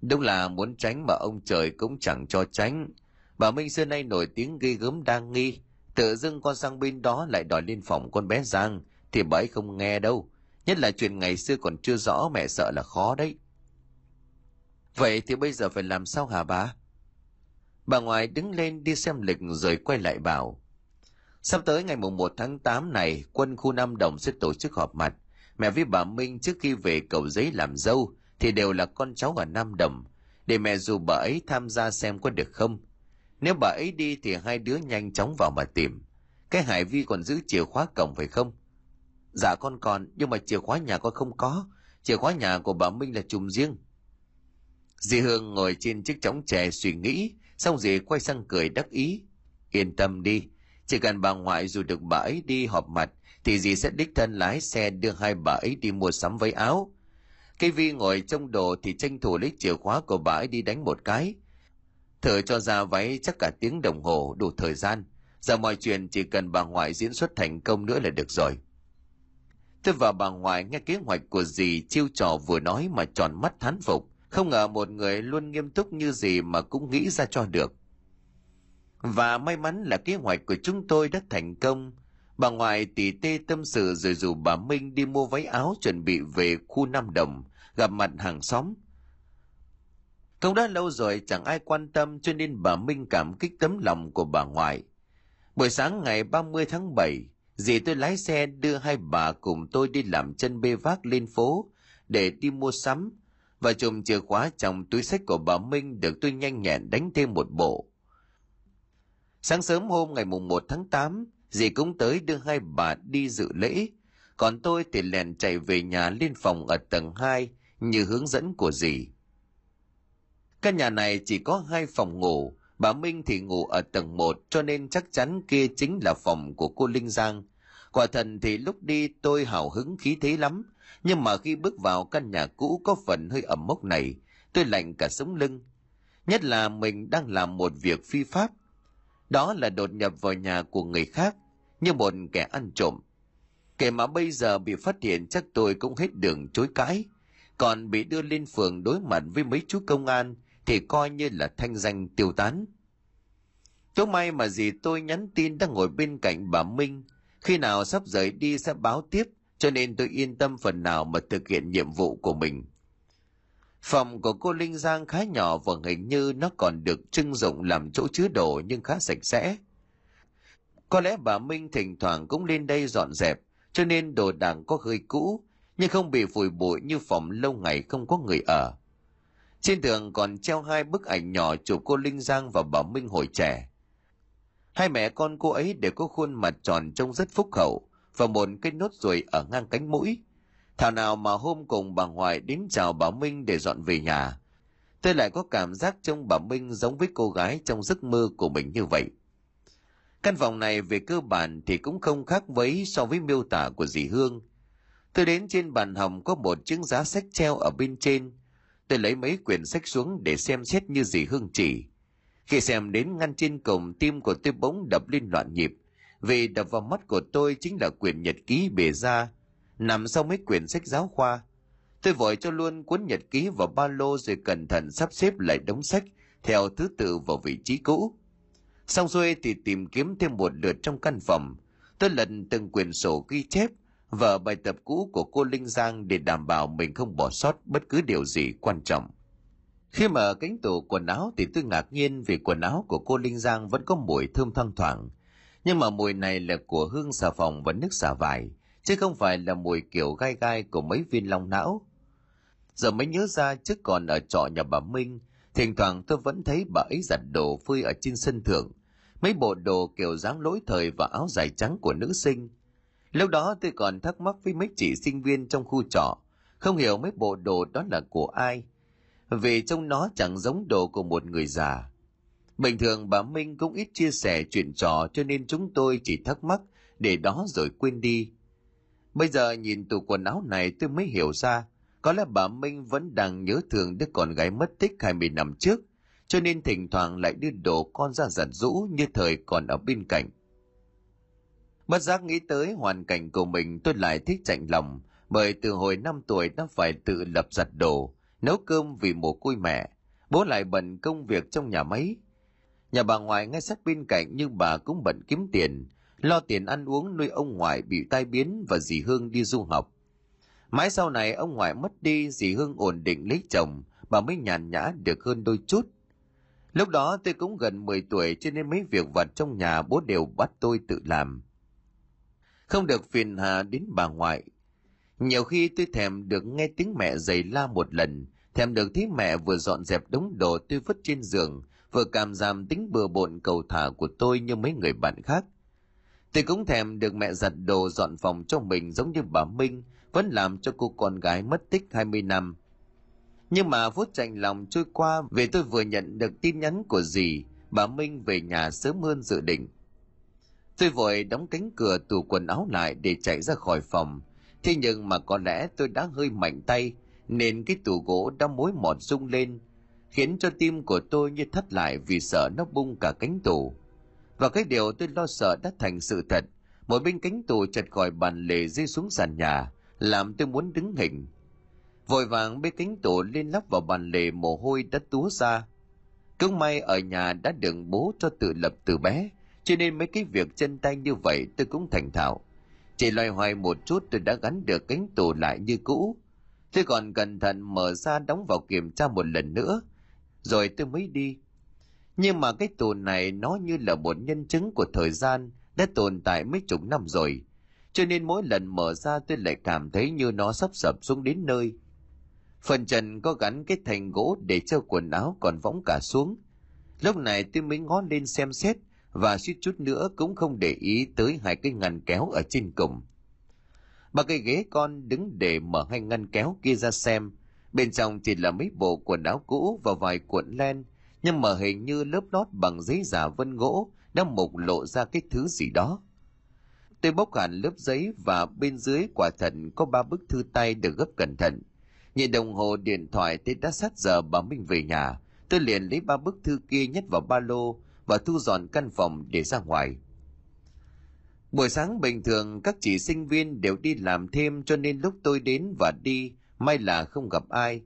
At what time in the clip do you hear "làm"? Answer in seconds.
15.83-16.05, 27.51-27.77, 100.03-100.33, 137.31-137.57, 167.63-167.91, 321.05-321.41, 340.29-340.57, 369.99-370.33, 443.95-444.27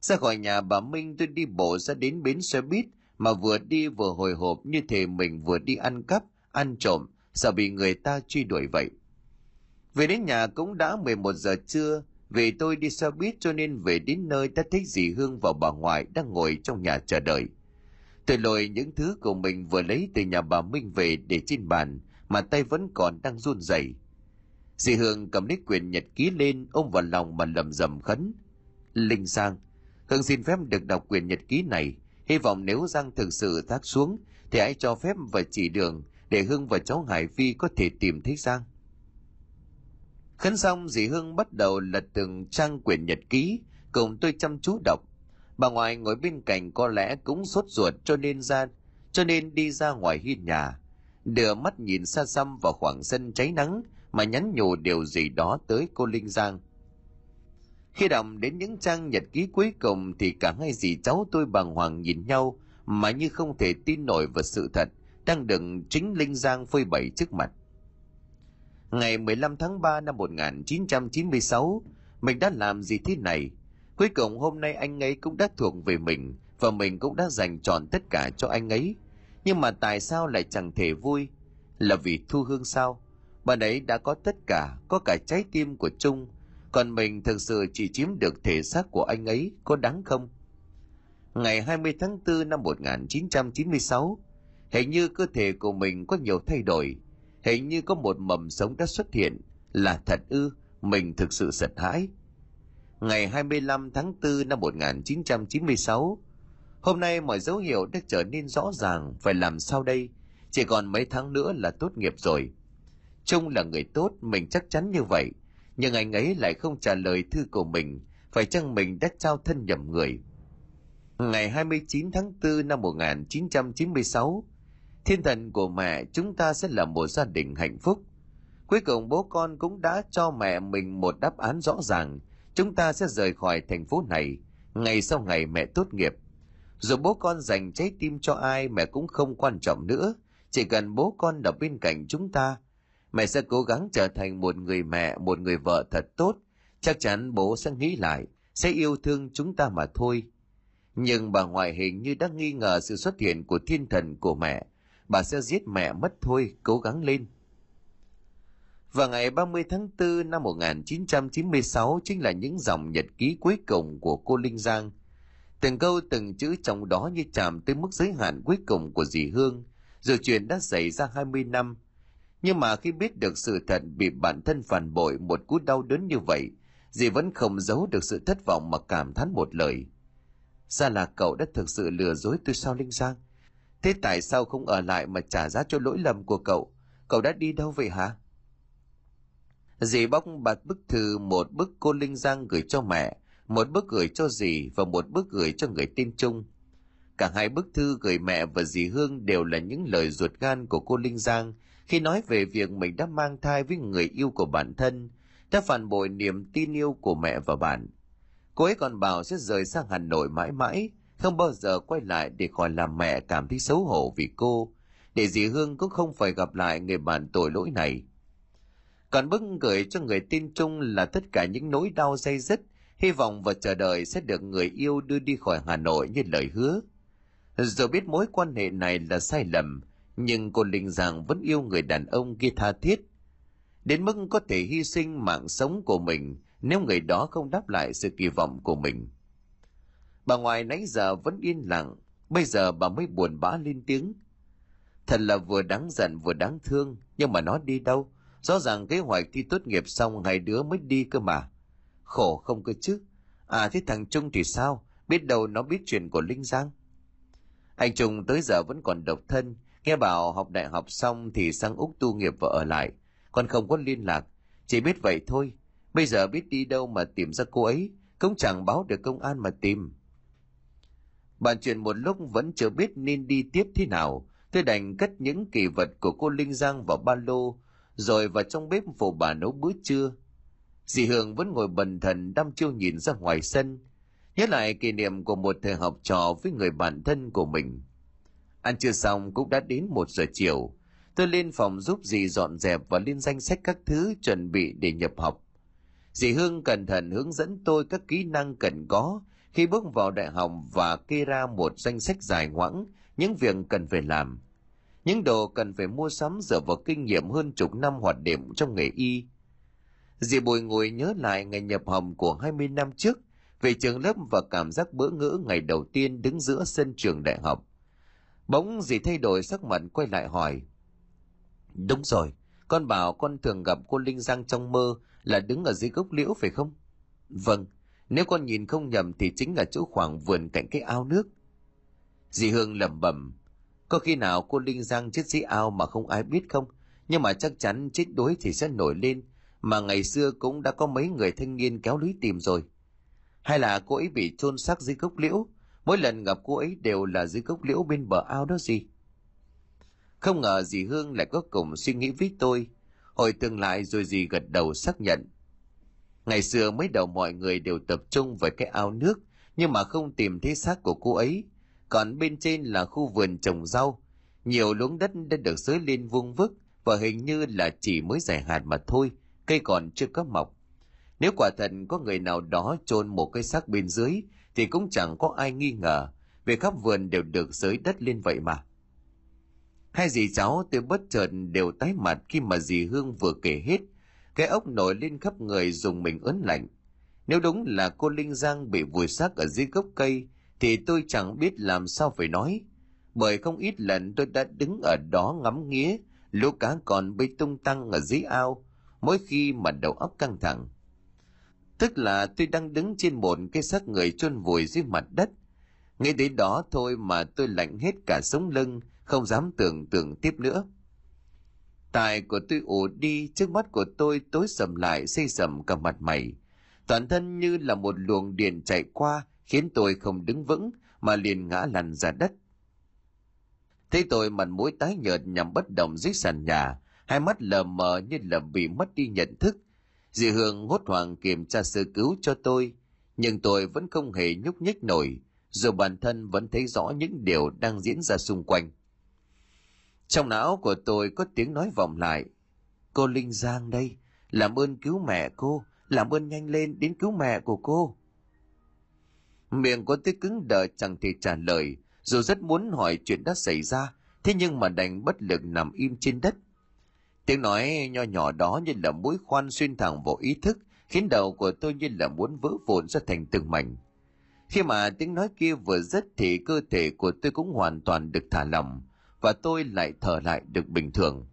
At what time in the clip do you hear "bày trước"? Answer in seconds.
66.84-67.32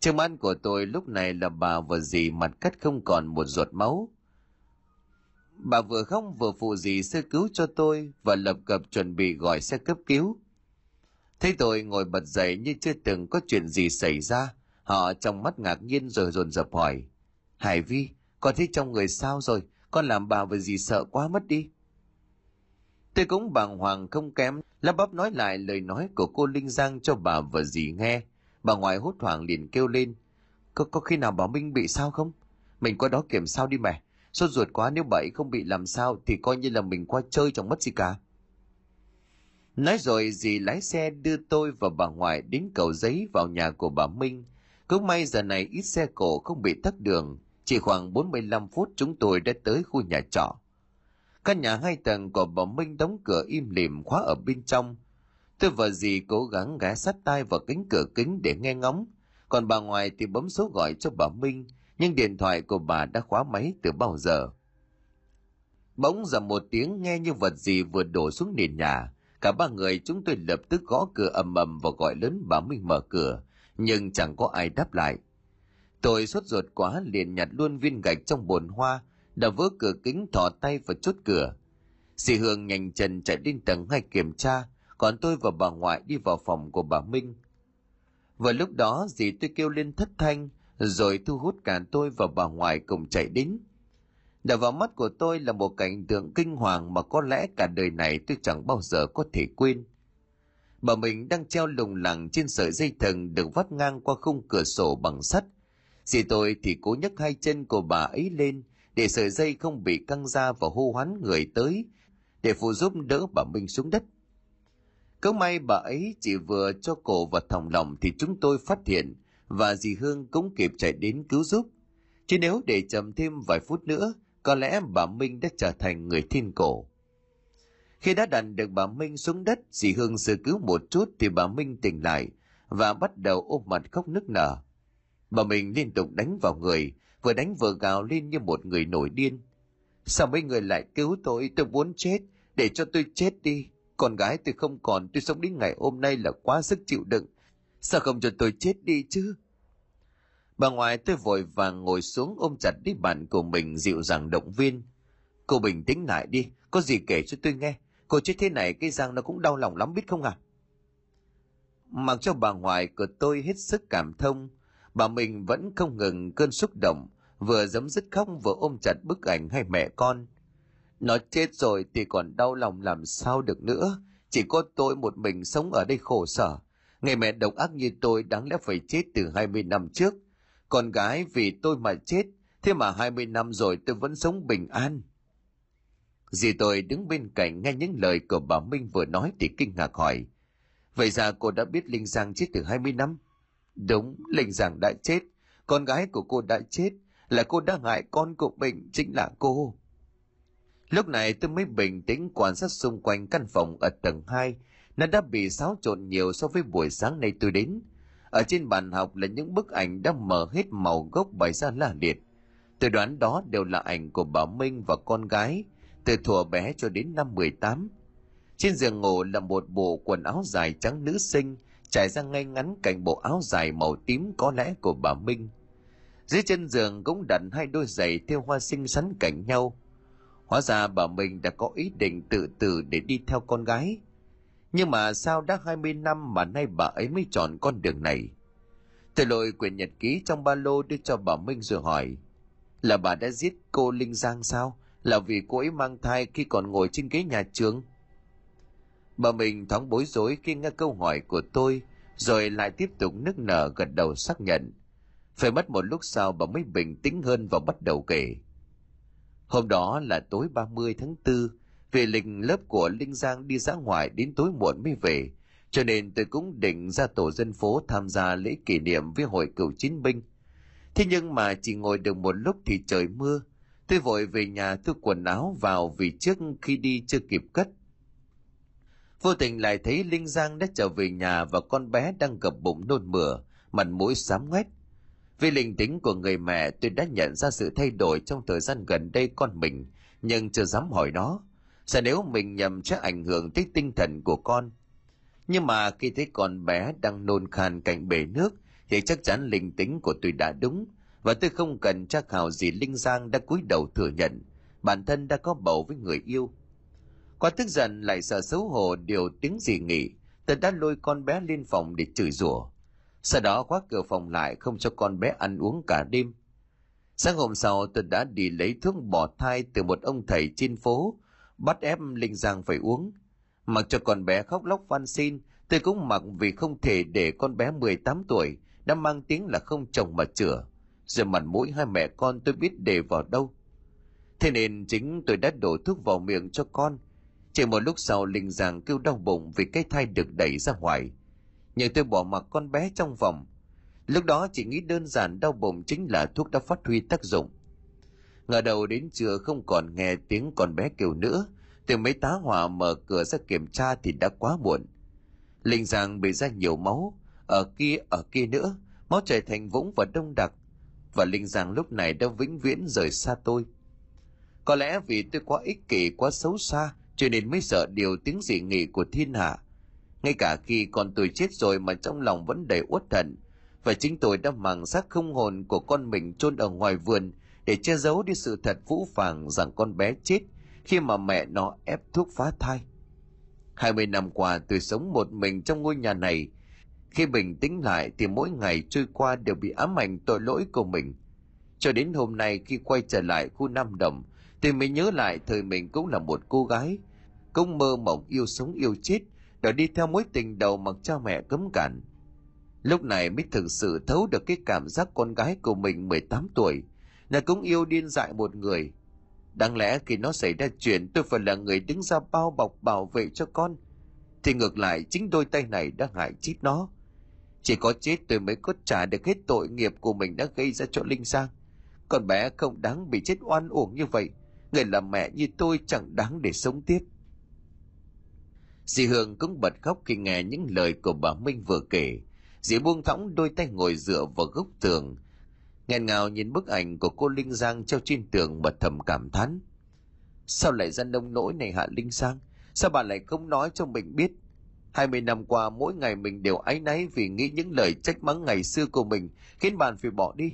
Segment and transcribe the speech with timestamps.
[0.00, 3.44] Trước mắt của tôi lúc này là bà và dì mặt cắt không còn một
[3.44, 4.08] giọt máu.
[5.58, 9.34] Bà vừa khóc vừa phụ gì sơ cứu cho tôi và lập cập chuẩn bị
[9.34, 10.38] gọi xe cấp cứu.
[11.40, 15.42] Thấy tôi ngồi bật dậy như chưa từng có chuyện gì xảy ra, họ trong
[15.42, 17.04] mắt ngạc nhiên rồi dồn dập hỏi.
[17.56, 18.08] Hải Vi,
[18.40, 19.62] con thấy trong người sao rồi?
[19.90, 21.68] Con làm bà và gì sợ quá mất đi.
[23.14, 26.68] Tôi cũng bàng hoàng không kém, lắp bắp nói lại lời nói của cô Linh
[26.68, 28.22] Giang cho bà và dì nghe.
[28.62, 30.14] Bà ngoại hốt hoảng liền kêu lên.
[30.74, 32.32] Có, có khi nào bảo Minh bị sao không?
[32.80, 34.02] Mình qua đó kiểm sao đi mẹ.
[34.32, 37.22] Sốt ruột quá nếu bậy không bị làm sao thì coi như là mình qua
[37.30, 38.16] chơi chẳng mất gì cả.
[39.76, 43.70] Nói rồi dì lái xe đưa tôi và bà ngoại đến cầu giấy vào nhà
[43.70, 44.44] của bà Minh.
[44.88, 47.38] Cứ may giờ này ít xe cổ không bị tắc đường.
[47.64, 50.56] Chỉ khoảng 45 phút chúng tôi đã tới khu nhà trọ.
[51.44, 54.96] Căn nhà hai tầng của bà Minh đóng cửa im lìm khóa ở bên trong.
[55.58, 59.06] Tôi và dì cố gắng ghé sát tai vào cánh cửa kính để nghe ngóng.
[59.48, 61.66] Còn bà ngoại thì bấm số gọi cho bà Minh,
[61.98, 64.50] nhưng điện thoại của bà đã khóa máy từ bao giờ.
[65.96, 69.12] Bỗng dầm một tiếng nghe như vật gì vừa đổ xuống nền nhà.
[69.40, 72.60] Cả ba người chúng tôi lập tức gõ cửa ầm ầm và gọi lớn bà
[72.60, 73.42] Minh mở cửa,
[73.78, 75.18] nhưng chẳng có ai đáp lại.
[76.00, 79.02] Tôi sốt ruột quá liền nhặt luôn viên gạch trong bồn hoa,
[79.36, 81.54] đập vỡ cửa kính thò tay và chốt cửa.
[82.16, 84.68] Dì Hương nhanh chân chạy lên tầng hai kiểm tra,
[84.98, 87.34] còn tôi và bà ngoại đi vào phòng của bà Minh.
[88.38, 90.48] Vào lúc đó dì tôi kêu lên thất thanh,
[90.78, 93.58] rồi thu hút cả tôi và bà ngoại cùng chạy đến.
[94.44, 97.66] Đập vào mắt của tôi là một cảnh tượng kinh hoàng mà có lẽ cả
[97.66, 99.84] đời này tôi chẳng bao giờ có thể quên.
[100.82, 104.42] Bà mình đang treo lùng lẳng trên sợi dây thừng được vắt ngang qua khung
[104.48, 105.44] cửa sổ bằng sắt.
[106.04, 108.62] Dì tôi thì cố nhấc hai chân của bà ấy lên
[108.96, 111.84] để sợi dây không bị căng ra và hô hoán người tới
[112.42, 114.02] để phụ giúp đỡ bà Minh xuống đất.
[115.22, 118.78] Cứ may bà ấy chỉ vừa cho cổ và thòng lòng thì chúng tôi phát
[118.86, 119.14] hiện
[119.48, 121.68] và dì Hương cũng kịp chạy đến cứu giúp.
[122.26, 126.08] Chứ nếu để chậm thêm vài phút nữa, có lẽ bà Minh đã trở thành
[126.08, 126.86] người thiên cổ.
[128.00, 131.28] Khi đã đặt được bà Minh xuống đất, dì Hương sơ cứu một chút thì
[131.28, 132.28] bà Minh tỉnh lại
[132.68, 134.56] và bắt đầu ôm mặt khóc nức nở.
[135.30, 136.92] Bà Minh liên tục đánh vào người,
[137.22, 139.40] vừa đánh vừa gào lên như một người nổi điên.
[140.06, 142.18] Sao mấy người lại cứu tôi, tôi muốn chết,
[142.56, 143.66] để cho tôi chết đi.
[143.96, 147.04] Con gái tôi không còn, tôi sống đến ngày hôm nay là quá sức chịu
[147.06, 147.26] đựng.
[147.80, 149.34] Sao không cho tôi chết đi chứ?
[150.58, 154.30] Bà ngoại tôi vội vàng ngồi xuống ôm chặt đi bạn của mình dịu dàng
[154.30, 154.82] động viên.
[155.46, 157.74] Cô bình tĩnh lại đi, có gì kể cho tôi nghe.
[158.08, 160.38] Cô chết thế này cái răng nó cũng đau lòng lắm biết không à?
[161.90, 164.48] Mặc cho bà ngoại của tôi hết sức cảm thông,
[164.94, 167.08] bà mình vẫn không ngừng cơn xúc động,
[167.38, 170.26] vừa giấm dứt khóc vừa ôm chặt bức ảnh hai mẹ con.
[171.00, 174.00] Nó chết rồi thì còn đau lòng làm sao được nữa,
[174.30, 176.58] chỉ có tôi một mình sống ở đây khổ sở.
[177.02, 180.14] Người mẹ độc ác như tôi đáng lẽ phải chết từ 20 năm trước.
[180.68, 182.22] Con gái vì tôi mà chết,
[182.62, 185.02] thế mà 20 năm rồi tôi vẫn sống bình an.
[186.30, 189.72] Dì tôi đứng bên cạnh nghe những lời của bà Minh vừa nói thì kinh
[189.76, 190.26] ngạc hỏi.
[190.94, 193.18] Vậy ra cô đã biết Linh Giang chết từ 20 năm?
[193.74, 195.20] Đúng, Linh Giang đã chết.
[195.66, 196.90] Con gái của cô đã chết.
[197.28, 199.78] Là cô đã hại con của mình, chính là cô.
[200.90, 204.56] Lúc này tôi mới bình tĩnh quan sát xung quanh căn phòng ở tầng 2.
[204.98, 207.80] Nó đã bị xáo trộn nhiều so với buổi sáng nay tôi đến.
[208.30, 211.70] Ở trên bàn học là những bức ảnh đã mở hết màu gốc bày ra
[211.76, 212.22] la liệt.
[212.78, 215.64] Tôi đoán đó đều là ảnh của bà Minh và con gái,
[216.04, 217.88] từ thuở bé cho đến năm 18.
[218.56, 221.56] Trên giường ngủ là một bộ quần áo dài trắng nữ sinh,
[221.90, 225.48] trải ra ngay ngắn cạnh bộ áo dài màu tím có lẽ của bà Minh.
[226.26, 229.76] Dưới chân giường cũng đặt hai đôi giày theo hoa xinh xắn cạnh nhau.
[230.46, 233.98] Hóa ra bà Minh đã có ý định tự tử để đi theo con gái.
[234.72, 238.28] Nhưng mà sao đã 20 năm mà nay bà ấy mới chọn con đường này?
[239.14, 242.16] Tôi lôi quyển nhật ký trong ba lô đưa cho bà Minh rồi hỏi.
[242.82, 244.78] Là bà đã giết cô Linh Giang sao?
[245.02, 247.82] Là vì cô ấy mang thai khi còn ngồi trên ghế nhà trường?
[249.16, 251.82] Bà mình thoáng bối rối khi nghe câu hỏi của tôi,
[252.16, 254.72] rồi lại tiếp tục nức nở gật đầu xác nhận.
[255.36, 258.36] Phải mất một lúc sau bà mới bình tĩnh hơn và bắt đầu kể.
[259.46, 261.48] Hôm đó là tối 30 tháng 4,
[261.92, 265.30] về lịch lớp của Linh Giang đi ra ngoài đến tối muộn mới về,
[265.70, 269.24] cho nên tôi cũng định ra tổ dân phố tham gia lễ kỷ niệm với
[269.24, 270.22] hội cựu chiến binh.
[270.94, 273.42] Thế nhưng mà chỉ ngồi được một lúc thì trời mưa,
[273.86, 277.68] tôi vội về nhà thu quần áo vào vì trước khi đi chưa kịp cất.
[279.22, 282.54] Vô tình lại thấy Linh Giang đã trở về nhà và con bé đang gập
[282.60, 283.40] bụng nôn mửa,
[283.72, 284.66] mặt mũi xám ngoét.
[285.40, 288.60] Vì linh tính của người mẹ tôi đã nhận ra sự thay đổi trong thời
[288.60, 289.86] gian gần đây con mình,
[290.22, 291.40] nhưng chưa dám hỏi nó.
[291.88, 294.70] Sợ nếu mình nhầm sẽ ảnh hưởng tới tinh thần của con.
[295.46, 298.54] Nhưng mà khi thấy con bé đang nôn khan cạnh bể nước
[298.88, 300.86] thì chắc chắn linh tính của tôi đã đúng
[301.22, 304.42] và tôi không cần tra khảo gì Linh Giang đã cúi đầu thừa nhận
[304.82, 306.50] bản thân đã có bầu với người yêu.
[307.38, 310.10] Qua tức giận lại sợ xấu hổ điều tiếng gì nghỉ,
[310.46, 312.66] tôi đã lôi con bé lên phòng để chửi rủa.
[313.22, 316.34] Sau đó khóa cửa phòng lại không cho con bé ăn uống cả đêm.
[317.16, 320.76] Sáng hôm sau tôi đã đi lấy thuốc bỏ thai từ một ông thầy trên
[320.76, 321.18] phố,
[321.58, 323.12] bắt ép Linh Giang phải uống.
[323.66, 327.32] Mặc cho con bé khóc lóc van xin, tôi cũng mặc vì không thể để
[327.38, 330.64] con bé 18 tuổi đã mang tiếng là không chồng mà chữa.
[331.06, 333.54] giờ mặt mũi hai mẹ con tôi biết để vào đâu.
[334.40, 336.98] Thế nên chính tôi đã đổ thuốc vào miệng cho con.
[337.52, 340.72] Chỉ một lúc sau Linh Giang kêu đau bụng vì cái thai được đẩy ra
[340.80, 341.10] ngoài
[341.78, 343.46] nhưng tôi bỏ mặc con bé trong vòng
[344.06, 347.24] Lúc đó chỉ nghĩ đơn giản đau bụng chính là thuốc đã phát huy tác
[347.24, 347.50] dụng.
[348.48, 351.46] Ngờ đầu đến trưa không còn nghe tiếng con bé kêu nữa,
[351.86, 354.86] từ mấy tá hỏa mở cửa ra kiểm tra thì đã quá muộn.
[355.62, 358.76] Linh Giang bị ra nhiều máu, ở kia ở kia nữa,
[359.08, 360.52] máu chảy thành vũng và đông đặc.
[361.14, 363.64] Và Linh Giang lúc này đã vĩnh viễn rời xa tôi.
[364.64, 368.16] Có lẽ vì tôi quá ích kỷ, quá xấu xa, cho nên mới sợ điều
[368.24, 369.58] tiếng dị nghị của thiên hạ.
[370.22, 373.36] Ngay cả khi con tôi chết rồi mà trong lòng vẫn đầy uất hận,
[373.84, 377.32] và chính tôi đã mang xác không hồn của con mình chôn ở ngoài vườn
[377.68, 380.40] để che giấu đi sự thật vũ phàng rằng con bé chết
[380.84, 382.80] khi mà mẹ nó ép thuốc phá thai.
[383.74, 386.48] 20 năm qua, tôi sống một mình trong ngôi nhà này.
[387.10, 390.66] Khi bình tĩnh lại thì mỗi ngày trôi qua đều bị ám ảnh tội lỗi
[390.72, 391.14] của mình.
[391.78, 394.22] Cho đến hôm nay khi quay trở lại khu Nam Đồng,
[394.62, 396.98] thì mới nhớ lại thời mình cũng là một cô gái.
[397.52, 399.20] Cũng mơ mộng yêu sống yêu chết,
[399.62, 402.00] đã đi theo mối tình đầu mặc cha mẹ cấm cản.
[402.82, 406.48] Lúc này mới thực sự thấu được cái cảm giác con gái của mình 18
[406.54, 406.82] tuổi
[407.28, 408.92] là cũng yêu điên dại một người
[409.58, 412.82] Đáng lẽ khi nó xảy ra chuyện tôi phải là người đứng ra bao bọc
[412.82, 413.76] bảo vệ cho con.
[414.42, 416.88] Thì ngược lại chính đôi tay này đã hại chết nó.
[417.62, 420.72] Chỉ có chết tôi mới có trả được hết tội nghiệp của mình đã gây
[420.72, 421.48] ra cho Linh Giang.
[422.08, 424.30] Con bé không đáng bị chết oan uổng như vậy.
[424.72, 426.98] Người làm mẹ như tôi chẳng đáng để sống tiếp.
[428.86, 432.20] Dì Hương cũng bật khóc khi nghe những lời của bà Minh vừa kể.
[432.62, 435.16] Dì buông thõng đôi tay ngồi dựa vào gốc tường,
[435.88, 439.30] nghẹn ngào nhìn bức ảnh của cô linh giang treo trên tường mà thầm cảm
[439.30, 439.60] thán.
[440.46, 442.38] Sao lại ra nông nỗi này hạ linh giang?
[442.74, 444.30] Sao bà lại không nói cho mình biết?
[444.92, 448.22] Hai mươi năm qua mỗi ngày mình đều áy náy vì nghĩ những lời trách
[448.22, 450.52] mắng ngày xưa của mình, khiến bạn phải bỏ đi.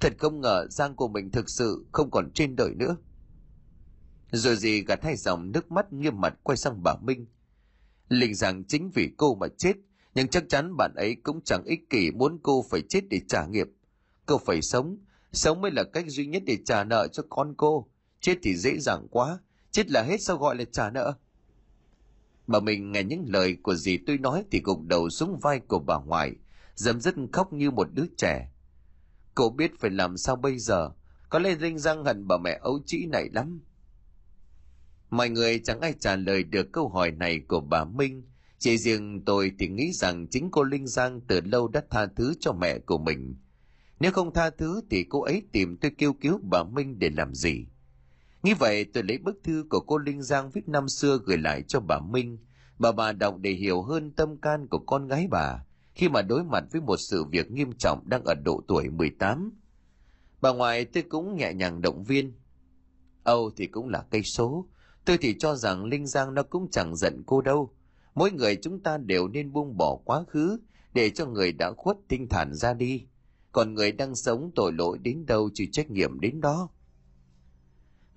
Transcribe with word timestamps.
Thật 0.00 0.12
không 0.18 0.40
ngờ 0.40 0.66
giang 0.70 0.94
của 0.94 1.08
mình 1.08 1.30
thực 1.30 1.50
sự 1.50 1.86
không 1.92 2.10
còn 2.10 2.30
trên 2.34 2.56
đời 2.56 2.74
nữa. 2.74 2.96
Rồi 4.32 4.56
gì 4.56 4.84
gạt 4.84 5.04
hai 5.04 5.16
dòng 5.16 5.52
nước 5.52 5.72
mắt 5.72 5.92
nghiêm 5.92 6.20
mặt 6.20 6.34
quay 6.42 6.56
sang 6.56 6.82
bà 6.82 6.94
minh. 7.00 7.26
Linh 8.08 8.34
giang 8.34 8.64
chính 8.64 8.90
vì 8.90 9.10
cô 9.16 9.34
mà 9.34 9.46
chết, 9.58 9.72
nhưng 10.14 10.28
chắc 10.28 10.44
chắn 10.48 10.76
bạn 10.76 10.94
ấy 10.96 11.16
cũng 11.22 11.40
chẳng 11.44 11.64
ích 11.64 11.90
kỷ 11.90 12.10
muốn 12.10 12.38
cô 12.42 12.64
phải 12.70 12.82
chết 12.88 13.00
để 13.10 13.20
trả 13.28 13.46
nghiệp. 13.46 13.66
Cô 14.28 14.38
phải 14.38 14.62
sống, 14.62 14.96
sống 15.32 15.60
mới 15.60 15.70
là 15.70 15.84
cách 15.84 16.04
duy 16.08 16.26
nhất 16.26 16.42
để 16.46 16.58
trả 16.64 16.84
nợ 16.84 17.08
cho 17.12 17.22
con 17.28 17.54
cô. 17.56 17.88
Chết 18.20 18.34
thì 18.42 18.56
dễ 18.56 18.78
dàng 18.78 19.06
quá, 19.10 19.38
chết 19.70 19.90
là 19.90 20.02
hết 20.02 20.22
sao 20.22 20.36
gọi 20.36 20.56
là 20.56 20.64
trả 20.64 20.90
nợ. 20.90 21.14
Bà 22.46 22.60
mình 22.60 22.92
nghe 22.92 23.02
những 23.02 23.24
lời 23.28 23.56
của 23.62 23.74
dì 23.74 23.98
tôi 24.06 24.18
nói 24.18 24.44
thì 24.50 24.60
gục 24.64 24.82
đầu 24.82 25.10
xuống 25.10 25.38
vai 25.42 25.60
của 25.60 25.78
bà 25.78 25.98
ngoại, 25.98 26.32
dấm 26.74 27.00
dứt 27.00 27.14
khóc 27.32 27.52
như 27.52 27.70
một 27.70 27.88
đứa 27.92 28.06
trẻ. 28.16 28.52
Cô 29.34 29.50
biết 29.50 29.70
phải 29.80 29.90
làm 29.90 30.16
sao 30.16 30.36
bây 30.36 30.58
giờ, 30.58 30.90
có 31.28 31.38
lẽ 31.38 31.54
Linh 31.54 31.78
Giang 31.78 32.04
hận 32.04 32.28
bà 32.28 32.36
mẹ 32.38 32.58
ấu 32.62 32.80
trĩ 32.86 33.06
này 33.06 33.28
lắm. 33.32 33.60
Mọi 35.10 35.28
người 35.28 35.60
chẳng 35.64 35.80
ai 35.80 35.94
trả 36.00 36.16
lời 36.16 36.42
được 36.42 36.72
câu 36.72 36.88
hỏi 36.88 37.10
này 37.10 37.40
của 37.48 37.60
bà 37.60 37.84
Minh, 37.84 38.22
chỉ 38.58 38.78
riêng 38.78 39.24
tôi 39.24 39.52
thì 39.58 39.68
nghĩ 39.68 39.92
rằng 39.92 40.26
chính 40.30 40.50
cô 40.50 40.62
Linh 40.62 40.86
Giang 40.86 41.20
từ 41.20 41.40
lâu 41.40 41.68
đã 41.68 41.82
tha 41.90 42.06
thứ 42.16 42.34
cho 42.40 42.52
mẹ 42.52 42.78
của 42.78 42.98
mình– 42.98 43.36
nếu 44.00 44.12
không 44.12 44.32
tha 44.32 44.50
thứ 44.50 44.80
thì 44.90 45.04
cô 45.04 45.22
ấy 45.22 45.42
tìm 45.52 45.76
tôi 45.76 45.90
kêu 45.98 46.12
cứu 46.12 46.40
bà 46.42 46.62
Minh 46.62 46.98
để 46.98 47.10
làm 47.10 47.34
gì? 47.34 47.66
Nghĩ 48.42 48.54
vậy, 48.54 48.84
tôi 48.84 49.02
lấy 49.02 49.18
bức 49.18 49.40
thư 49.44 49.64
của 49.70 49.80
cô 49.80 49.98
Linh 49.98 50.22
Giang 50.22 50.50
viết 50.50 50.68
năm 50.68 50.88
xưa 50.88 51.18
gửi 51.24 51.38
lại 51.38 51.62
cho 51.62 51.80
bà 51.80 52.00
Minh. 52.00 52.38
Bà 52.78 52.92
bà 52.92 53.12
đọc 53.12 53.36
để 53.38 53.50
hiểu 53.50 53.82
hơn 53.82 54.10
tâm 54.10 54.36
can 54.36 54.66
của 54.68 54.78
con 54.78 55.08
gái 55.08 55.28
bà 55.30 55.64
khi 55.94 56.08
mà 56.08 56.22
đối 56.22 56.44
mặt 56.44 56.64
với 56.72 56.80
một 56.80 56.96
sự 56.96 57.24
việc 57.24 57.50
nghiêm 57.50 57.72
trọng 57.78 58.08
đang 58.08 58.24
ở 58.24 58.34
độ 58.34 58.62
tuổi 58.68 58.88
18. 58.88 59.52
Bà 60.40 60.52
ngoại 60.52 60.84
tôi 60.84 61.02
cũng 61.02 61.36
nhẹ 61.36 61.52
nhàng 61.52 61.80
động 61.82 62.04
viên. 62.04 62.32
Âu 63.24 63.50
thì 63.56 63.66
cũng 63.66 63.88
là 63.88 64.04
cây 64.10 64.22
số. 64.22 64.68
Tôi 65.04 65.18
thì 65.18 65.38
cho 65.38 65.54
rằng 65.54 65.84
Linh 65.84 66.06
Giang 66.06 66.34
nó 66.34 66.42
cũng 66.42 66.70
chẳng 66.70 66.96
giận 66.96 67.22
cô 67.26 67.40
đâu. 67.40 67.74
Mỗi 68.14 68.30
người 68.30 68.56
chúng 68.56 68.80
ta 68.80 68.98
đều 68.98 69.28
nên 69.28 69.52
buông 69.52 69.76
bỏ 69.76 69.98
quá 70.04 70.24
khứ 70.28 70.58
để 70.94 71.10
cho 71.10 71.26
người 71.26 71.52
đã 71.52 71.72
khuất 71.76 71.96
tinh 72.08 72.28
thản 72.28 72.54
ra 72.54 72.74
đi 72.74 73.06
còn 73.52 73.74
người 73.74 73.92
đang 73.92 74.14
sống 74.14 74.50
tội 74.54 74.72
lỗi 74.72 74.98
đến 74.98 75.26
đâu 75.26 75.50
chịu 75.54 75.66
trách 75.72 75.90
nhiệm 75.90 76.20
đến 76.20 76.40
đó 76.40 76.68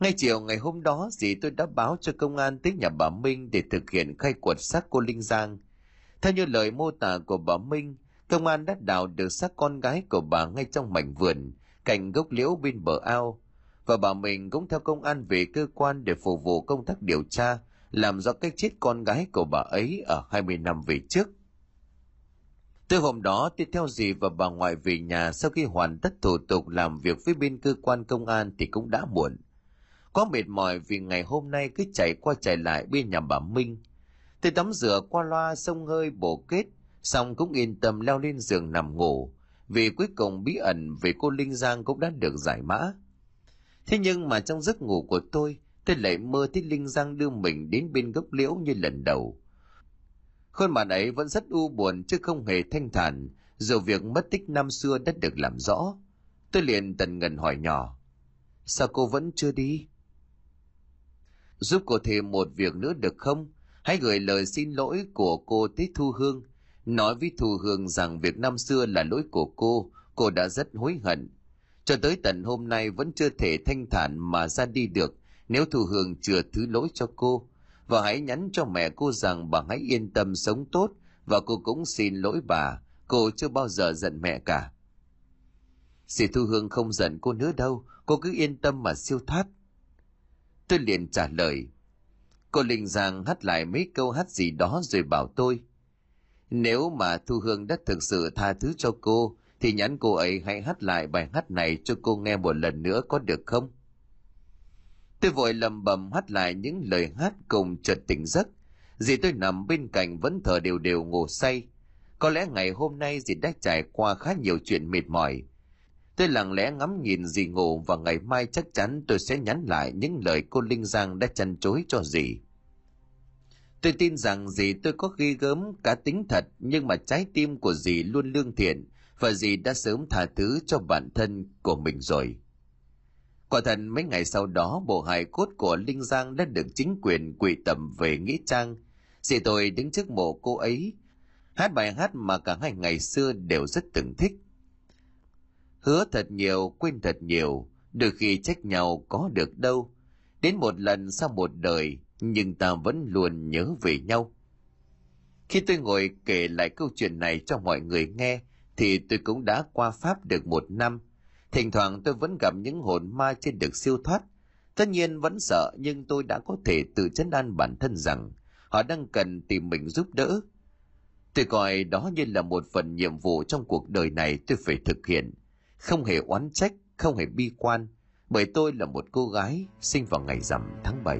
ngay 0.01 0.13
chiều 0.17 0.39
ngày 0.39 0.57
hôm 0.57 0.84
đó 0.84 1.09
dì 1.11 1.36
tôi 1.36 1.51
đã 1.51 1.65
báo 1.65 1.97
cho 2.01 2.11
công 2.17 2.38
an 2.38 2.59
tới 2.59 2.73
nhà 2.73 2.89
bà 2.89 3.09
Minh 3.09 3.49
để 3.51 3.63
thực 3.71 3.91
hiện 3.91 4.17
khai 4.17 4.34
quật 4.34 4.57
xác 4.59 4.86
cô 4.89 4.99
Linh 4.99 5.21
Giang. 5.21 5.57
Theo 6.21 6.34
như 6.34 6.45
lời 6.45 6.71
mô 6.71 6.91
tả 6.91 7.17
của 7.25 7.38
bà 7.38 7.57
Minh, 7.57 7.97
công 8.29 8.47
an 8.47 8.65
đã 8.65 8.75
đào 8.79 9.07
được 9.07 9.29
xác 9.29 9.51
con 9.55 9.79
gái 9.79 10.03
của 10.09 10.21
bà 10.21 10.45
ngay 10.45 10.65
trong 10.71 10.93
mảnh 10.93 11.13
vườn, 11.13 11.53
cạnh 11.86 12.11
gốc 12.11 12.32
liễu 12.32 12.55
bên 12.55 12.84
bờ 12.84 12.99
ao. 13.05 13.41
Và 13.86 13.97
bà 13.97 14.13
mình 14.13 14.49
cũng 14.49 14.67
theo 14.67 14.79
công 14.79 15.03
an 15.03 15.25
về 15.29 15.45
cơ 15.53 15.67
quan 15.73 16.05
để 16.05 16.13
phục 16.23 16.43
vụ 16.43 16.61
công 16.61 16.86
tác 16.86 17.01
điều 17.01 17.23
tra, 17.29 17.59
làm 17.91 18.19
rõ 18.19 18.34
cái 18.34 18.51
chết 18.57 18.69
con 18.79 19.03
gái 19.03 19.27
của 19.32 19.45
bà 19.51 19.59
ấy 19.59 20.03
ở 20.07 20.23
20 20.32 20.57
năm 20.57 20.82
về 20.88 20.99
trước. 21.09 21.27
Từ 22.92 23.00
hôm 23.00 23.22
đó 23.22 23.50
tôi 23.58 23.68
theo 23.74 23.88
dì 23.88 24.14
và 24.14 24.30
bà 24.30 24.50
ngoại 24.50 24.76
về 24.76 25.00
nhà 25.00 25.32
sau 25.32 25.52
khi 25.52 25.64
hoàn 25.64 26.00
tất 26.00 26.22
thủ 26.22 26.38
tục 26.38 26.68
làm 26.68 27.00
việc 27.00 27.18
với 27.26 27.34
bên 27.34 27.58
cơ 27.58 27.76
quan 27.82 28.04
công 28.04 28.26
an 28.26 28.52
thì 28.58 28.66
cũng 28.66 28.89
đã 28.89 29.06
muộn. 29.06 29.38
Có 30.14 30.26
mệt 30.26 30.48
mỏi 30.48 30.80
vì 30.80 31.00
ngày 31.00 31.24
hôm 31.24 31.52
nay 31.52 31.70
cứ 31.70 31.84
chạy 31.94 32.16
qua 32.22 32.34
chạy 32.42 32.58
lại 32.58 32.86
bên 32.86 33.10
nhà 33.10 33.20
bà 33.20 33.39
Minh. 33.39 33.78
Tôi 34.42 34.52
tắm 34.52 34.74
rửa 34.74 35.02
qua 35.10 35.24
loa 35.24 35.56
sông 35.56 35.86
hơi 35.86 36.10
bổ 36.10 36.44
kết, 36.48 36.66
xong 37.04 37.36
cũng 37.36 37.52
yên 37.52 37.80
tâm 37.80 38.00
leo 38.00 38.20
lên 38.20 38.39
giường 38.39 38.72
nằm 38.72 38.96
ngủ, 38.96 39.34
vì 39.68 39.89
cuối 39.89 40.08
cùng 40.16 40.44
bí 40.44 40.56
ẩn 40.56 40.96
về 41.02 41.14
cô 41.18 41.30
Linh 41.30 41.56
Giang 41.56 41.84
cũng 41.84 42.00
đã 42.00 42.10
được 42.10 42.38
giải 42.38 42.62
mã. 42.62 42.94
Thế 43.86 43.98
nhưng 43.98 44.30
mà 44.30 44.39
trong 44.39 44.62
giấc 44.62 44.82
ngủ 44.82 45.06
của 45.10 45.22
tôi, 45.32 45.58
tôi 45.86 45.96
lại 45.96 46.18
mơ 46.18 46.48
thấy 46.54 46.64
Linh 46.64 46.88
Giang 46.88 47.18
đưa 47.18 47.30
mình 47.30 47.70
đến 47.70 47.94
bên 47.94 48.12
gốc 48.12 48.26
liễu 48.32 48.56
như 48.56 48.74
lần 48.74 49.04
đầu. 49.04 49.41
Khuôn 50.52 50.72
mặt 50.72 50.89
ấy 50.89 51.12
vẫn 51.12 51.28
rất 51.28 51.49
u 51.49 51.70
buồn 51.70 52.04
chứ 52.04 52.18
không 52.22 52.45
hề 52.45 52.64
thanh 52.72 52.89
thản, 52.89 53.30
dù 53.58 53.80
việc 53.80 54.04
mất 54.04 54.32
tích 54.32 54.49
năm 54.49 54.72
xưa 54.72 54.97
đã 54.97 55.14
được 55.22 55.39
làm 55.39 55.60
rõ. 55.60 55.95
Tôi 56.52 56.64
liền 56.64 56.97
tần 56.97 57.20
ngần 57.20 57.38
hỏi 57.38 57.58
nhỏ, 57.58 57.97
sao 58.66 58.88
cô 58.88 59.08
vẫn 59.08 59.32
chưa 59.36 59.52
đi? 59.52 59.88
Giúp 61.60 61.84
cô 61.86 61.97
thêm 61.99 62.32
một 62.32 62.47
việc 62.56 62.76
nữa 62.76 62.93
được 62.93 63.14
không? 63.18 63.52
Hãy 63.84 63.97
gửi 63.97 64.20
lời 64.20 64.45
xin 64.45 64.72
lỗi 64.72 65.06
của 65.14 65.38
cô 65.38 65.68
tới 65.68 65.91
Thu 65.95 66.12
Hương. 66.12 66.43
Nói 66.86 67.16
với 67.16 67.32
Thu 67.38 67.58
Hương 67.64 67.89
rằng 67.89 68.20
việc 68.20 68.38
năm 68.38 68.58
xưa 68.58 68.86
là 68.86 69.04
lỗi 69.04 69.24
của 69.32 69.45
cô, 69.56 69.91
cô 70.16 70.30
đã 70.30 70.49
rất 70.49 70.68
hối 70.74 70.99
hận. 71.04 71.30
Cho 71.86 71.95
tới 72.02 72.18
tận 72.24 72.43
hôm 72.43 72.68
nay 72.68 72.89
vẫn 72.89 73.12
chưa 73.14 73.30
thể 73.30 73.58
thanh 73.66 73.86
thản 73.91 74.18
mà 74.20 74.47
ra 74.47 74.66
đi 74.66 74.88
được 74.88 75.16
nếu 75.52 75.66
Thu 75.66 75.86
Hương 75.86 76.16
chưa 76.22 76.41
thứ 76.41 76.66
lỗi 76.66 76.88
cho 76.93 77.08
cô 77.16 77.47
và 77.92 78.02
hãy 78.02 78.22
nhắn 78.22 78.50
cho 78.54 78.66
mẹ 78.66 78.89
cô 78.89 79.12
rằng 79.12 79.52
bà 79.52 79.62
hãy 79.70 79.78
yên 79.78 80.14
tâm 80.14 80.36
sống 80.36 80.66
tốt 80.72 80.92
và 81.26 81.39
cô 81.46 81.58
cũng 81.64 81.86
xin 81.86 82.16
lỗi 82.16 82.42
bà. 82.48 82.82
Cô 83.08 83.30
chưa 83.32 83.48
bao 83.48 83.68
giờ 83.68 83.94
giận 83.94 84.22
mẹ 84.22 84.39
cả. 84.39 84.72
Dì 86.08 86.28
thu 86.28 86.46
hương 86.46 86.70
không 86.70 86.94
giận 86.94 87.20
cô 87.22 87.34
nữa 87.34 87.52
đâu. 87.58 87.86
Cô 88.06 88.18
cứ 88.18 88.34
yên 88.34 88.58
tâm 88.58 88.84
mà 88.84 88.94
siêu 88.94 89.20
thoát. 89.28 89.48
Tôi 90.68 90.80
liền 90.80 91.08
trả 91.08 91.28
lời. 91.28 91.68
Cô 92.52 92.64
linh 92.64 92.88
giang 92.88 93.26
hát 93.26 93.46
lại 93.46 93.66
mấy 93.66 93.92
câu 93.94 94.12
hát 94.12 94.30
gì 94.30 94.52
đó 94.52 94.82
rồi 94.84 95.04
bảo 95.04 95.28
tôi. 95.36 95.60
Nếu 96.50 96.89
mà 96.89 97.18
thu 97.18 97.39
hương 97.39 97.68
đã 97.68 97.78
thực 97.86 98.04
sự 98.04 98.30
tha 98.36 98.54
thứ 98.54 98.74
cho 98.78 98.92
cô, 99.02 99.36
thì 99.60 99.74
nhắn 99.74 99.98
cô 99.98 100.14
ấy 100.14 100.42
hãy 100.46 100.62
hát 100.62 100.84
lại 100.84 101.08
bài 101.08 101.30
hát 101.34 101.52
này 101.52 101.78
cho 101.84 101.96
cô 102.02 102.16
nghe 102.16 102.38
một 102.38 102.56
lần 102.56 102.84
nữa 102.84 103.02
có 103.08 103.20
được 103.20 103.42
không? 103.46 103.72
Tôi 105.22 105.32
vội 105.32 105.53
lầm 105.53 105.84
bầm 105.84 106.11
hát 106.11 106.32
lại 106.32 106.53
những 106.53 106.82
lời 106.84 107.09
hát 107.17 107.34
cùng 107.47 107.82
chợt 107.82 107.97
tỉnh 108.07 108.26
giấc. 108.26 108.47
Dì 108.99 109.17
tôi 109.17 109.34
nằm 109.34 109.67
bên 109.67 109.88
cạnh 109.88 110.19
vẫn 110.19 110.41
thở 110.43 110.59
đều 110.59 110.78
đều 110.78 111.03
ngủ 111.03 111.28
say. 111.28 111.67
Có 112.19 112.30
lẽ 112.30 112.47
ngày 112.53 112.69
hôm 112.69 112.99
nay 112.99 113.19
dì 113.19 113.36
đã 113.36 113.53
trải 113.61 113.84
qua 113.91 114.15
khá 114.15 114.34
nhiều 114.34 114.57
chuyện 114.63 114.91
mệt 114.91 115.07
mỏi. 115.07 115.43
Tôi 116.15 116.28
lặng 116.28 116.51
lẽ 116.51 116.72
ngắm 116.72 117.01
nhìn 117.01 117.26
dì 117.26 117.47
ngủ 117.47 117.84
và 117.88 117.97
ngày 117.97 118.19
mai 118.19 118.45
chắc 118.45 118.65
chắn 118.74 119.03
tôi 119.07 119.19
sẽ 119.19 119.38
nhắn 119.38 119.65
lại 119.67 119.91
những 119.95 120.19
lời 120.26 120.43
cô 120.49 120.61
Linh 120.61 120.86
Giang 120.86 121.19
đã 121.19 121.28
chăn 121.28 121.57
chối 121.59 121.86
cho 121.88 122.03
dì. 122.03 122.39
Tôi 123.82 123.93
tin 123.93 124.17
rằng 124.17 124.49
dì 124.49 124.74
tôi 124.74 124.93
có 124.97 125.07
ghi 125.07 125.34
gớm 125.34 125.59
cá 125.84 125.95
tính 125.95 126.26
thật, 126.30 126.45
nhưng 126.59 126.88
mà 126.88 126.95
trái 126.95 127.26
tim 127.34 127.57
của 127.57 127.74
dì 127.74 128.03
luôn 128.03 128.34
lương 128.34 128.55
thiện 128.55 128.89
và 129.19 129.32
dì 129.32 129.55
đã 129.55 129.74
sớm 129.74 130.05
tha 130.09 130.26
thứ 130.36 130.59
cho 130.65 130.80
bản 130.80 131.09
thân 131.15 131.49
của 131.61 131.76
mình 131.76 132.01
rồi. 132.01 132.36
Quả 133.52 133.62
thật 133.66 133.80
mấy 133.80 134.04
ngày 134.04 134.26
sau 134.26 134.45
đó 134.45 134.84
bộ 134.86 135.02
hài 135.02 135.26
cốt 135.26 135.49
của 135.58 135.76
Linh 135.76 136.04
Giang 136.04 136.36
đã 136.36 136.45
được 136.45 136.68
chính 136.76 136.99
quyền 137.02 137.36
quỷ 137.39 137.58
tầm 137.66 137.93
về 137.97 138.18
Nghĩa 138.18 138.38
Trang. 138.45 138.76
Dì 139.22 139.39
tôi 139.39 139.72
đứng 139.72 139.91
trước 139.91 140.10
mộ 140.10 140.34
cô 140.41 140.58
ấy, 140.58 140.93
hát 141.54 141.74
bài 141.74 141.93
hát 141.93 142.16
mà 142.16 142.38
cả 142.38 142.58
hai 142.62 142.74
ngày 142.74 142.99
xưa 142.99 143.34
đều 143.34 143.68
rất 143.68 143.84
từng 143.93 144.14
thích. 144.18 144.32
Hứa 145.80 146.06
thật 146.12 146.32
nhiều, 146.32 146.76
quên 146.80 147.02
thật 147.02 147.18
nhiều, 147.22 147.70
đôi 147.93 148.12
khi 148.12 148.38
trách 148.38 148.66
nhau 148.66 149.06
có 149.10 149.30
được 149.34 149.58
đâu. 149.58 149.91
Đến 150.41 150.56
một 150.56 150.80
lần 150.80 151.12
sau 151.12 151.30
một 151.30 151.52
đời, 151.56 151.99
nhưng 152.22 152.56
ta 152.56 152.74
vẫn 152.74 153.06
luôn 153.08 153.49
nhớ 153.49 153.68
về 153.82 153.99
nhau. 153.99 154.34
Khi 155.49 155.60
tôi 155.60 155.78
ngồi 155.78 156.10
kể 156.26 156.47
lại 156.47 156.70
câu 156.70 156.89
chuyện 156.95 157.20
này 157.20 157.41
cho 157.45 157.58
mọi 157.58 157.82
người 157.82 158.08
nghe, 158.08 158.41
thì 158.78 158.99
tôi 158.99 159.20
cũng 159.24 159.45
đã 159.45 159.64
qua 159.74 159.91
Pháp 159.91 160.26
được 160.26 160.47
một 160.47 160.72
năm. 160.72 160.99
Thỉnh 161.52 161.72
thoảng 161.72 162.02
tôi 162.04 162.14
vẫn 162.14 162.38
gặp 162.39 162.56
những 162.56 162.82
hồn 162.82 163.10
ma 163.14 163.34
trên 163.34 163.60
được 163.60 163.76
siêu 163.76 163.97
thoát. 164.04 164.22
Tất 164.76 164.89
nhiên 164.89 165.20
vẫn 165.20 165.39
sợ 165.39 165.72
nhưng 165.80 166.06
tôi 166.08 166.24
đã 166.24 166.39
có 166.45 166.58
thể 166.66 166.84
tự 166.95 167.10
chấn 167.16 167.32
an 167.32 167.58
bản 167.58 167.76
thân 167.80 167.97
rằng 167.97 168.32
họ 168.70 168.84
đang 168.84 169.08
cần 169.08 169.41
tìm 169.41 169.70
mình 169.70 169.89
giúp 169.89 170.08
đỡ. 170.14 170.41
Tôi 171.34 171.45
coi 171.45 171.84
đó 171.84 172.10
như 172.14 172.26
là 172.28 172.41
một 172.41 172.64
phần 172.74 172.95
nhiệm 172.95 173.18
vụ 173.18 173.43
trong 173.43 173.66
cuộc 173.66 173.89
đời 173.89 174.10
này 174.10 174.39
tôi 174.47 174.58
phải 174.66 174.78
thực 174.86 175.08
hiện. 175.08 175.34
Không 175.78 176.06
hề 176.06 176.18
oán 176.18 176.49
trách, 176.54 176.74
không 176.97 177.18
hề 177.18 177.26
bi 177.26 177.52
quan, 177.58 177.88
bởi 178.30 178.45
tôi 178.45 178.74
là 178.74 178.86
một 178.86 179.06
cô 179.12 179.30
gái 179.30 179.68
sinh 179.82 180.06
vào 180.06 180.22
ngày 180.22 180.39
rằm 180.41 180.62
tháng 180.84 181.04
7. 181.04 181.20